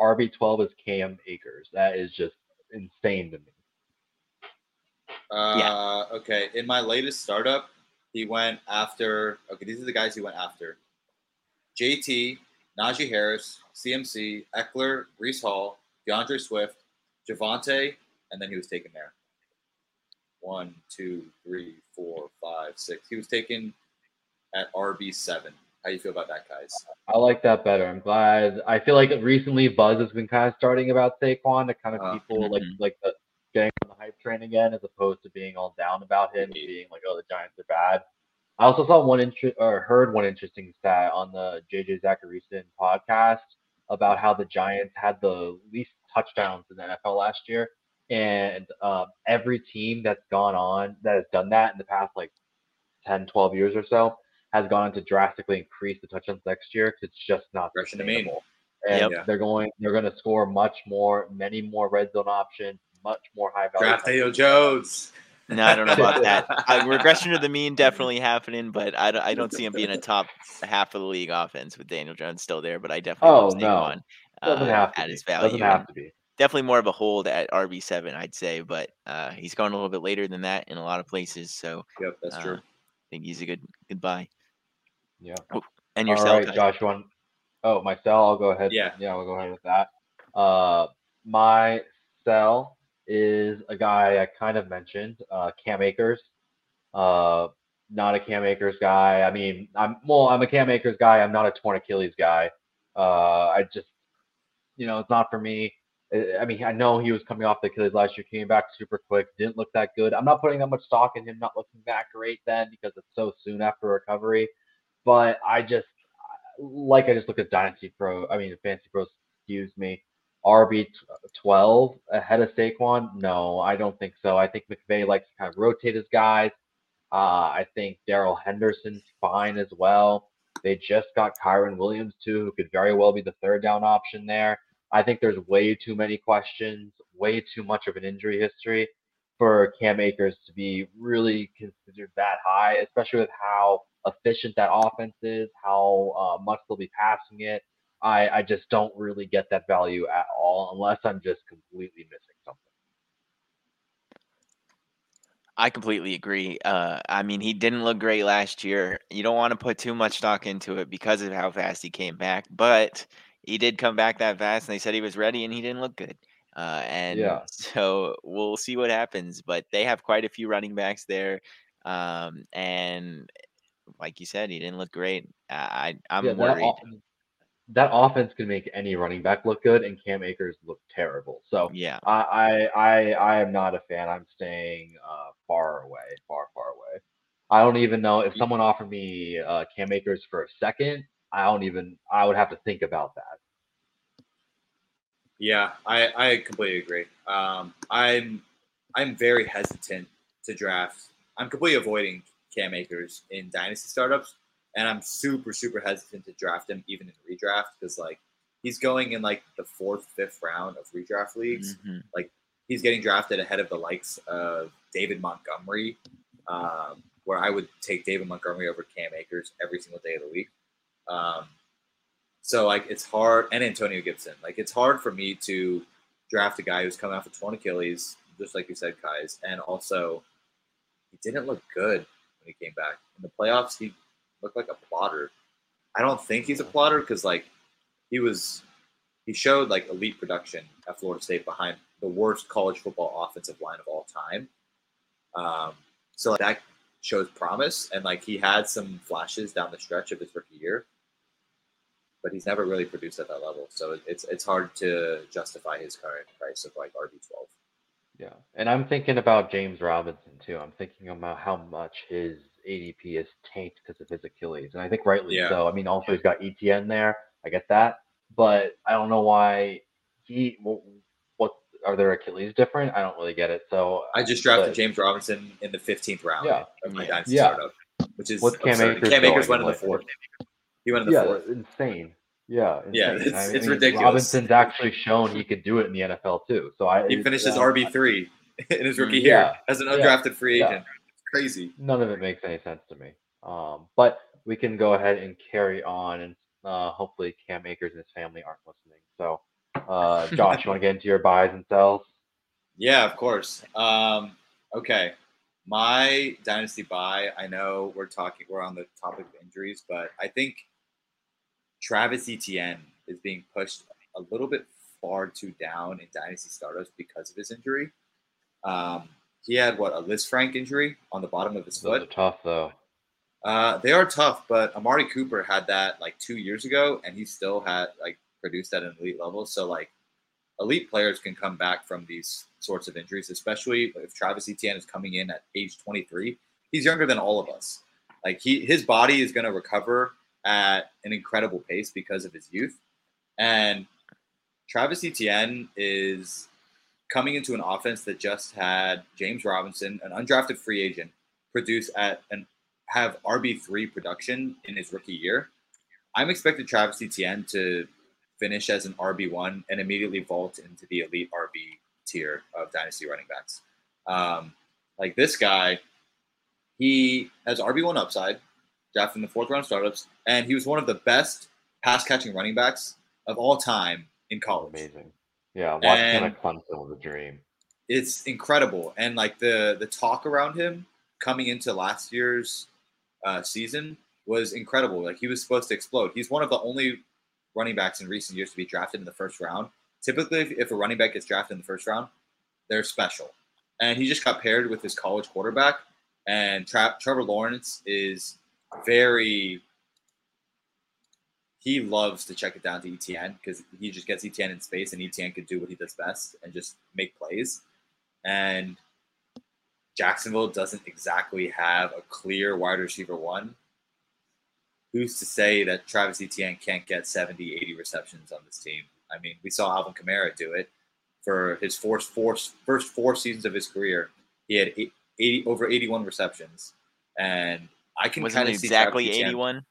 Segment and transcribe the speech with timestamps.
[0.00, 1.68] RB12 is Cam Akers.
[1.72, 2.34] That is just
[2.72, 3.44] insane to me.
[5.30, 6.16] Uh, yeah.
[6.16, 6.48] Okay.
[6.54, 7.68] In my latest startup,
[8.12, 9.38] he went after.
[9.52, 10.78] Okay, these are the guys he went after:
[11.78, 12.38] JT,
[12.78, 16.76] Najee Harris, CMC, Ekeler, Breece Hall, D'Andre Swift,
[17.28, 17.94] Javonte,
[18.32, 19.12] and then he was taken there.
[20.40, 23.08] One, two, three, four, five, six.
[23.08, 23.72] He was taken
[24.54, 25.52] at RB seven.
[25.84, 26.72] How you feel about that, guys?
[27.08, 27.86] I like that better.
[27.86, 28.60] I'm glad.
[28.66, 32.02] I feel like recently buzz has been kind of starting about Saquon to kind of
[32.02, 32.76] Uh, people like mhm.
[32.78, 33.14] like the
[33.54, 36.54] getting on the hype train again, as opposed to being all down about him and
[36.56, 36.66] Indeed.
[36.66, 38.02] being like, oh, the Giants are bad.
[38.58, 43.38] I also saw one inter- or heard one interesting stat on the JJ Zachariason podcast
[43.88, 47.70] about how the Giants had the least touchdowns in the NFL last year,
[48.10, 52.32] and um, every team that's gone on that has done that in the past like
[53.06, 54.16] 10, 12 years or so
[54.52, 58.04] has gone to drastically increase the touchdowns next year because it's just not Regression to
[58.04, 58.16] mean.
[58.24, 58.44] sustainable.
[58.88, 59.26] And Yep.
[59.26, 63.52] they're going they're going to score much more, many more red zone options, much more
[63.54, 63.88] high value.
[63.88, 65.12] Draft Daniel Jones.
[65.50, 66.46] No, I don't know about that.
[66.68, 69.90] Uh, regression to the mean definitely happening, but I don't, I don't see him being
[69.90, 70.26] a top
[70.62, 72.78] half of the league offense with Daniel Jones still there.
[72.78, 73.66] But I definitely Oh, no.
[73.66, 74.02] Saquon
[74.44, 75.12] Doesn't uh, have to at be.
[75.12, 75.42] his value.
[75.50, 76.12] Doesn't have to be.
[76.38, 79.76] Definitely more of a hold at RB seven, I'd say, but uh, he's going a
[79.76, 81.50] little bit later than that in a lot of places.
[81.52, 82.54] So Yep, that's uh, true.
[82.56, 84.28] I think he's a good good buy.
[85.20, 85.34] Yeah.
[85.96, 86.76] And All yourself, right, Josh.
[86.80, 87.06] You want?
[87.62, 88.24] Oh, my sell.
[88.24, 88.72] I'll go ahead.
[88.72, 88.92] Yeah.
[88.98, 89.88] Yeah, we'll go ahead with that.
[90.34, 90.86] Uh,
[91.24, 91.82] my
[92.24, 96.20] sell is a guy I kind of mentioned, uh, Cam Akers.
[96.94, 97.48] Uh,
[97.90, 99.22] not a Cam Akers guy.
[99.22, 101.20] I mean, I'm well, I'm a Cam Akers guy.
[101.20, 102.50] I'm not a torn Achilles guy.
[102.96, 103.88] Uh, I just,
[104.76, 105.74] you know, it's not for me.
[106.12, 108.66] I- I mean, I know he was coming off the Achilles last year, came back
[108.76, 110.14] super quick, didn't look that good.
[110.14, 113.14] I'm not putting that much stock in him not looking that great then because it's
[113.14, 114.48] so soon after recovery.
[115.04, 115.86] But I just
[116.58, 118.28] like I just look at Dynasty Pro.
[118.28, 119.08] I mean, Fantasy Pros.
[119.42, 120.02] Excuse me.
[120.44, 120.86] RB
[121.34, 123.14] twelve ahead of Saquon?
[123.14, 124.36] No, I don't think so.
[124.36, 126.50] I think McVay likes to kind of rotate his guys.
[127.12, 130.30] Uh, I think Darrell Henderson's fine as well.
[130.62, 134.26] They just got Kyren Williams too, who could very well be the third down option
[134.26, 134.58] there.
[134.92, 138.88] I think there's way too many questions, way too much of an injury history
[139.38, 145.14] for Cam Akers to be really considered that high, especially with how efficient that offense
[145.22, 147.62] is, how uh, much they'll be passing it.
[148.02, 152.36] I, I just don't really get that value at all unless I'm just completely missing
[152.44, 152.60] something.
[155.56, 156.58] I completely agree.
[156.64, 159.00] Uh, I mean, he didn't look great last year.
[159.10, 161.90] You don't want to put too much stock into it because of how fast he
[161.90, 163.06] came back, but
[163.42, 165.82] he did come back that fast, and they said he was ready, and he didn't
[165.82, 166.16] look good.
[166.56, 167.40] Uh, and yeah.
[167.50, 169.42] so we'll see what happens.
[169.42, 171.42] But they have quite a few running backs there,
[171.84, 173.30] um, and
[173.98, 175.28] like you said, he didn't look great.
[175.48, 176.74] I I'm yeah, worried.
[176.84, 177.00] That,
[177.72, 181.42] that offense can make any running back look good, and Cam Akers look terrible.
[181.48, 184.08] So yeah, I I I, I am not a fan.
[184.08, 187.00] I'm staying uh, far away, far far away.
[187.50, 191.04] I don't even know if someone offered me uh, Cam Akers for a second.
[191.32, 191.96] I don't even.
[192.12, 193.38] I would have to think about that.
[195.38, 197.04] Yeah, I, I completely agree.
[197.26, 198.42] Um, I'm
[198.94, 200.06] I'm very hesitant
[200.44, 201.06] to draft.
[201.38, 202.22] I'm completely avoiding
[202.54, 204.34] Cam Akers in dynasty startups,
[204.76, 208.18] and I'm super super hesitant to draft him even in redraft because like
[208.62, 211.76] he's going in like the fourth fifth round of redraft leagues.
[211.76, 211.98] Mm-hmm.
[212.14, 212.30] Like
[212.68, 215.96] he's getting drafted ahead of the likes of David Montgomery,
[216.48, 220.28] um, where I would take David Montgomery over Cam Akers every single day of the
[220.28, 220.48] week.
[221.08, 221.44] Um,
[222.42, 224.34] so like it's hard, and Antonio Gibson.
[224.42, 225.82] Like it's hard for me to
[226.30, 229.60] draft a guy who's coming off a torn Achilles, just like you said, guys, and
[229.60, 230.22] also
[231.10, 232.06] he didn't look good
[232.40, 233.78] when he came back in the playoffs.
[233.78, 233.94] He
[234.42, 235.30] looked like a plotter.
[235.96, 237.44] I don't think he's a plotter because like
[238.10, 238.62] he was,
[239.26, 243.78] he showed like elite production at Florida State behind the worst college football offensive line
[243.78, 244.48] of all time.
[245.34, 245.72] Um,
[246.16, 246.62] so like, that
[247.02, 250.86] shows promise, and like he had some flashes down the stretch of his rookie year
[252.22, 253.66] but he's never really produced at that level.
[253.70, 257.48] So it's it's hard to justify his current price of like RB twelve.
[258.20, 260.58] Yeah, and I'm thinking about James Robinson too.
[260.58, 264.90] I'm thinking about how much his ADP is tanked because of his Achilles, and I
[264.90, 265.48] think rightly yeah.
[265.48, 265.66] so.
[265.66, 267.16] I mean, also he's got Etienne there.
[267.46, 268.00] I get that,
[268.36, 269.80] but I don't know why
[270.22, 270.58] he.
[270.62, 271.52] What
[271.86, 272.94] are their Achilles different?
[272.94, 273.62] I don't really get it.
[273.70, 276.64] So I just drafted but, James Robinson in the 15th round yeah.
[276.84, 277.54] of my dynasty yeah.
[277.54, 277.72] startup,
[278.16, 280.04] which is What's Cam Akers, Cam Akers went in the fourth.
[280.84, 281.48] He went in the yeah, fourth.
[281.48, 282.12] Insane.
[282.50, 284.04] Yeah, yeah, it's, I mean, it's ridiculous.
[284.04, 286.72] Robinson's actually shown he could do it in the NFL too.
[286.78, 288.28] So I he finishes uh, RB three
[288.70, 290.72] in his rookie yeah, year as an undrafted yeah, free agent.
[290.72, 290.78] Yeah.
[290.78, 291.70] It's crazy.
[291.78, 293.12] None of it makes any sense to me.
[293.44, 297.98] Um, but we can go ahead and carry on, and uh, hopefully Cam Akers and
[297.98, 298.98] his family aren't listening.
[299.16, 299.40] So,
[299.88, 302.02] uh, Josh, you want to get into your buys and sells?
[302.76, 303.62] Yeah, of course.
[303.76, 304.32] Um,
[304.74, 305.12] okay,
[305.68, 307.28] my dynasty buy.
[307.38, 308.46] I know we're talking.
[308.50, 310.56] We're on the topic of injuries, but I think
[311.80, 313.82] Travis Etienne is being pushed
[314.16, 314.66] a little bit
[315.00, 317.90] far too down in dynasty startups because of his injury.
[318.64, 319.08] Um,
[319.44, 322.10] he had what a Lisfranc injury on the bottom of his Those foot.
[322.10, 322.72] tough though.
[323.44, 327.24] Uh, they are tough, but Amari Cooper had that like two years ago, and he
[327.24, 329.46] still had like produced at an elite level.
[329.46, 329.90] So like,
[330.60, 334.84] elite players can come back from these sorts of injuries, especially if Travis Etienne is
[334.84, 336.36] coming in at age 23.
[336.70, 337.80] He's younger than all of us.
[338.24, 340.12] Like he, his body is going to recover
[340.44, 342.78] at an incredible pace because of his youth.
[343.38, 343.86] And
[344.68, 346.48] Travis Etienne is
[347.12, 351.10] coming into an offense that just had James Robinson, an undrafted free agent,
[351.52, 352.46] produce at and
[352.86, 355.50] have RB three production in his rookie year.
[356.14, 357.86] I'm expecting Travis Etienne to
[358.38, 363.08] finish as an RB one and immediately vault into the elite RB tier of dynasty
[363.08, 363.60] running backs.
[364.06, 364.54] Um,
[364.98, 365.78] like this guy,
[366.78, 368.40] he has RB one upside
[368.94, 371.48] drafted in the fourth round startups, and he was one of the best
[371.82, 374.70] pass catching running backs of all time in college.
[374.74, 375.12] Amazing.
[375.54, 377.40] Yeah, watching at Clemson was a dream.
[377.88, 380.86] It's incredible, and like the the talk around him
[381.20, 382.68] coming into last year's
[383.24, 385.02] uh, season was incredible.
[385.02, 386.12] Like he was supposed to explode.
[386.14, 387.00] He's one of the only
[387.54, 389.68] running backs in recent years to be drafted in the first round.
[390.02, 392.08] Typically, if, if a running back gets drafted in the first round,
[392.68, 393.32] they're special.
[393.82, 395.76] And he just got paired with his college quarterback.
[396.26, 398.38] And Tra- Trevor Lawrence is
[398.86, 399.62] very
[401.60, 404.92] he loves to check it down to Etienne because he just gets Etienne in space
[404.92, 407.60] and Etienne can do what he does best and just make plays.
[408.24, 408.76] And
[409.96, 413.54] Jacksonville doesn't exactly have a clear wide receiver one.
[414.92, 418.82] who's to say that Travis Etienne can't get 70, 80 receptions on this team?
[419.12, 420.70] I mean, we saw Alvin Kamara do it
[421.22, 424.10] for his first four, first four seasons of his career.
[424.48, 424.72] He had
[425.18, 426.72] 80, over 81 receptions.
[427.18, 427.68] And
[428.00, 429.62] I can kind of see exactly 81.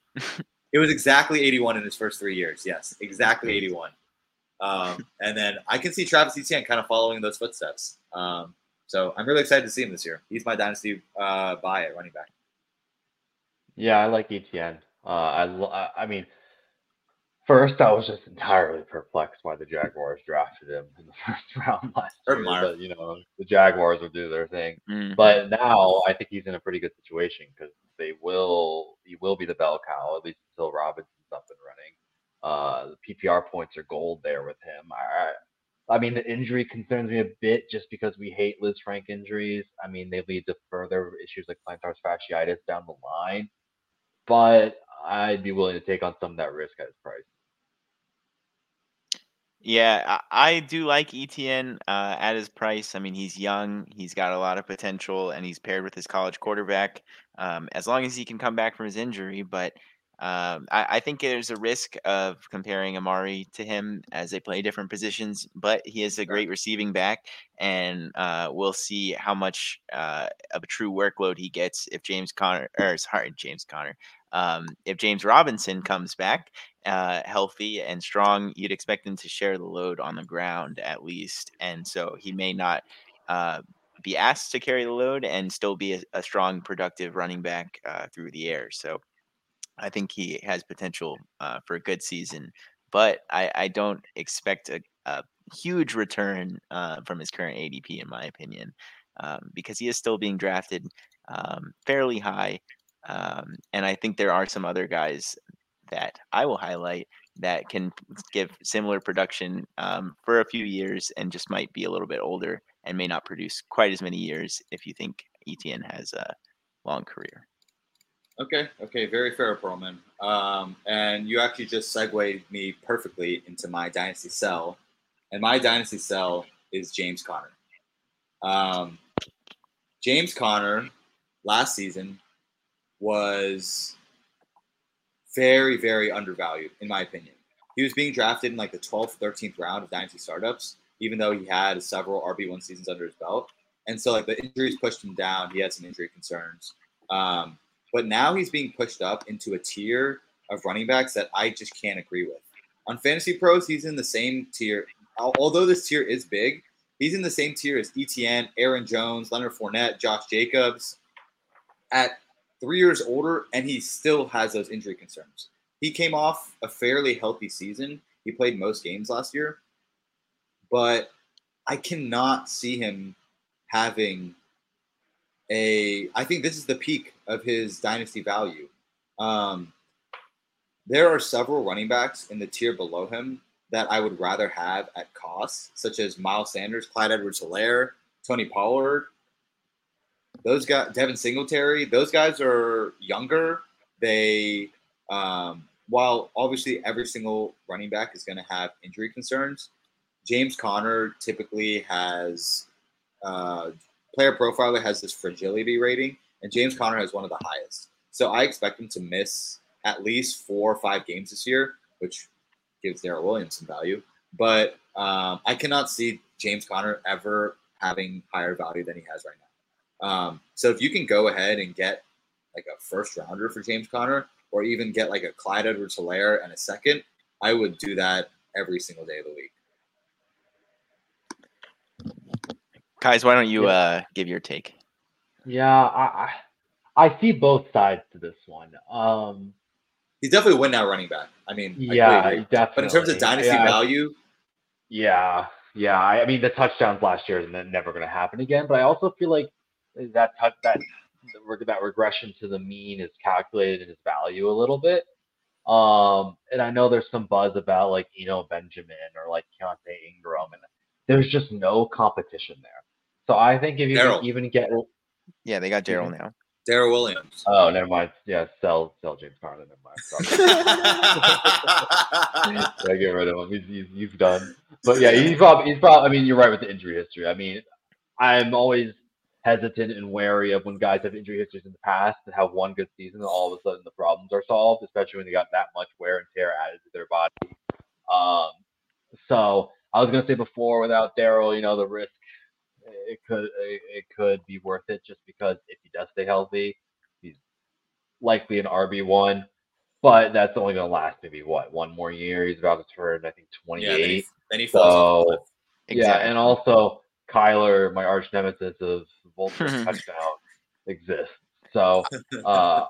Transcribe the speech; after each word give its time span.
it 0.71 0.79
was 0.79 0.91
exactly 0.91 1.41
81 1.41 1.77
in 1.77 1.83
his 1.83 1.95
first 1.95 2.19
three 2.19 2.35
years. 2.35 2.63
Yes, 2.65 2.95
exactly 3.01 3.55
81. 3.57 3.91
Um, 4.61 5.05
and 5.21 5.35
then 5.35 5.57
I 5.67 5.77
can 5.77 5.91
see 5.91 6.05
Travis 6.05 6.37
Etienne 6.37 6.63
kind 6.63 6.79
of 6.79 6.85
following 6.85 7.21
those 7.21 7.37
footsteps. 7.37 7.97
Um, 8.13 8.53
so 8.85 9.13
I'm 9.17 9.27
really 9.27 9.41
excited 9.41 9.63
to 9.63 9.71
see 9.71 9.83
him 9.83 9.91
this 9.91 10.05
year. 10.05 10.21
He's 10.29 10.45
my 10.45 10.55
dynasty 10.55 11.01
uh, 11.19 11.55
buy 11.57 11.85
at 11.85 11.95
running 11.95 12.11
back. 12.11 12.29
Yeah, 13.75 13.97
I 13.97 14.05
like 14.05 14.31
Etienne. 14.31 14.77
Uh, 15.05 15.09
I, 15.09 15.89
I 15.97 16.05
mean, 16.05 16.25
first 17.49 17.81
I 17.81 17.91
was 17.91 18.05
just 18.05 18.21
entirely 18.27 18.83
perplexed 18.83 19.39
why 19.41 19.55
the 19.55 19.65
Jaguars 19.65 20.21
drafted 20.23 20.69
him 20.69 20.85
in 20.99 21.07
the 21.07 21.11
first 21.25 21.67
round 21.67 21.91
last 21.95 22.15
year. 22.27 22.43
But, 22.45 22.79
you 22.79 22.89
know, 22.89 23.17
the 23.39 23.45
Jaguars 23.45 23.99
will 23.99 24.09
do 24.09 24.29
their 24.29 24.47
thing. 24.47 24.79
Mm-hmm. 24.89 25.15
But 25.17 25.49
now 25.49 26.03
I 26.07 26.13
think 26.13 26.29
he's 26.29 26.45
in 26.45 26.53
a 26.53 26.59
pretty 26.59 26.79
good 26.79 26.91
situation 27.03 27.47
because 27.53 27.73
they 27.97 28.13
will 28.21 28.97
he 29.03 29.17
will 29.19 29.35
be 29.35 29.47
the 29.47 29.55
bell 29.55 29.81
cow 29.85 30.15
at 30.15 30.23
least 30.23 30.37
until 30.55 30.71
Robinson's 30.71 31.09
up 31.33 31.45
and 31.49 31.57
running. 31.65 31.93
Uh, 32.41 32.95
the 33.07 33.15
PPR 33.27 33.47
points 33.47 33.75
are 33.77 33.85
gold 33.89 34.21
there 34.23 34.43
with 34.43 34.57
him. 34.63 34.91
I, 34.93 35.93
I 35.93 35.97
mean, 35.97 36.13
the 36.13 36.31
injury 36.31 36.63
concerns 36.63 37.09
me 37.09 37.19
a 37.19 37.25
bit 37.41 37.63
just 37.71 37.87
because 37.89 38.15
we 38.19 38.29
hate 38.29 38.61
Lisfranc 38.61 39.09
injuries. 39.09 39.65
I 39.83 39.87
mean, 39.87 40.11
they 40.11 40.23
lead 40.27 40.45
to 40.45 40.55
further 40.69 41.13
issues 41.23 41.45
like 41.47 41.57
plantar 41.67 41.95
fasciitis 42.05 42.57
down 42.67 42.83
the 42.85 42.93
line. 43.03 43.49
But 44.27 44.75
I'd 45.03 45.43
be 45.43 45.51
willing 45.51 45.73
to 45.73 45.85
take 45.85 46.03
on 46.03 46.13
some 46.21 46.31
of 46.31 46.37
that 46.37 46.53
risk 46.53 46.73
at 46.79 46.85
his 46.85 46.95
price. 47.03 47.23
Yeah, 49.61 50.19
I, 50.31 50.51
I 50.55 50.59
do 50.61 50.85
like 50.85 51.13
Etienne 51.13 51.79
uh, 51.87 52.15
at 52.19 52.35
his 52.35 52.47
price. 52.49 52.95
I 52.95 52.99
mean, 52.99 53.13
he's 53.13 53.37
young, 53.37 53.87
he's 53.93 54.13
got 54.13 54.31
a 54.31 54.39
lot 54.39 54.57
of 54.57 54.65
potential, 54.65 55.31
and 55.31 55.45
he's 55.45 55.59
paired 55.59 55.83
with 55.83 55.93
his 55.95 56.07
college 56.07 56.39
quarterback. 56.39 57.03
Um, 57.37 57.67
as 57.73 57.87
long 57.87 58.05
as 58.05 58.15
he 58.15 58.25
can 58.25 58.37
come 58.37 58.55
back 58.55 58.75
from 58.75 58.85
his 58.85 58.95
injury, 58.97 59.43
but 59.43 59.73
um, 60.19 60.67
I, 60.71 60.85
I, 60.89 60.99
think 60.99 61.21
there's 61.21 61.49
a 61.49 61.55
risk 61.55 61.95
of 62.03 62.35
comparing 62.51 62.97
Amari 62.97 63.47
to 63.53 63.63
him 63.63 64.01
as 64.11 64.31
they 64.31 64.41
play 64.41 64.61
different 64.61 64.89
positions, 64.89 65.47
but 65.55 65.81
he 65.85 66.03
is 66.03 66.19
a 66.19 66.25
great 66.25 66.49
receiving 66.49 66.91
back, 66.91 67.19
and 67.57 68.11
uh, 68.15 68.49
we'll 68.51 68.73
see 68.73 69.13
how 69.13 69.33
much 69.33 69.79
uh, 69.93 70.27
of 70.53 70.63
a 70.63 70.67
true 70.67 70.91
workload 70.91 71.37
he 71.37 71.47
gets 71.47 71.87
if 71.93 72.03
James 72.03 72.33
Conner, 72.33 72.69
or 72.77 72.97
sorry, 72.97 73.31
James 73.37 73.63
Conner, 73.63 73.95
um, 74.31 74.67
if 74.85 74.97
James 74.97 75.25
Robinson 75.25 75.81
comes 75.81 76.15
back 76.15 76.51
uh, 76.85 77.21
healthy 77.25 77.81
and 77.81 78.01
strong, 78.01 78.53
you'd 78.55 78.71
expect 78.71 79.05
him 79.07 79.15
to 79.17 79.29
share 79.29 79.57
the 79.57 79.65
load 79.65 79.99
on 79.99 80.15
the 80.15 80.23
ground 80.23 80.79
at 80.79 81.03
least, 81.03 81.51
and 81.59 81.87
so 81.87 82.15
he 82.19 82.31
may 82.31 82.53
not 82.53 82.83
uh, 83.27 83.61
be 84.03 84.17
asked 84.17 84.51
to 84.51 84.59
carry 84.59 84.83
the 84.85 84.91
load 84.91 85.25
and 85.25 85.51
still 85.51 85.75
be 85.75 85.93
a, 85.93 86.01
a 86.13 86.23
strong, 86.23 86.61
productive 86.61 87.15
running 87.15 87.41
back 87.41 87.79
uh, 87.85 88.07
through 88.13 88.31
the 88.31 88.49
air. 88.49 88.69
So 88.71 88.99
I 89.77 89.89
think 89.89 90.11
he 90.11 90.39
has 90.43 90.63
potential 90.63 91.17
uh, 91.39 91.59
for 91.65 91.75
a 91.75 91.81
good 91.81 92.01
season, 92.01 92.51
but 92.91 93.19
I, 93.29 93.51
I 93.55 93.67
don't 93.67 94.03
expect 94.15 94.69
a, 94.69 94.81
a 95.05 95.23
huge 95.55 95.95
return 95.95 96.59
uh, 96.71 97.01
from 97.05 97.19
his 97.19 97.31
current 97.31 97.57
ADP, 97.57 98.01
in 98.01 98.09
my 98.09 98.23
opinion, 98.23 98.73
um, 99.19 99.51
because 99.53 99.79
he 99.79 99.87
is 99.87 99.97
still 99.97 100.17
being 100.17 100.37
drafted 100.37 100.87
um, 101.29 101.73
fairly 101.85 102.19
high. 102.19 102.59
Um, 103.07 103.55
and 103.73 103.85
I 103.85 103.95
think 103.95 104.17
there 104.17 104.33
are 104.33 104.45
some 104.45 104.65
other 104.65 104.87
guys 104.87 105.37
that 105.89 106.19
I 106.31 106.45
will 106.45 106.57
highlight 106.57 107.07
that 107.37 107.69
can 107.69 107.91
give 108.33 108.51
similar 108.63 108.99
production 108.99 109.65
um, 109.77 110.15
for 110.23 110.41
a 110.41 110.45
few 110.45 110.65
years 110.65 111.11
and 111.17 111.31
just 111.31 111.49
might 111.49 111.71
be 111.73 111.85
a 111.85 111.89
little 111.89 112.07
bit 112.07 112.19
older 112.21 112.61
and 112.83 112.97
may 112.97 113.07
not 113.07 113.25
produce 113.25 113.61
quite 113.69 113.91
as 113.91 114.01
many 114.01 114.17
years 114.17 114.61
if 114.71 114.85
you 114.85 114.93
think 114.93 115.23
Etienne 115.47 115.83
has 115.89 116.13
a 116.13 116.33
long 116.85 117.03
career. 117.03 117.47
Okay, 118.39 118.69
okay, 118.81 119.05
very 119.05 119.35
fair, 119.35 119.55
Pearlman. 119.57 119.97
Um, 120.21 120.75
and 120.87 121.27
you 121.27 121.39
actually 121.39 121.65
just 121.65 121.91
segued 121.91 122.43
me 122.49 122.73
perfectly 122.85 123.43
into 123.47 123.67
my 123.67 123.89
dynasty 123.89 124.29
cell, 124.29 124.77
and 125.31 125.41
my 125.41 125.59
dynasty 125.59 125.97
cell 125.97 126.45
is 126.71 126.91
James 126.91 127.21
Conner. 127.21 127.51
Um, 128.41 128.97
James 130.01 130.33
Conner 130.33 130.89
last 131.43 131.75
season 131.75 132.19
was 132.99 133.95
very, 135.35 135.77
very 135.77 136.11
undervalued, 136.11 136.71
in 136.81 136.87
my 136.87 137.01
opinion. 137.01 137.35
He 137.75 137.83
was 137.83 137.93
being 137.93 138.13
drafted 138.13 138.51
in 138.51 138.57
like 138.57 138.71
the 138.71 138.79
12th, 138.79 139.17
13th 139.19 139.57
round 139.57 139.83
of 139.83 139.89
dynasty 139.89 140.17
startups, 140.17 140.75
even 140.99 141.17
though 141.17 141.31
he 141.31 141.45
had 141.45 141.81
several 141.81 142.21
RB1 142.21 142.61
seasons 142.61 142.89
under 142.89 143.05
his 143.05 143.15
belt. 143.15 143.49
And 143.87 143.99
so, 143.99 144.11
like, 144.11 144.25
the 144.25 144.37
injuries 144.37 144.77
pushed 144.79 145.03
him 145.03 145.15
down. 145.15 145.51
He 145.51 145.59
had 145.59 145.73
some 145.73 145.85
injury 145.85 146.09
concerns. 146.09 146.73
Um, 147.09 147.57
but 147.93 148.05
now 148.05 148.35
he's 148.35 148.49
being 148.49 148.73
pushed 148.73 149.01
up 149.01 149.27
into 149.27 149.53
a 149.53 149.59
tier 149.59 150.19
of 150.51 150.63
running 150.65 150.87
backs 150.87 151.13
that 151.13 151.29
I 151.33 151.49
just 151.49 151.79
can't 151.79 151.99
agree 151.99 152.25
with. 152.25 152.41
On 152.87 152.97
Fantasy 152.97 153.37
Pros, 153.37 153.67
he's 153.67 153.85
in 153.85 153.95
the 153.95 154.03
same 154.03 154.47
tier. 154.51 154.85
Although 155.17 155.65
this 155.65 155.87
tier 155.87 156.01
is 156.01 156.25
big, 156.25 156.63
he's 156.97 157.13
in 157.13 157.21
the 157.21 157.29
same 157.29 157.53
tier 157.53 157.77
as 157.77 157.91
Etienne, 157.97 158.49
Aaron 158.57 158.85
Jones, 158.85 159.31
Leonard 159.31 159.53
Fournette, 159.53 159.99
Josh 159.99 160.25
Jacobs. 160.27 160.97
At 161.91 162.19
three 162.59 162.77
years 162.77 163.01
older, 163.01 163.45
and 163.53 163.67
he 163.67 163.79
still 163.79 164.27
has 164.27 164.53
those 164.53 164.69
injury 164.69 164.95
concerns. 164.95 165.49
He 165.81 165.91
came 165.91 166.13
off 166.13 166.55
a 166.61 166.67
fairly 166.67 167.13
healthy 167.13 167.49
season. 167.49 168.01
He 168.25 168.31
played 168.31 168.59
most 168.59 168.83
games 168.83 169.09
last 169.09 169.33
year, 169.33 169.59
but 170.71 171.11
I 171.67 171.77
cannot 171.77 172.49
see 172.49 172.77
him 172.77 173.15
having 173.67 174.35
a. 175.49 176.09
I 176.15 176.23
think 176.23 176.43
this 176.43 176.57
is 176.57 176.65
the 176.65 176.75
peak 176.75 177.13
of 177.27 177.43
his 177.43 177.79
dynasty 177.79 178.21
value. 178.21 178.67
Um, 179.19 179.71
there 180.87 181.09
are 181.09 181.19
several 181.19 181.63
running 181.63 181.87
backs 181.87 182.27
in 182.27 182.39
the 182.39 182.47
tier 182.47 182.73
below 182.73 183.05
him 183.07 183.41
that 183.71 183.91
I 183.91 183.99
would 183.99 184.19
rather 184.19 184.49
have 184.49 184.89
at 184.95 185.13
cost, 185.13 185.77
such 185.77 185.99
as 185.99 186.17
Miles 186.17 186.51
Sanders, 186.51 186.87
Clyde 186.87 187.11
Edwards-Helaire, 187.11 187.91
Tony 188.27 188.45
Pollard. 188.45 189.05
Those 190.43 190.65
guys, 190.65 190.93
Devin 190.93 191.15
Singletary, 191.15 191.85
those 191.85 192.11
guys 192.11 192.39
are 192.41 192.93
younger. 192.99 193.61
They, 193.99 194.69
um, 195.09 195.67
while 195.89 196.31
obviously 196.35 196.83
every 196.85 197.05
single 197.05 197.55
running 197.67 197.89
back 197.89 198.15
is 198.15 198.23
going 198.23 198.37
to 198.37 198.45
have 198.49 198.71
injury 198.83 199.11
concerns, 199.11 199.69
James 200.25 200.55
Conner 200.55 201.15
typically 201.19 201.79
has 201.81 202.67
uh, 203.23 203.71
player 204.13 204.35
profiler 204.35 204.81
has 204.81 205.01
this 205.01 205.13
fragility 205.13 205.77
rating, 205.79 206.17
and 206.43 206.51
James 206.51 206.77
Conner 206.77 206.97
has 206.97 207.13
one 207.13 207.23
of 207.23 207.29
the 207.29 207.39
highest. 207.43 207.89
So 208.11 208.31
I 208.31 208.43
expect 208.43 208.79
him 208.79 208.87
to 208.89 208.99
miss 208.99 209.59
at 209.85 210.03
least 210.03 210.45
four 210.45 210.73
or 210.73 210.79
five 210.79 211.05
games 211.05 211.29
this 211.29 211.47
year, 211.47 211.75
which 211.99 212.27
gives 212.83 213.01
Darrel 213.01 213.23
Williams 213.23 213.55
some 213.55 213.67
value. 213.67 214.01
But 214.37 214.77
um, 214.95 215.39
I 215.45 215.55
cannot 215.55 215.89
see 215.89 216.21
James 216.37 216.65
Conner 216.65 217.01
ever 217.05 217.57
having 217.79 218.21
higher 218.33 218.55
value 218.55 218.83
than 218.83 218.95
he 218.95 219.03
has 219.11 219.23
right 219.25 219.35
now. 219.39 219.48
Um, 220.01 220.41
so 220.55 220.69
if 220.69 220.81
you 220.81 220.89
can 220.89 221.05
go 221.05 221.27
ahead 221.27 221.59
and 221.59 221.75
get 221.75 222.03
like 222.55 222.65
a 222.67 222.79
first 222.81 223.17
rounder 223.17 223.49
for 223.49 223.61
James 223.61 223.87
Conner, 223.87 224.27
or 224.51 224.63
even 224.63 224.91
get 224.91 225.09
like 225.09 225.23
a 225.23 225.31
Clyde 225.31 225.67
Edwards 225.67 225.95
Helaire 225.95 226.43
and 226.43 226.51
a 226.51 226.57
second, 226.57 227.03
I 227.41 227.53
would 227.53 227.77
do 227.77 227.95
that 227.95 228.29
every 228.55 228.79
single 228.79 229.05
day 229.05 229.19
of 229.19 229.25
the 229.25 229.33
week. 229.33 229.51
Keyes, 233.01 233.23
why 233.23 233.33
don't 233.33 233.47
you 233.47 233.67
uh, 233.67 234.01
give 234.13 234.27
your 234.27 234.39
take? 234.39 234.73
Yeah, 235.45 235.85
I, 235.85 236.29
I, 236.95 237.05
I 237.05 237.21
see 237.21 237.31
both 237.31 237.65
sides 237.71 238.01
to 238.11 238.17
this 238.17 238.35
one. 238.45 238.71
Um, 238.91 239.53
he's 240.21 240.31
definitely 240.31 240.57
a 240.57 240.61
win 240.61 240.71
now 240.71 240.85
running 240.87 241.07
back. 241.07 241.29
I 241.47 241.53
mean, 241.53 241.75
yeah, 241.77 242.21
I 242.21 242.39
definitely. 242.51 242.73
But 242.75 242.83
in 242.83 242.89
terms 242.89 243.09
of 243.09 243.17
dynasty 243.19 243.47
yeah, 243.47 243.65
value, 243.65 244.13
yeah, 244.89 245.45
yeah. 245.75 245.99
I, 245.99 246.23
I 246.23 246.25
mean, 246.25 246.41
the 246.41 246.49
touchdowns 246.49 247.01
last 247.01 247.29
year 247.29 247.39
is 247.39 247.49
never 247.49 247.93
going 247.93 248.05
to 248.05 248.11
happen 248.11 248.41
again. 248.41 248.65
But 248.67 248.79
I 248.79 248.83
also 248.83 249.15
feel 249.17 249.29
like 249.29 249.49
that 250.13 250.31
touch 250.39 250.53
that 250.63 250.79
that 251.65 251.81
regression 251.81 252.33
to 252.39 252.47
the 252.47 252.59
mean 252.59 253.01
is 253.01 253.09
calculated 253.23 253.81
in 253.81 253.89
its 253.89 254.01
value 254.03 254.49
a 254.49 254.51
little 254.51 254.77
bit. 254.77 255.03
Um, 255.67 256.37
and 256.51 256.61
I 256.61 256.71
know 256.71 256.89
there's 256.89 257.09
some 257.11 257.25
buzz 257.25 257.55
about 257.55 257.91
like 257.91 258.07
you 258.13 258.25
know 258.25 258.43
Benjamin 258.49 258.95
or 259.15 259.29
like 259.29 259.45
Keaontay 259.59 260.15
Ingram, 260.15 260.53
and 260.53 260.61
there's 261.07 261.29
just 261.29 261.51
no 261.51 261.85
competition 261.85 262.55
there. 262.61 262.71
So 263.27 263.37
I 263.37 263.59
think 263.59 263.79
if 263.79 263.89
you 263.89 263.97
can 263.97 264.23
even 264.25 264.49
get 264.49 264.69
yeah, 265.43 265.59
they 265.59 265.69
got 265.69 265.83
Darrel 265.83 266.09
now. 266.09 266.33
Darrel 266.65 266.91
Williams. 266.91 267.43
Oh, 267.47 267.69
never 267.69 267.87
mind. 267.87 268.11
Yeah, 268.25 268.45
sell 268.61 268.95
sell 269.01 269.15
James 269.15 269.35
Conner. 269.41 269.65
Never 269.65 269.75
mind. 269.83 269.97
yeah, 272.87 272.95
get 272.97 273.09
rid 273.09 273.27
of 273.27 273.37
him. 273.37 273.49
He's, 273.49 273.65
he's, 273.67 273.85
he's 273.93 274.13
done. 274.19 274.55
But 274.83 274.99
yeah, 274.99 275.11
he's 275.11 275.37
probably 275.37 275.71
he's 275.71 275.79
probably. 275.79 276.07
I 276.07 276.11
mean, 276.11 276.25
you're 276.25 276.37
right 276.37 276.51
with 276.51 276.59
the 276.61 276.69
injury 276.69 276.95
history. 276.95 277.27
I 277.27 277.33
mean, 277.33 277.61
I'm 278.19 278.53
always 278.53 278.93
hesitant 279.41 279.91
and 279.91 280.11
wary 280.11 280.51
of 280.51 280.65
when 280.65 280.77
guys 280.77 280.99
have 281.03 281.15
injury 281.15 281.39
histories 281.39 281.65
in 281.65 281.71
the 281.71 281.77
past 281.79 282.17
and 282.25 282.35
have 282.35 282.51
one 282.51 282.73
good 282.73 282.89
season 282.97 283.21
and 283.21 283.27
all 283.27 283.53
of 283.53 283.57
a 283.57 283.61
sudden 283.63 283.81
the 283.85 283.91
problems 283.91 284.31
are 284.33 284.43
solved, 284.47 284.83
especially 284.83 285.17
when 285.17 285.25
they 285.25 285.31
got 285.31 285.47
that 285.51 285.67
much 285.75 285.87
wear 285.97 286.17
and 286.17 286.27
tear 286.35 286.53
added 286.65 286.79
to 286.83 286.89
their 286.93 287.07
body. 287.09 287.33
Um, 288.13 288.51
so 289.27 289.71
I 289.93 290.01
was 290.01 290.11
gonna 290.11 290.27
say 290.27 290.35
before, 290.35 290.81
without 290.81 291.15
Darrel, 291.15 291.55
you 291.55 291.61
know, 291.61 291.75
the 291.75 291.87
risk 291.87 292.11
it 293.07 293.19
could 293.27 293.49
it, 293.59 294.05
could 294.15 294.45
be 294.45 294.59
worth 294.59 294.83
it 294.87 295.01
just 295.05 295.19
because 295.25 295.57
if 295.67 295.77
he 295.83 295.89
does 295.93 296.07
stay 296.11 296.25
healthy, 296.25 296.75
he's 297.21 297.35
likely 298.21 298.59
an 298.59 298.65
RB 298.65 299.05
one. 299.05 299.45
But 300.01 300.31
that's 300.31 300.55
only 300.55 300.73
going 300.73 300.87
to 300.87 300.93
last 300.93 301.17
maybe 301.21 301.43
what 301.43 301.73
one 301.73 301.93
more 301.93 302.11
year. 302.11 302.45
He's 302.45 302.59
about 302.59 302.77
to 302.77 302.95
turn, 302.95 303.25
I 303.25 303.31
think, 303.31 303.47
twenty 303.65 303.85
eight. 303.85 303.99
Yeah, 303.99 304.07
then, 304.07 304.23
then, 304.51 304.59
he 304.61 304.67
falls. 304.67 305.27
So, 305.27 305.45
exactly. 305.89 306.23
yeah, 306.23 306.29
and 306.29 306.37
also 306.37 307.01
Kyler, 307.31 307.93
my 307.93 308.05
arch 308.05 308.27
nemesis 308.33 308.75
of 308.81 309.03
Vulture 309.35 309.67
touchdown, 309.83 310.15
exists. 310.87 311.33
So, 311.71 312.03
uh, 312.45 312.85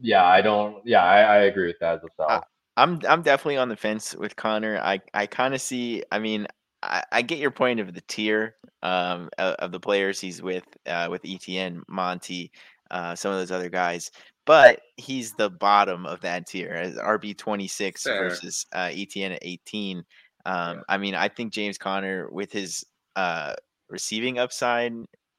yeah, 0.00 0.24
I 0.24 0.40
don't. 0.40 0.76
Yeah, 0.84 1.02
I, 1.04 1.20
I 1.20 1.36
agree 1.44 1.66
with 1.66 1.78
that 1.80 1.96
as 1.96 2.04
a 2.04 2.08
sell. 2.16 2.46
I'm 2.76 3.00
I'm 3.08 3.22
definitely 3.22 3.58
on 3.58 3.68
the 3.68 3.76
fence 3.76 4.14
with 4.14 4.36
Conner. 4.36 4.78
I 4.78 5.00
I 5.12 5.26
kind 5.26 5.54
of 5.54 5.60
see. 5.60 6.02
I 6.10 6.18
mean, 6.18 6.46
I, 6.82 7.02
I 7.12 7.22
get 7.22 7.38
your 7.38 7.50
point 7.50 7.80
of 7.80 7.94
the 7.94 8.00
tier 8.02 8.56
um, 8.82 9.28
of 9.38 9.72
the 9.72 9.80
players 9.80 10.20
he's 10.20 10.42
with, 10.42 10.64
uh, 10.86 11.08
with 11.10 11.22
Etienne, 11.24 11.82
Monty, 11.88 12.50
uh, 12.90 13.14
some 13.14 13.32
of 13.32 13.38
those 13.38 13.52
other 13.52 13.68
guys, 13.68 14.10
but 14.46 14.80
he's 14.96 15.32
the 15.32 15.50
bottom 15.50 16.06
of 16.06 16.20
that 16.22 16.46
tier 16.46 16.72
as 16.72 16.96
RB 16.96 17.36
twenty 17.36 17.68
six 17.68 18.04
versus 18.04 18.66
uh, 18.72 18.90
Etienne 18.92 19.32
at 19.32 19.38
eighteen. 19.42 20.04
Um, 20.44 20.78
yeah. 20.78 20.82
I 20.88 20.98
mean, 20.98 21.14
I 21.14 21.28
think 21.28 21.52
James 21.52 21.78
Conner 21.78 22.28
with 22.30 22.50
his 22.50 22.84
uh, 23.16 23.54
receiving 23.92 24.38
upside 24.38 24.92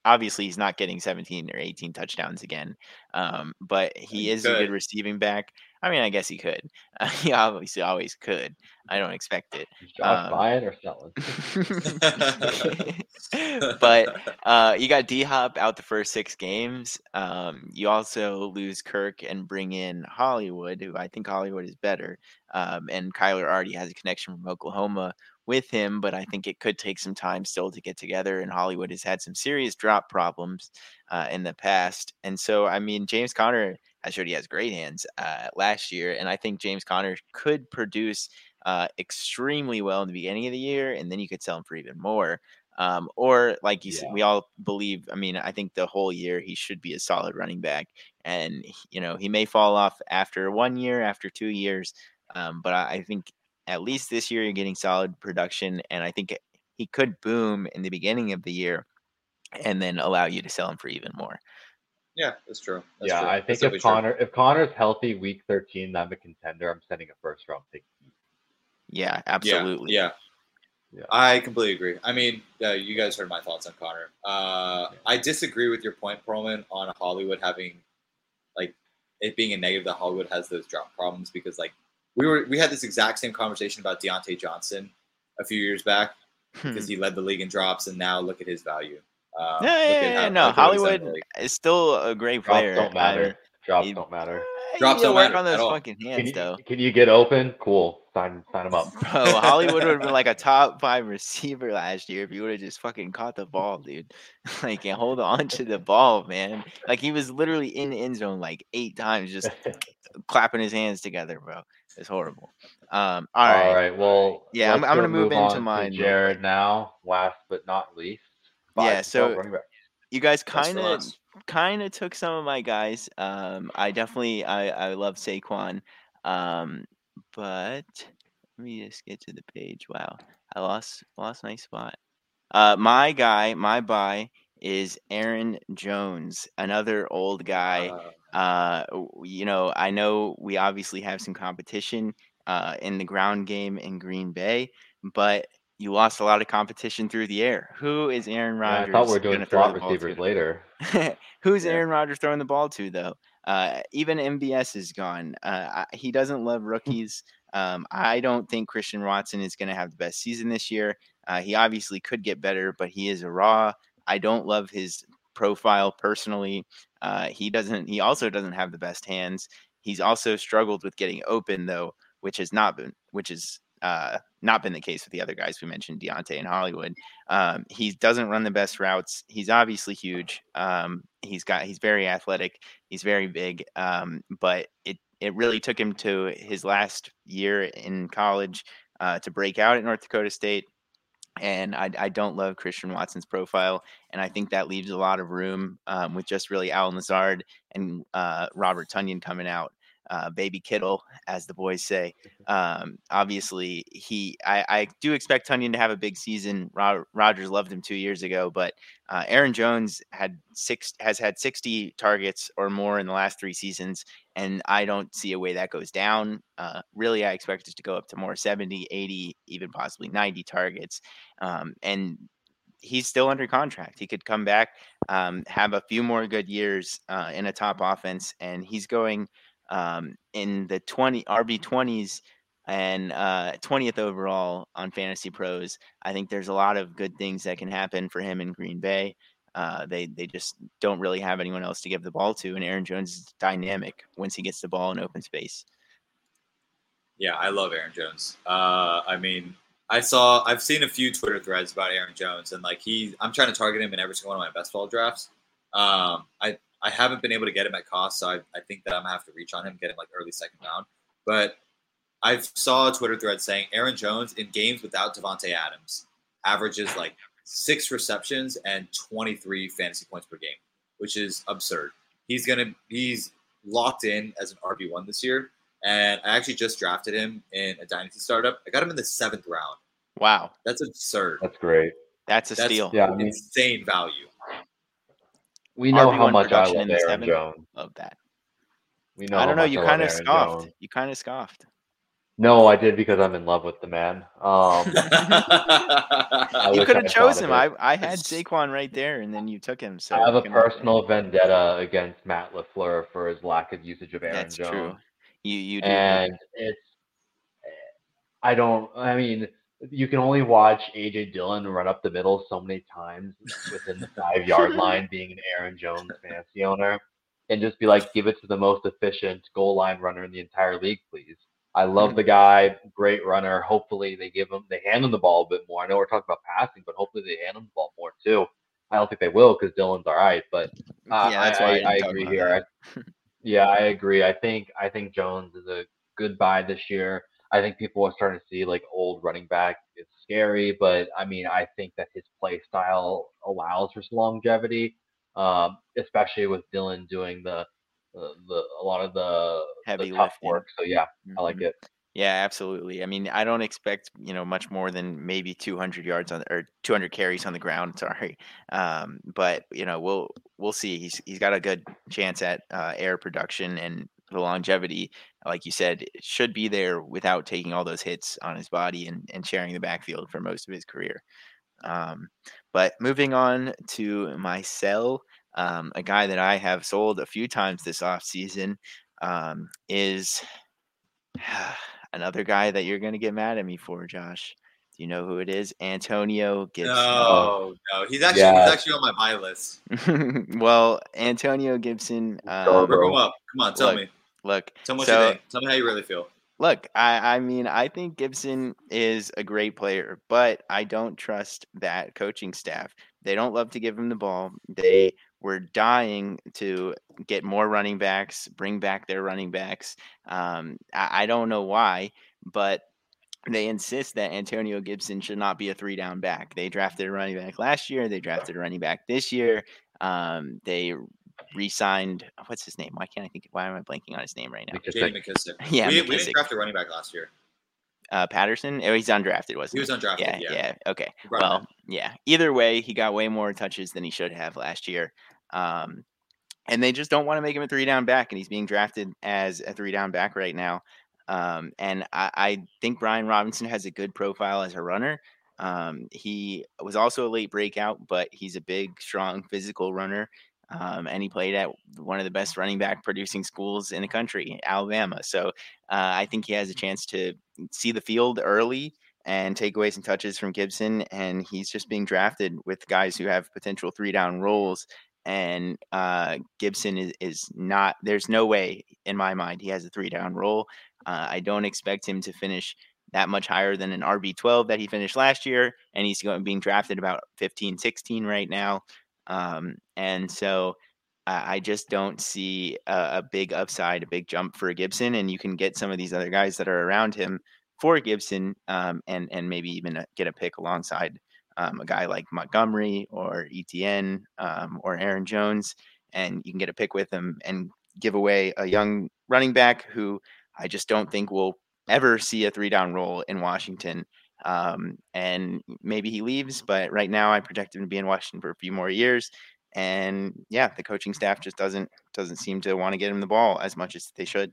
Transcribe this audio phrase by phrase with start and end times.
[0.06, 2.76] obviously he's not getting 17 or 18 touchdowns again
[3.14, 5.52] um, but he is a good receiving back.
[5.82, 6.62] I mean i guess he could.
[7.00, 8.56] Uh, he obviously always could.
[8.90, 9.68] I don't expect it
[10.02, 11.14] um, buying or selling
[13.80, 19.24] but uh, you got d-hop out the first six games um, you also lose kirk
[19.24, 22.20] and bring in hollywood who i think hollywood is better
[22.54, 25.14] um, and kyler already has a connection from oklahoma
[25.46, 28.40] with him, but I think it could take some time still to get together.
[28.40, 30.72] And Hollywood has had some serious drop problems
[31.12, 32.14] uh, in the past.
[32.24, 36.14] And so, I mean, James Conner has showed he has great hands uh, last year.
[36.14, 38.30] And I think James Conner could produce
[38.66, 41.64] uh, extremely well in the beginning of the year, and then you could sell him
[41.64, 42.40] for even more.
[42.78, 44.00] Um, or like you yeah.
[44.00, 45.08] said, we all believe.
[45.12, 47.88] I mean, I think the whole year he should be a solid running back,
[48.26, 51.94] and you know he may fall off after one year, after two years,
[52.34, 53.32] um, but I, I, think
[53.68, 56.38] at least this year you're getting solid production, and I think
[56.78, 58.86] he could boom in the beginning of the year,
[59.64, 61.40] and then allow you to sell him for even more.
[62.16, 62.84] Yeah, that's true.
[63.00, 63.30] That's yeah, true.
[63.30, 64.22] I think that's if Conner true.
[64.22, 66.72] if Conner's healthy week 13, I'm a contender.
[66.72, 67.84] I'm sending a first round pick.
[68.90, 69.94] Yeah, absolutely.
[69.94, 70.12] Yeah,
[70.92, 71.00] yeah.
[71.00, 71.06] yeah.
[71.10, 71.98] I completely agree.
[72.04, 74.12] I mean, uh, you guys heard my thoughts on Conner.
[74.24, 74.98] Uh, yeah.
[75.06, 77.80] I disagree with your point, Pearlman, on Hollywood having
[78.56, 78.76] like
[79.20, 81.74] it being a negative that Hollywood has those drop problems because like
[82.16, 84.90] we were we had this exact same conversation about Diontae Johnson
[85.40, 86.12] a few years back
[86.54, 86.92] because hmm.
[86.92, 89.00] he led the league in drops, and now look at his value.
[89.40, 92.76] Um, yeah, yeah, yeah, how, no, Hollywood is still a great player.
[92.76, 93.38] Drops don't matter.
[93.66, 94.44] Drops he, don't matter.
[94.78, 96.58] Drops don't work matter on those fucking hands, can you, though.
[96.66, 97.56] Can you get open?
[97.60, 98.02] Cool.
[98.14, 98.94] Sign, sign him up.
[99.12, 102.52] Bro, Hollywood would have been like a top five receiver last year if he would
[102.52, 104.14] have just fucking caught the ball, dude.
[104.64, 106.64] like, and hold on to the ball, man.
[106.88, 109.50] Like, he was literally in the end zone like eight times, just
[110.28, 111.62] clapping his hands together, bro.
[111.98, 112.50] It's horrible.
[112.92, 113.68] Um, all right.
[113.68, 113.98] All right.
[113.98, 115.94] Well, yeah, I'm, I'm going to move into mine.
[115.94, 118.24] Jared now, last but not least.
[118.78, 119.02] yeah.
[119.02, 119.42] So
[120.12, 121.04] you guys kind of
[121.48, 123.10] kind of took some of my guys.
[123.18, 125.82] Um, I definitely I I love Saquon.
[126.24, 126.86] Um,
[127.36, 127.86] but
[128.58, 129.88] let me just get to the page.
[129.90, 130.18] Wow,
[130.56, 131.96] I lost lost my spot.
[132.52, 134.30] Uh, my guy, my buy
[134.62, 137.88] is Aaron Jones, another old guy.
[137.88, 138.84] Uh, uh,
[139.24, 142.14] you know, I know we obviously have some competition
[142.48, 144.72] uh, in the ground game in Green Bay,
[145.14, 145.48] but
[145.80, 147.70] you lost a lot of competition through the air.
[147.78, 148.92] Who is Aaron Rodgers?
[148.92, 150.62] Yeah, I thought we are doing slot receivers later.
[151.42, 151.72] Who's yeah.
[151.72, 153.16] Aaron Rodgers throwing the ball to though?
[153.46, 155.36] Uh, even MVS is gone.
[155.44, 157.24] Uh, he doesn't love rookies.
[157.54, 160.98] Um, I don't think Christian Watson is going to have the best season this year.
[161.28, 163.74] Uh, he obviously could get better, but he is a raw.
[164.08, 165.04] I don't love his
[165.34, 166.66] profile personally.
[167.04, 167.88] Uh, he doesn't.
[167.88, 169.48] He also doesn't have the best hands.
[169.82, 174.64] He's also struggled with getting open though, which has not been, which is uh, not
[174.64, 176.94] been the case with the other guys we mentioned, Diontae and Hollywood.
[177.30, 179.26] Um, he doesn't run the best routes.
[179.28, 180.42] He's obviously huge.
[180.56, 182.56] Um, he's got he's very athletic.
[182.88, 183.66] He's very big.
[183.76, 188.64] Um, but it it really took him to his last year in college
[189.02, 190.66] uh, to break out at North Dakota State
[191.42, 195.20] and I, I, don't love Christian Watson's profile, and I think that leaves a lot
[195.20, 199.74] of room um, with just really Allen Lazard and uh, Robert Tonyan coming out
[200.10, 202.14] uh, baby Kittle, as the boys say.
[202.46, 206.70] Um, obviously, he I, I, do expect Tonyan to have a big season.
[206.74, 208.74] Rod, Rodgers loved him two years ago, but
[209.08, 213.54] uh, Aaron Jones had six has had 60 targets or more in the last three
[213.54, 214.04] seasons,
[214.36, 216.44] and I don't see a way that goes down.
[216.58, 220.44] Uh, really, I expect it to go up to more 70, 80, even possibly 90
[220.44, 221.00] targets.
[221.42, 222.18] Um, and
[222.84, 223.98] he's still under contract.
[223.98, 224.70] He could come back,
[225.10, 229.28] um, have a few more good years uh, in a top offense, and he's going
[229.70, 232.22] um, in the 20 RB20s
[232.68, 235.78] and uh, 20th overall on Fantasy Pros.
[236.02, 238.80] I think there's a lot of good things that can happen for him in Green
[238.80, 239.16] Bay.
[239.56, 242.64] Uh, they they just don't really have anyone else to give the ball to, and
[242.64, 245.64] Aaron Jones is dynamic once he gets the ball in open space.
[247.20, 248.38] Yeah, I love Aaron Jones.
[248.48, 249.56] Uh, I mean,
[249.90, 253.32] I saw I've seen a few Twitter threads about Aaron Jones, and like he, I'm
[253.32, 255.30] trying to target him in every single one of my best ball drafts.
[255.74, 258.84] Um, I I haven't been able to get him at cost, so I, I think
[258.84, 260.86] that I'm gonna have to reach on him, get him like early second round.
[261.26, 261.58] But
[262.22, 266.08] I saw a Twitter thread saying Aaron Jones in games without Davante Adams
[266.46, 267.14] averages like
[267.46, 270.52] six receptions and 23 fantasy points per game,
[270.98, 271.92] which is absurd.
[272.28, 273.32] He's gonna he's
[273.66, 275.52] locked in as an RB one this year,
[275.84, 278.60] and I actually just drafted him in a dynasty startup.
[278.68, 279.78] I got him in the seventh round.
[280.20, 281.40] Wow, that's absurd.
[281.42, 281.94] That's great.
[282.28, 282.92] That's a that's steal.
[282.94, 284.28] Yeah, I mean, insane value.
[285.76, 287.24] We know RB1 how much I love Aaron?
[287.24, 287.66] Jones.
[287.76, 288.18] Love that.
[289.18, 289.38] We know.
[289.38, 289.64] I don't know.
[289.64, 290.64] You kind of scoffed.
[290.64, 290.74] Jones.
[290.80, 291.66] You kind of scoffed.
[292.40, 294.26] No, I did because I'm in love with the man.
[294.42, 294.86] Um,
[296.74, 297.52] You could have chosen him.
[297.52, 297.70] I.
[297.80, 300.00] I had Saquon right there, and then you took him.
[300.00, 304.24] So I have a personal vendetta against Matt Lafleur for his lack of usage of
[304.24, 304.70] Aaron That's Jones.
[304.70, 304.96] true.
[305.44, 305.88] You you do.
[305.88, 306.80] and it's
[308.42, 309.48] I don't I mean
[309.90, 313.34] you can only watch AJ Dillon run up the middle so many times
[313.72, 317.00] within the five yard line being an Aaron Jones fantasy owner
[317.50, 320.40] and just be like give it to the most efficient goal line runner in the
[320.40, 321.38] entire league please.
[321.76, 323.62] I love the guy, great runner.
[323.62, 325.84] Hopefully they give him they hand him the ball a bit more.
[325.84, 328.46] I know we're talking about passing, but hopefully they hand him the ball more too.
[328.92, 330.70] I don't think they will because Dillon's all right, but
[331.10, 332.66] uh, yeah, that's I, why I, I, didn't I talk agree here.
[332.96, 333.02] I,
[333.42, 334.24] yeah, I agree.
[334.24, 337.24] I think I think Jones is a good buy this year.
[337.54, 339.78] I think people are starting to see like old running back.
[339.96, 344.98] It's scary, but I mean, I think that his play style allows for some longevity,
[345.38, 347.66] um, especially with Dillon doing the
[348.14, 350.50] the, the a lot of the, Heavy the tough lifting.
[350.50, 350.68] work.
[350.78, 351.06] So yeah,
[351.38, 351.62] I like Mhm.
[351.62, 351.76] it.
[352.16, 353.02] Yeah, absolutely.
[353.02, 356.70] I mean, I don't expect you know much more than maybe 200 yards on or
[356.84, 357.98] 200 carries on the ground.
[358.00, 358.38] Sorry,
[358.72, 360.30] um, but you know we'll
[360.60, 361.00] we'll see.
[361.00, 365.12] He's he's got a good chance at uh, air production and the longevity,
[365.46, 369.08] like you said, it should be there without taking all those hits on his body
[369.08, 371.22] and and sharing the backfield for most of his career.
[371.84, 372.28] Um,
[372.72, 375.22] but moving on to my sell,
[375.56, 378.78] um, a guy that I have sold a few times this offseason
[379.22, 380.42] um, is
[382.14, 384.56] another guy that you're going to get mad at me for, Josh.
[384.96, 385.74] Do you know who it is?
[385.82, 386.96] Antonio Gibson.
[386.96, 388.64] No, no, he's actually Yeah.
[388.66, 389.82] he's actually on my buy list.
[390.60, 392.40] well, Antonio Gibson.
[392.46, 393.08] Go, Um, bro.
[393.10, 393.34] Him up.
[393.52, 394.10] Come on, tell Look, me.
[394.44, 395.38] Look, Tell me so-.
[395.50, 396.28] Tell me how you really feel.
[396.60, 401.66] look, I, I mean, I think Gibson is a great player, but I don't trust
[401.76, 402.96] that coaching staff.
[403.24, 404.52] They don't love to give him the ball.
[404.68, 406.94] They were dying to
[407.28, 409.96] get more running backs, bring back their running backs.
[410.28, 412.12] Um, I, I don't know why,
[412.46, 412.82] but
[413.50, 416.56] they insist that Antonio Gibson should not be a three down back.
[416.56, 418.08] They drafted a running back last year.
[418.08, 419.64] They drafted a running back this year.
[420.00, 420.94] Um, they
[421.56, 422.92] re-signed what's his name?
[422.94, 423.48] Why can't I think?
[423.52, 424.74] Why am I blanking on his name right now?
[424.80, 425.20] Because J.D.
[425.20, 425.54] McKissic.
[425.72, 426.18] Yeah, we, we McKissic.
[426.20, 427.32] didn't draft a running back last year.
[428.12, 428.82] Uh, Patterson.
[428.84, 430.20] Oh, he's undrafted, wasn't He He was undrafted.
[430.20, 430.52] Yeah, Yeah.
[430.52, 430.74] yeah.
[430.88, 431.08] Okay.
[431.24, 432.14] We brought him Well, yeah.
[432.26, 435.14] Either way, he got way more touches than he should have last year.
[435.52, 436.04] Um,
[436.68, 438.66] and they just don't want to make him a three down back, and he's being
[438.66, 440.82] drafted as a three down back right now.
[441.28, 445.20] Um, and I, I think Brian Robinson has a good profile as a runner.
[445.60, 450.30] Um, he was also a late breakout, but he's a big, strong, physical runner.
[450.80, 454.08] Um, and he played at one of the best running back producing schools in the
[454.08, 455.22] country, Alabama.
[455.24, 455.52] So uh,
[455.90, 457.34] I think he has a chance to
[457.72, 458.94] see the field early
[459.26, 461.04] and take away some touches from Gibson.
[461.04, 464.88] And he's just being drafted with guys who have potential three down roles.
[465.26, 469.90] And uh, Gibson is, is not, there's no way in my mind he has a
[469.90, 470.68] three down role.
[471.06, 472.76] Uh, I don't expect him to finish
[473.14, 475.76] that much higher than an RB12 that he finished last year.
[475.94, 478.82] And he's going, being drafted about 15, 16 right now.
[479.28, 480.76] Um, and so
[481.26, 485.16] I just don't see a, a big upside, a big jump for Gibson.
[485.16, 487.40] And you can get some of these other guys that are around him
[487.80, 491.18] for Gibson, um, and and maybe even get a pick alongside
[491.58, 495.76] um, a guy like Montgomery or Etienne um, or Aaron Jones,
[496.14, 497.70] and you can get a pick with them and
[498.00, 500.20] give away a young running back who
[500.58, 501.58] I just don't think will
[501.90, 504.06] ever see a three down role in Washington.
[504.46, 508.42] Um, and maybe he leaves, but right now I project him to be in Washington
[508.42, 509.32] for a few more years.
[509.76, 513.28] And yeah, the coaching staff just doesn't doesn't seem to want to get him the
[513.28, 514.52] ball as much as they should.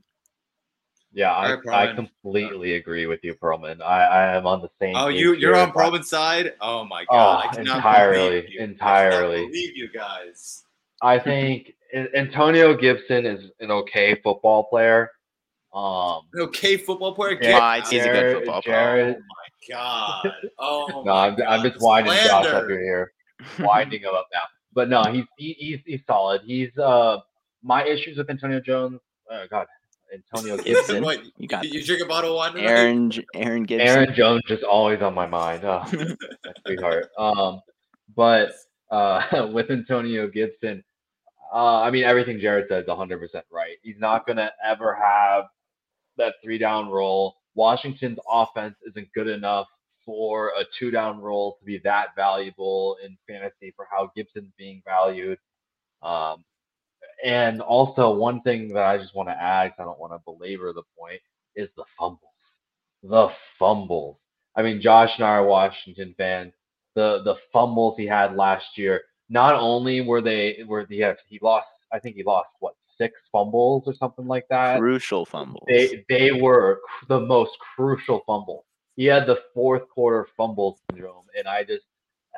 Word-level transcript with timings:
yeah, 1.12 1.32
I, 1.32 1.50
All 1.50 1.60
right, 1.66 1.68
I 1.68 1.86
Pearlman. 1.92 1.94
completely 1.96 2.74
agree 2.76 3.06
with 3.06 3.20
you, 3.22 3.34
Pearlman. 3.34 3.82
I, 3.82 4.04
I 4.04 4.36
am 4.36 4.46
on 4.46 4.62
the 4.62 4.70
same. 4.80 4.94
Oh, 4.96 5.08
you 5.08 5.34
you're 5.34 5.54
here. 5.54 5.62
on 5.62 5.72
Pearlman's 5.72 6.08
side? 6.08 6.54
Oh 6.60 6.84
my 6.84 7.02
Oh, 7.10 7.14
god! 7.16 7.46
I 7.50 7.54
cannot 7.54 7.76
entirely, 7.76 8.28
believe 8.40 8.50
you. 8.50 8.60
I 8.60 8.64
entirely. 8.64 9.36
cannot 9.36 9.48
believe 9.50 9.76
you 9.76 9.88
guys. 9.92 10.64
I 11.02 11.18
think 11.18 11.74
Antonio 12.14 12.74
Gibson 12.76 13.26
is 13.26 13.50
an 13.60 13.70
okay 13.70 14.14
football 14.22 14.64
player. 14.64 15.10
Um, 15.74 16.22
An 16.32 16.42
okay 16.42 16.76
football 16.76 17.14
player. 17.14 17.38
Yeah, 17.42 17.76
he's 17.84 18.04
a 18.04 18.08
good 18.08 18.36
football 18.36 18.62
player. 18.62 18.74
Jared- 18.96 19.16
Oh 19.16 19.20
my 19.20 19.39
god! 19.68 20.32
Oh, 20.58 21.02
no, 21.04 21.12
I'm, 21.12 21.36
I'm 21.46 21.62
just 21.62 21.80
winding 21.82 22.12
Josh 22.12 22.46
up 22.46 22.68
here. 22.68 23.12
Winding 23.58 24.02
him 24.02 24.10
up 24.14 24.26
now. 24.32 24.42
but 24.74 24.90
no, 24.90 25.02
he's 25.04 25.24
he, 25.38 25.54
he's 25.58 25.78
he's 25.86 26.00
solid. 26.06 26.42
He's 26.44 26.76
uh 26.76 27.18
my 27.62 27.84
issues 27.84 28.18
with 28.18 28.28
Antonio 28.28 28.60
Jones. 28.60 29.00
Uh, 29.30 29.46
God, 29.50 29.66
Antonio 30.12 30.56
Gibson. 30.62 31.02
what, 31.02 31.20
you, 31.38 31.48
got 31.48 31.64
you 31.64 31.84
drink 31.84 32.02
a 32.02 32.06
bottle 32.06 32.30
of 32.30 32.36
wine. 32.36 32.64
Aaron 32.64 33.12
Aaron 33.34 33.62
Gibson. 33.64 33.88
Aaron 33.88 34.14
Jones 34.14 34.42
is 34.48 34.62
always 34.62 35.00
on 35.02 35.14
my 35.14 35.26
mind. 35.26 35.64
Oh, 35.64 35.84
sweetheart. 36.66 37.08
Um, 37.18 37.60
but 38.14 38.52
uh, 38.90 39.48
with 39.52 39.70
Antonio 39.70 40.28
Gibson, 40.28 40.82
uh, 41.52 41.80
I 41.80 41.90
mean 41.90 42.04
everything 42.04 42.40
Jared 42.40 42.66
said 42.68 42.82
is 42.82 42.88
100 42.88 43.18
percent 43.18 43.44
right. 43.50 43.76
He's 43.82 43.98
not 43.98 44.26
gonna 44.26 44.50
ever 44.64 44.94
have 44.94 45.44
that 46.16 46.34
three 46.42 46.58
down 46.58 46.88
roll. 46.88 47.36
Washington's 47.60 48.18
offense 48.26 48.74
isn't 48.88 49.12
good 49.12 49.28
enough 49.28 49.66
for 50.06 50.48
a 50.58 50.64
two 50.78 50.90
down 50.90 51.20
role 51.20 51.58
to 51.58 51.64
be 51.66 51.78
that 51.84 52.06
valuable 52.16 52.96
in 53.04 53.18
fantasy 53.28 53.70
for 53.76 53.86
how 53.90 54.10
Gibson's 54.16 54.50
being 54.56 54.80
valued. 54.86 55.38
Um, 56.02 56.42
and 57.22 57.60
also, 57.60 58.14
one 58.14 58.40
thing 58.40 58.68
that 58.68 58.84
I 58.84 58.96
just 58.96 59.14
want 59.14 59.28
to 59.28 59.34
add, 59.38 59.74
I 59.78 59.82
don't 59.82 60.00
want 60.00 60.14
to 60.14 60.22
belabor 60.24 60.72
the 60.72 60.84
point, 60.98 61.20
is 61.54 61.68
the 61.76 61.84
fumbles. 61.98 62.32
The 63.02 63.28
fumbles. 63.58 64.16
I 64.56 64.62
mean, 64.62 64.80
Josh 64.80 65.10
and 65.18 65.26
I 65.26 65.32
are 65.32 65.44
Washington 65.44 66.14
fans. 66.16 66.54
The 66.94 67.20
the 67.26 67.34
fumbles 67.52 67.98
he 67.98 68.06
had 68.06 68.36
last 68.36 68.64
year. 68.76 69.02
Not 69.28 69.54
only 69.54 70.00
were 70.00 70.22
they 70.22 70.64
were 70.66 70.86
he 70.88 71.00
had, 71.00 71.18
he 71.28 71.38
lost. 71.42 71.66
I 71.92 71.98
think 71.98 72.16
he 72.16 72.22
lost 72.22 72.48
what 72.60 72.74
six 73.00 73.18
fumbles 73.32 73.84
or 73.86 73.94
something 73.94 74.26
like 74.26 74.46
that. 74.50 74.78
Crucial 74.78 75.24
fumbles. 75.24 75.64
They 75.68 76.04
they 76.08 76.32
were 76.32 76.80
the 77.08 77.20
most 77.20 77.52
crucial 77.74 78.22
fumble. 78.26 78.64
he 78.96 79.06
had 79.06 79.26
the 79.26 79.40
fourth 79.54 79.88
quarter 79.88 80.26
fumble 80.36 80.78
syndrome, 80.90 81.24
and 81.36 81.48
I 81.48 81.64
just 81.64 81.84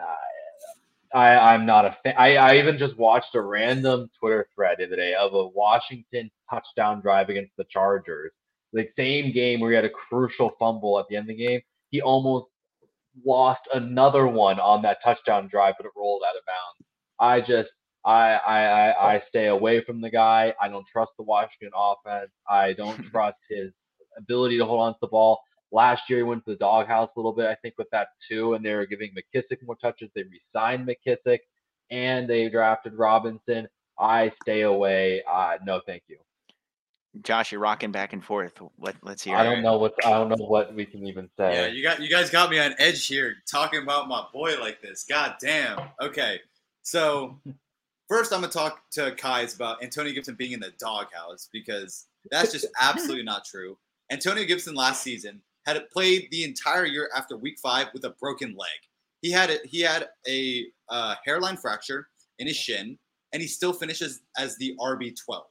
uh, 0.00 1.18
I 1.18 1.54
I'm 1.54 1.66
not 1.66 1.84
a 1.84 1.96
fan. 2.02 2.14
I, 2.16 2.36
I 2.36 2.56
even 2.56 2.78
just 2.78 2.96
watched 2.96 3.34
a 3.34 3.40
random 3.40 4.10
Twitter 4.18 4.46
thread 4.54 4.76
the 4.78 4.86
other 4.86 4.96
day 4.96 5.14
of 5.14 5.34
a 5.34 5.48
Washington 5.48 6.30
touchdown 6.48 7.00
drive 7.00 7.28
against 7.28 7.56
the 7.56 7.64
Chargers. 7.64 8.32
The 8.72 8.88
same 8.96 9.32
game 9.32 9.60
where 9.60 9.70
he 9.70 9.76
had 9.76 9.84
a 9.84 9.90
crucial 9.90 10.52
fumble 10.58 10.98
at 10.98 11.06
the 11.08 11.16
end 11.16 11.24
of 11.24 11.36
the 11.36 11.44
game. 11.44 11.60
He 11.90 12.00
almost 12.00 12.46
lost 13.26 13.60
another 13.74 14.26
one 14.26 14.58
on 14.58 14.80
that 14.82 15.02
touchdown 15.04 15.48
drive, 15.48 15.74
but 15.76 15.86
it 15.86 15.92
rolled 15.94 16.22
out 16.26 16.36
of 16.36 16.42
bounds. 16.46 16.88
I 17.18 17.40
just 17.40 17.70
I, 18.04 18.34
I 18.34 19.14
I 19.14 19.22
stay 19.28 19.46
away 19.46 19.82
from 19.82 20.00
the 20.00 20.10
guy. 20.10 20.54
I 20.60 20.68
don't 20.68 20.86
trust 20.92 21.12
the 21.16 21.22
Washington 21.22 21.70
offense. 21.74 22.30
I 22.48 22.72
don't 22.72 23.02
trust 23.10 23.38
his 23.48 23.72
ability 24.16 24.58
to 24.58 24.64
hold 24.64 24.80
on 24.80 24.92
to 24.94 24.98
the 25.00 25.08
ball. 25.08 25.40
Last 25.70 26.02
year, 26.10 26.18
he 26.18 26.22
went 26.24 26.44
to 26.44 26.50
the 26.50 26.56
doghouse 26.56 27.08
a 27.16 27.18
little 27.18 27.32
bit, 27.32 27.46
I 27.46 27.54
think, 27.56 27.74
with 27.78 27.88
that 27.92 28.08
too, 28.28 28.54
and 28.54 28.64
they 28.64 28.74
were 28.74 28.86
giving 28.86 29.10
McKissic 29.14 29.58
more 29.64 29.76
touches. 29.76 30.10
They 30.14 30.24
re-signed 30.24 30.86
McKissic, 30.86 31.38
and 31.90 32.28
they 32.28 32.48
drafted 32.48 32.94
Robinson. 32.94 33.68
I 33.98 34.32
stay 34.42 34.62
away. 34.62 35.22
Uh, 35.30 35.58
no, 35.64 35.80
thank 35.86 36.02
you. 36.08 36.18
Josh, 37.20 37.52
you're 37.52 37.60
rocking 37.60 37.92
back 37.92 38.14
and 38.14 38.24
forth. 38.24 38.60
Let, 38.78 38.96
let's 39.02 39.22
hear. 39.22 39.36
I 39.36 39.44
don't 39.44 39.62
know 39.62 39.76
what 39.76 39.94
I 40.04 40.10
don't 40.10 40.30
know 40.30 40.46
what 40.46 40.74
we 40.74 40.86
can 40.86 41.06
even 41.06 41.28
say. 41.38 41.54
Yeah, 41.54 41.66
you 41.66 41.82
got 41.82 42.00
you 42.00 42.08
guys 42.08 42.30
got 42.30 42.50
me 42.50 42.58
on 42.58 42.74
edge 42.78 43.06
here 43.06 43.36
talking 43.50 43.82
about 43.82 44.08
my 44.08 44.24
boy 44.32 44.58
like 44.58 44.80
this. 44.80 45.04
God 45.04 45.36
damn. 45.38 45.78
Okay, 46.00 46.40
so 46.80 47.38
first 48.12 48.30
I'm 48.30 48.42
gonna 48.42 48.52
talk 48.52 48.82
to 48.90 49.14
Keyes 49.14 49.54
about 49.54 49.82
Antonio 49.82 50.12
Gibson 50.12 50.34
being 50.34 50.52
in 50.52 50.60
the 50.60 50.70
doghouse 50.78 51.48
because 51.50 52.08
that's 52.30 52.52
just 52.52 52.66
absolutely 52.80 53.22
not 53.22 53.46
true. 53.46 53.78
Antonio 54.10 54.44
Gibson 54.44 54.74
last 54.74 55.02
season 55.02 55.40
had 55.64 55.82
played 55.90 56.28
the 56.30 56.44
entire 56.44 56.84
year 56.84 57.08
after 57.16 57.38
week 57.38 57.58
five 57.58 57.86
with 57.94 58.04
a 58.04 58.10
broken 58.20 58.50
leg. 58.50 58.68
He 59.22 59.30
had 59.30 59.48
a, 59.48 59.56
he 59.64 59.80
had 59.80 60.08
a 60.28 60.66
uh, 60.90 61.14
hairline 61.24 61.56
fracture 61.56 62.08
in 62.38 62.46
his 62.46 62.56
shin, 62.56 62.98
and 63.32 63.40
he 63.40 63.48
still 63.48 63.72
finishes 63.72 64.20
as 64.36 64.58
the 64.58 64.76
RB 64.78 65.16
twelve. 65.24 65.46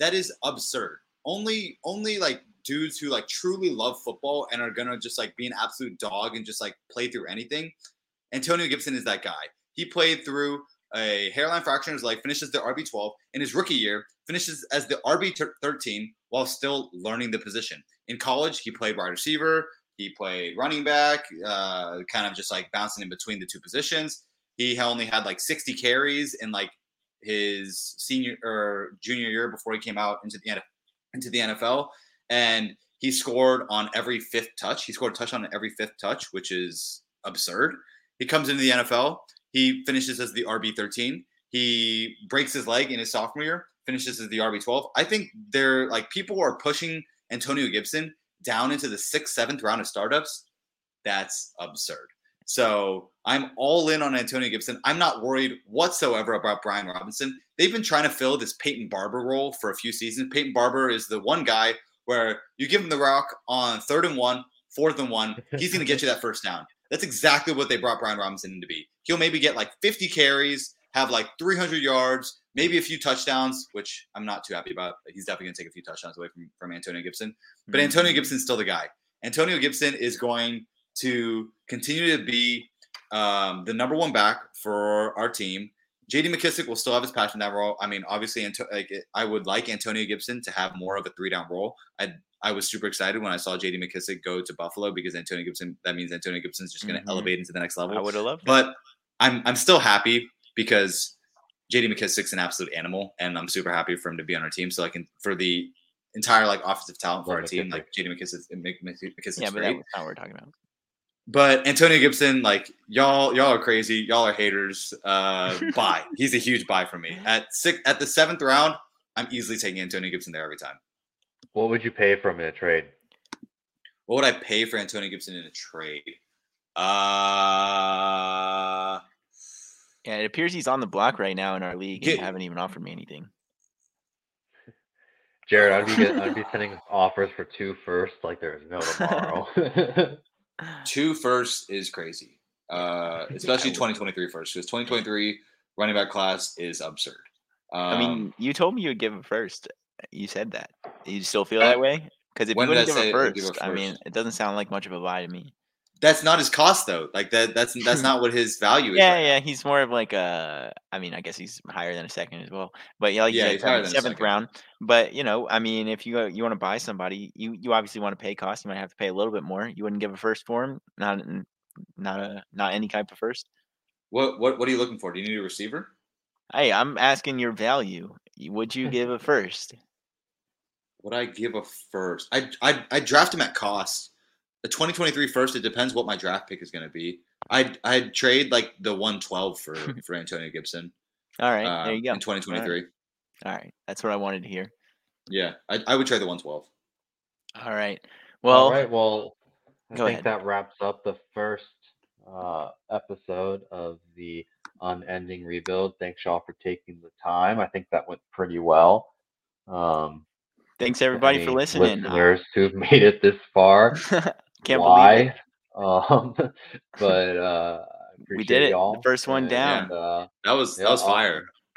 That 0.00 0.12
is 0.12 0.32
absurd. 0.42 0.98
Only 1.24 1.78
only 1.84 2.18
like 2.18 2.42
dudes 2.64 2.98
who 2.98 3.10
like 3.10 3.28
truly 3.28 3.70
love 3.70 3.96
football 4.04 4.48
and 4.50 4.60
are 4.60 4.72
gonna 4.72 4.98
just 4.98 5.18
like 5.18 5.36
be 5.36 5.46
an 5.46 5.54
absolute 5.62 6.00
dog 6.00 6.34
and 6.34 6.44
just 6.44 6.60
like 6.60 6.74
play 6.90 7.06
through 7.06 7.28
anything. 7.28 7.70
Antonio 8.34 8.66
Gibson 8.66 8.96
is 8.96 9.04
that 9.04 9.22
guy. 9.22 9.44
He 9.74 9.84
played 9.84 10.24
through 10.24 10.64
a 10.94 11.30
hairline 11.30 11.62
fracture 11.62 11.90
in 11.90 11.96
his 11.96 12.04
leg, 12.04 12.20
finishes 12.22 12.50
the 12.50 12.58
RB 12.58 12.88
twelve 12.88 13.12
in 13.34 13.40
his 13.40 13.54
rookie 13.54 13.74
year, 13.74 14.04
finishes 14.26 14.66
as 14.72 14.86
the 14.86 15.00
RB 15.06 15.36
thirteen 15.62 16.12
while 16.30 16.46
still 16.46 16.90
learning 16.92 17.30
the 17.30 17.38
position. 17.38 17.82
In 18.08 18.18
college, 18.18 18.60
he 18.60 18.70
played 18.70 18.96
wide 18.96 19.08
receiver, 19.08 19.66
he 19.96 20.10
played 20.10 20.56
running 20.56 20.84
back, 20.84 21.24
uh, 21.44 21.98
kind 22.10 22.26
of 22.26 22.34
just 22.34 22.50
like 22.50 22.70
bouncing 22.72 23.02
in 23.02 23.08
between 23.08 23.38
the 23.38 23.46
two 23.46 23.60
positions. 23.60 24.24
He 24.56 24.78
only 24.78 25.06
had 25.06 25.24
like 25.24 25.40
60 25.40 25.74
carries 25.74 26.34
in 26.34 26.50
like 26.50 26.70
his 27.22 27.94
senior 27.98 28.36
or 28.42 28.96
junior 29.00 29.28
year 29.28 29.50
before 29.50 29.72
he 29.72 29.78
came 29.78 29.98
out 29.98 30.18
into 30.24 30.38
the 30.44 30.60
into 31.14 31.30
the 31.30 31.38
NFL, 31.38 31.88
and 32.30 32.74
he 32.98 33.10
scored 33.10 33.62
on 33.68 33.90
every 33.94 34.20
fifth 34.20 34.50
touch. 34.58 34.84
He 34.84 34.92
scored 34.92 35.12
a 35.12 35.16
touchdown 35.16 35.44
on 35.44 35.50
every 35.54 35.70
fifth 35.70 35.92
touch, 36.00 36.32
which 36.32 36.50
is 36.50 37.02
absurd. 37.24 37.74
He 38.18 38.26
comes 38.26 38.48
into 38.48 38.62
the 38.62 38.70
NFL. 38.70 39.18
He 39.52 39.84
finishes 39.86 40.20
as 40.20 40.32
the 40.32 40.44
RB 40.44 40.74
13. 40.74 41.24
He 41.48 42.16
breaks 42.28 42.52
his 42.52 42.66
leg 42.66 42.90
in 42.90 42.98
his 42.98 43.12
sophomore 43.12 43.44
year, 43.44 43.66
finishes 43.86 44.20
as 44.20 44.28
the 44.28 44.38
RB 44.38 44.62
12. 44.62 44.86
I 44.96 45.04
think 45.04 45.28
they're 45.50 45.88
like 45.88 46.10
people 46.10 46.40
are 46.40 46.56
pushing 46.56 47.02
Antonio 47.30 47.68
Gibson 47.68 48.14
down 48.42 48.72
into 48.72 48.88
the 48.88 48.98
sixth, 48.98 49.34
seventh 49.34 49.62
round 49.62 49.80
of 49.80 49.86
startups, 49.86 50.44
that's 51.04 51.52
absurd. 51.60 52.06
So 52.46 53.10
I'm 53.24 53.52
all 53.56 53.88
in 53.88 54.02
on 54.02 54.16
Antonio 54.16 54.48
Gibson. 54.48 54.80
I'm 54.84 54.98
not 54.98 55.22
worried 55.22 55.52
whatsoever 55.66 56.34
about 56.34 56.62
Brian 56.62 56.86
Robinson. 56.86 57.38
They've 57.56 57.72
been 57.72 57.82
trying 57.82 58.02
to 58.02 58.10
fill 58.10 58.36
this 58.36 58.54
Peyton 58.54 58.88
Barber 58.88 59.24
role 59.24 59.52
for 59.60 59.70
a 59.70 59.76
few 59.76 59.92
seasons. 59.92 60.28
Peyton 60.32 60.52
Barber 60.52 60.90
is 60.90 61.06
the 61.06 61.20
one 61.20 61.44
guy 61.44 61.74
where 62.06 62.40
you 62.58 62.68
give 62.68 62.82
him 62.82 62.88
the 62.88 62.98
rock 62.98 63.26
on 63.48 63.80
third 63.80 64.04
and 64.04 64.16
one, 64.16 64.44
fourth 64.74 64.98
and 64.98 65.10
one, 65.10 65.36
he's 65.56 65.72
going 65.72 65.80
to 65.80 65.86
get 65.86 66.02
you 66.02 66.08
that 66.08 66.20
first 66.20 66.42
down. 66.42 66.66
That's 66.92 67.02
exactly 67.02 67.54
what 67.54 67.70
they 67.70 67.78
brought 67.78 68.00
Brian 68.00 68.18
Robinson 68.18 68.52
in 68.52 68.60
to 68.60 68.66
be. 68.66 68.86
He'll 69.04 69.16
maybe 69.16 69.38
get 69.38 69.56
like 69.56 69.72
50 69.80 70.08
carries, 70.08 70.74
have 70.92 71.10
like 71.10 71.26
300 71.38 71.82
yards, 71.82 72.42
maybe 72.54 72.76
a 72.76 72.82
few 72.82 72.98
touchdowns, 73.00 73.66
which 73.72 74.06
I'm 74.14 74.26
not 74.26 74.44
too 74.44 74.52
happy 74.52 74.72
about. 74.72 74.96
He's 75.08 75.24
definitely 75.24 75.46
going 75.46 75.54
to 75.54 75.62
take 75.62 75.70
a 75.70 75.72
few 75.72 75.82
touchdowns 75.82 76.18
away 76.18 76.28
from, 76.34 76.50
from 76.58 76.70
Antonio 76.70 77.00
Gibson. 77.00 77.34
But 77.66 77.78
mm-hmm. 77.78 77.84
Antonio 77.86 78.12
Gibson's 78.12 78.42
still 78.42 78.58
the 78.58 78.64
guy. 78.64 78.88
Antonio 79.24 79.58
Gibson 79.58 79.94
is 79.94 80.18
going 80.18 80.66
to 80.96 81.48
continue 81.66 82.14
to 82.14 82.22
be 82.22 82.68
um, 83.10 83.64
the 83.64 83.72
number 83.72 83.96
one 83.96 84.12
back 84.12 84.42
for 84.62 85.18
our 85.18 85.30
team. 85.30 85.70
JD 86.12 86.34
McKissic 86.34 86.68
will 86.68 86.76
still 86.76 86.92
have 86.92 87.02
his 87.02 87.10
passion 87.10 87.40
in 87.40 87.48
that 87.48 87.54
role. 87.54 87.78
I 87.80 87.86
mean, 87.86 88.02
obviously, 88.06 88.46
like, 88.70 88.92
I 89.14 89.24
would 89.24 89.46
like 89.46 89.70
Antonio 89.70 90.04
Gibson 90.04 90.42
to 90.42 90.50
have 90.50 90.72
more 90.76 90.98
of 90.98 91.06
a 91.06 91.10
three 91.16 91.30
down 91.30 91.46
role. 91.50 91.74
I 91.98 92.12
I 92.42 92.52
was 92.52 92.68
super 92.68 92.86
excited 92.86 93.22
when 93.22 93.32
I 93.32 93.36
saw 93.36 93.56
JD 93.56 93.82
McKissic 93.82 94.22
go 94.22 94.40
to 94.40 94.54
Buffalo 94.54 94.90
because 94.92 95.14
Antonio 95.14 95.44
Gibson, 95.44 95.76
that 95.84 95.94
means 95.94 96.12
Antonio 96.12 96.40
Gibson's 96.40 96.72
just 96.72 96.84
going 96.84 96.96
to 96.96 97.00
mm-hmm. 97.00 97.10
elevate 97.10 97.38
into 97.38 97.52
the 97.52 97.60
next 97.60 97.76
level. 97.76 97.96
I 97.96 98.00
would 98.00 98.14
have 98.14 98.24
loved 98.24 98.44
But 98.44 98.74
I'm, 99.20 99.42
I'm 99.44 99.56
still 99.56 99.78
happy 99.78 100.28
because 100.56 101.16
JD 101.72 101.92
McKissic's 101.92 102.32
an 102.32 102.38
absolute 102.38 102.72
animal, 102.74 103.14
and 103.20 103.38
I'm 103.38 103.48
super 103.48 103.72
happy 103.72 103.96
for 103.96 104.10
him 104.10 104.16
to 104.18 104.24
be 104.24 104.34
on 104.34 104.42
our 104.42 104.50
team. 104.50 104.70
So 104.70 104.84
I 104.84 104.88
can 104.88 105.06
for 105.20 105.34
the 105.34 105.70
entire 106.14 106.46
like 106.46 106.60
offensive 106.64 106.98
talent 106.98 107.26
for 107.26 107.34
our 107.34 107.42
team, 107.42 107.70
like 107.70 107.86
JD 107.96 108.08
McKissic, 108.08 108.40
McKissic's 108.52 109.40
yeah, 109.40 109.50
but 109.50 109.60
great. 109.60 109.76
that's 109.76 109.88
not 109.96 110.00
what 110.00 110.06
we're 110.06 110.14
talking 110.14 110.32
about. 110.32 110.48
But 111.28 111.66
Antonio 111.66 111.98
Gibson, 112.00 112.42
like 112.42 112.70
y'all, 112.88 113.34
y'all 113.34 113.52
are 113.52 113.58
crazy. 113.58 114.04
Y'all 114.08 114.26
are 114.26 114.32
haters. 114.32 114.92
Uh, 115.04 115.56
buy. 115.74 116.02
He's 116.16 116.34
a 116.34 116.38
huge 116.38 116.66
buy 116.66 116.84
for 116.84 116.98
me. 116.98 117.16
At 117.24 117.46
six, 117.54 117.78
at 117.86 118.00
the 118.00 118.06
seventh 118.06 118.42
round, 118.42 118.74
I'm 119.16 119.28
easily 119.30 119.56
taking 119.56 119.80
Antonio 119.80 120.10
Gibson 120.10 120.32
there 120.32 120.42
every 120.42 120.56
time. 120.56 120.74
What 121.52 121.68
would 121.70 121.84
you 121.84 121.90
pay 121.90 122.16
for 122.16 122.30
him 122.30 122.40
in 122.40 122.46
a 122.46 122.52
trade? 122.52 122.86
What 124.06 124.16
would 124.16 124.24
I 124.24 124.32
pay 124.32 124.64
for 124.64 124.78
Antonio 124.78 125.08
Gibson 125.10 125.36
in 125.36 125.44
a 125.44 125.50
trade? 125.50 126.14
Uh 126.74 126.82
yeah, 130.04 130.16
it 130.16 130.24
appears 130.24 130.52
he's 130.52 130.66
on 130.66 130.80
the 130.80 130.86
block 130.86 131.18
right 131.18 131.36
now 131.36 131.54
in 131.56 131.62
our 131.62 131.76
league 131.76 132.06
and 132.08 132.20
haven't 132.20 132.42
even 132.42 132.58
offered 132.58 132.82
me 132.82 132.90
anything. 132.90 133.28
Jared, 135.48 135.72
I'd 135.72 135.86
be 135.86 135.96
getting, 135.96 136.20
I'd 136.20 136.34
be 136.34 136.44
sending 136.52 136.78
offers 136.90 137.30
for 137.36 137.44
two 137.44 137.76
first 137.84 138.14
like 138.24 138.40
there's 138.40 138.62
no 138.70 138.80
tomorrow. 138.80 139.46
two 140.84 141.14
first 141.14 141.70
is 141.70 141.90
crazy, 141.90 142.40
uh, 142.70 143.26
especially 143.34 143.70
2023 143.70 144.28
first 144.30 144.54
because 144.54 144.66
2023 144.66 145.38
running 145.76 145.94
back 145.94 146.10
class 146.10 146.56
is 146.58 146.80
absurd. 146.80 147.14
Um, 147.72 147.80
I 147.80 147.98
mean, 147.98 148.34
you 148.38 148.52
told 148.52 148.74
me 148.74 148.82
you 148.82 148.88
would 148.88 148.98
give 148.98 149.12
him 149.12 149.22
first. 149.22 149.68
You 150.10 150.26
said 150.26 150.52
that. 150.52 150.70
You 151.04 151.22
still 151.22 151.44
feel 151.44 151.60
that 151.60 151.80
way? 151.80 152.08
Because 152.34 152.48
if 152.48 152.56
you 152.56 152.66
wouldn't 152.66 152.86
give 152.86 152.96
him 152.96 153.12
first, 153.12 153.40
first, 153.40 153.62
I 153.62 153.70
mean, 153.70 153.96
it 154.06 154.12
doesn't 154.12 154.32
sound 154.32 154.56
like 154.56 154.70
much 154.70 154.86
of 154.86 154.92
a 154.92 155.00
buy 155.00 155.24
to 155.24 155.28
me 155.28 155.52
that's 156.02 156.24
not 156.24 156.40
his 156.40 156.50
cost 156.50 156.86
though. 156.86 157.08
Like 157.14 157.30
that 157.30 157.54
that's 157.54 157.72
that's 157.84 158.02
not 158.08 158.20
what 158.20 158.34
his 158.34 158.58
value 158.58 158.92
is. 158.92 158.98
Yeah, 158.98 159.14
right 159.14 159.24
yeah. 159.24 159.38
Now. 159.38 159.44
He's 159.44 159.64
more 159.64 159.80
of 159.80 159.90
like 159.90 160.12
a 160.12 160.74
I 160.90 160.98
mean, 160.98 161.14
I 161.14 161.20
guess 161.22 161.36
he's 161.36 161.62
higher 161.70 161.94
than 161.94 162.04
a 162.04 162.10
second 162.10 162.40
as 162.40 162.50
well. 162.50 162.72
But 162.98 163.14
yeah, 163.14 163.22
like 163.22 163.34
yeah, 163.34 163.52
he's 163.52 163.62
higher 163.62 163.84
seventh 163.86 164.20
round. 164.20 164.48
But 164.80 165.14
you 165.14 165.22
know, 165.22 165.48
I 165.48 165.60
mean, 165.60 165.88
if 165.88 166.04
you 166.04 166.18
uh, 166.18 166.26
you 166.26 166.42
want 166.42 166.52
to 166.52 166.58
buy 166.58 166.78
somebody, 166.78 167.32
you 167.34 167.56
you 167.58 167.72
obviously 167.72 168.00
want 168.00 168.18
to 168.18 168.22
pay 168.22 168.34
cost. 168.34 168.64
You 168.64 168.68
might 168.68 168.78
have 168.78 168.90
to 168.90 168.96
pay 168.96 169.08
a 169.08 169.14
little 169.14 169.32
bit 169.32 169.44
more. 169.44 169.66
You 169.68 169.84
wouldn't 169.84 170.00
give 170.00 170.12
a 170.12 170.16
first 170.16 170.44
for 170.44 170.64
him, 170.64 170.80
not 170.98 171.22
not 171.96 172.20
a 172.20 172.42
not 172.52 172.74
any 172.74 172.88
type 172.88 173.12
of 173.12 173.18
first. 173.18 173.48
What 174.10 174.40
what 174.40 174.58
what 174.58 174.68
are 174.68 174.72
you 174.72 174.78
looking 174.78 174.98
for? 174.98 175.12
Do 175.12 175.20
you 175.20 175.28
need 175.28 175.38
a 175.38 175.42
receiver? 175.42 175.92
Hey, 176.52 176.72
I'm 176.72 176.98
asking 176.98 177.38
your 177.38 177.52
value. 177.52 178.12
Would 178.40 178.74
you 178.74 178.90
give 178.90 179.08
a 179.08 179.18
first? 179.20 179.74
Would 181.02 181.14
I 181.14 181.26
give 181.26 181.54
a 181.54 181.62
first? 181.90 182.28
I 182.32 182.50
I 182.60 182.84
I 182.90 183.00
draft 183.00 183.34
him 183.34 183.40
at 183.40 183.54
cost. 183.54 184.10
The 184.62 184.68
2023 184.68 185.26
first. 185.28 185.56
It 185.56 185.60
depends 185.60 185.94
what 185.94 186.06
my 186.06 186.16
draft 186.16 186.48
pick 186.48 186.62
is 186.62 186.70
going 186.70 186.84
to 186.84 186.90
be. 186.90 187.20
I'd 187.50 187.78
I'd 187.84 188.14
trade 188.14 188.52
like 188.52 188.74
the 188.80 188.92
112 188.92 189.60
for 189.60 189.74
for 190.06 190.14
Antonio 190.14 190.50
Gibson. 190.50 190.92
All 191.40 191.50
right, 191.50 191.66
uh, 191.66 191.84
there 191.86 191.94
you 191.94 192.02
go. 192.02 192.12
In 192.12 192.20
2023. 192.20 192.64
All 192.64 192.74
right. 192.74 192.84
All 193.44 193.52
right. 193.52 193.74
that's 193.88 194.04
what 194.04 194.12
I 194.12 194.16
wanted 194.16 194.42
to 194.44 194.48
hear. 194.48 194.70
Yeah, 195.28 195.54
I, 195.68 195.80
I 195.86 195.96
would 195.96 196.06
trade 196.06 196.20
the 196.20 196.26
112. 196.26 196.64
All 197.64 197.74
right. 197.74 198.00
Well. 198.42 198.64
All 198.64 198.72
right. 198.72 198.90
Well, 198.90 199.36
I 199.90 199.96
think 199.96 200.08
ahead. 200.08 200.24
that 200.24 200.44
wraps 200.44 200.76
up 200.80 201.04
the 201.04 201.16
first 201.34 201.64
uh, 202.30 202.70
episode 202.90 203.62
of 203.70 203.98
the 204.16 204.46
unending 204.80 205.44
rebuild. 205.44 205.94
Thanks 205.98 206.24
y'all 206.24 206.42
for 206.44 206.56
taking 206.62 207.00
the 207.00 207.10
time. 207.22 207.60
I 207.60 207.66
think 207.66 207.86
that 207.90 208.08
went 208.08 208.20
pretty 208.30 208.58
well. 208.58 209.08
Um, 209.68 210.24
Thanks 210.82 211.00
everybody 211.00 211.44
for 211.44 211.52
listening. 211.52 212.02
Listeners 212.02 212.40
who've 212.56 212.74
made 212.90 213.04
it 213.04 213.22
this 213.22 213.36
far. 213.54 213.94
Can't 214.64 214.80
why? 214.80 215.16
believe 215.16 215.28
it. 215.28 215.36
Um, 215.74 216.34
but 216.98 217.36
uh, 217.38 217.78
we 218.36 218.44
did 218.44 218.62
it. 218.62 218.70
Y'all. 218.72 218.96
The 218.96 219.02
first 219.02 219.26
one 219.26 219.48
down. 219.48 219.84
And, 219.84 219.92
uh, 219.92 220.26
that 220.44 220.52
was 220.52 220.76
yeah, 220.76 220.84
that 220.84 220.90
was 220.90 221.02
fire. 221.02 221.46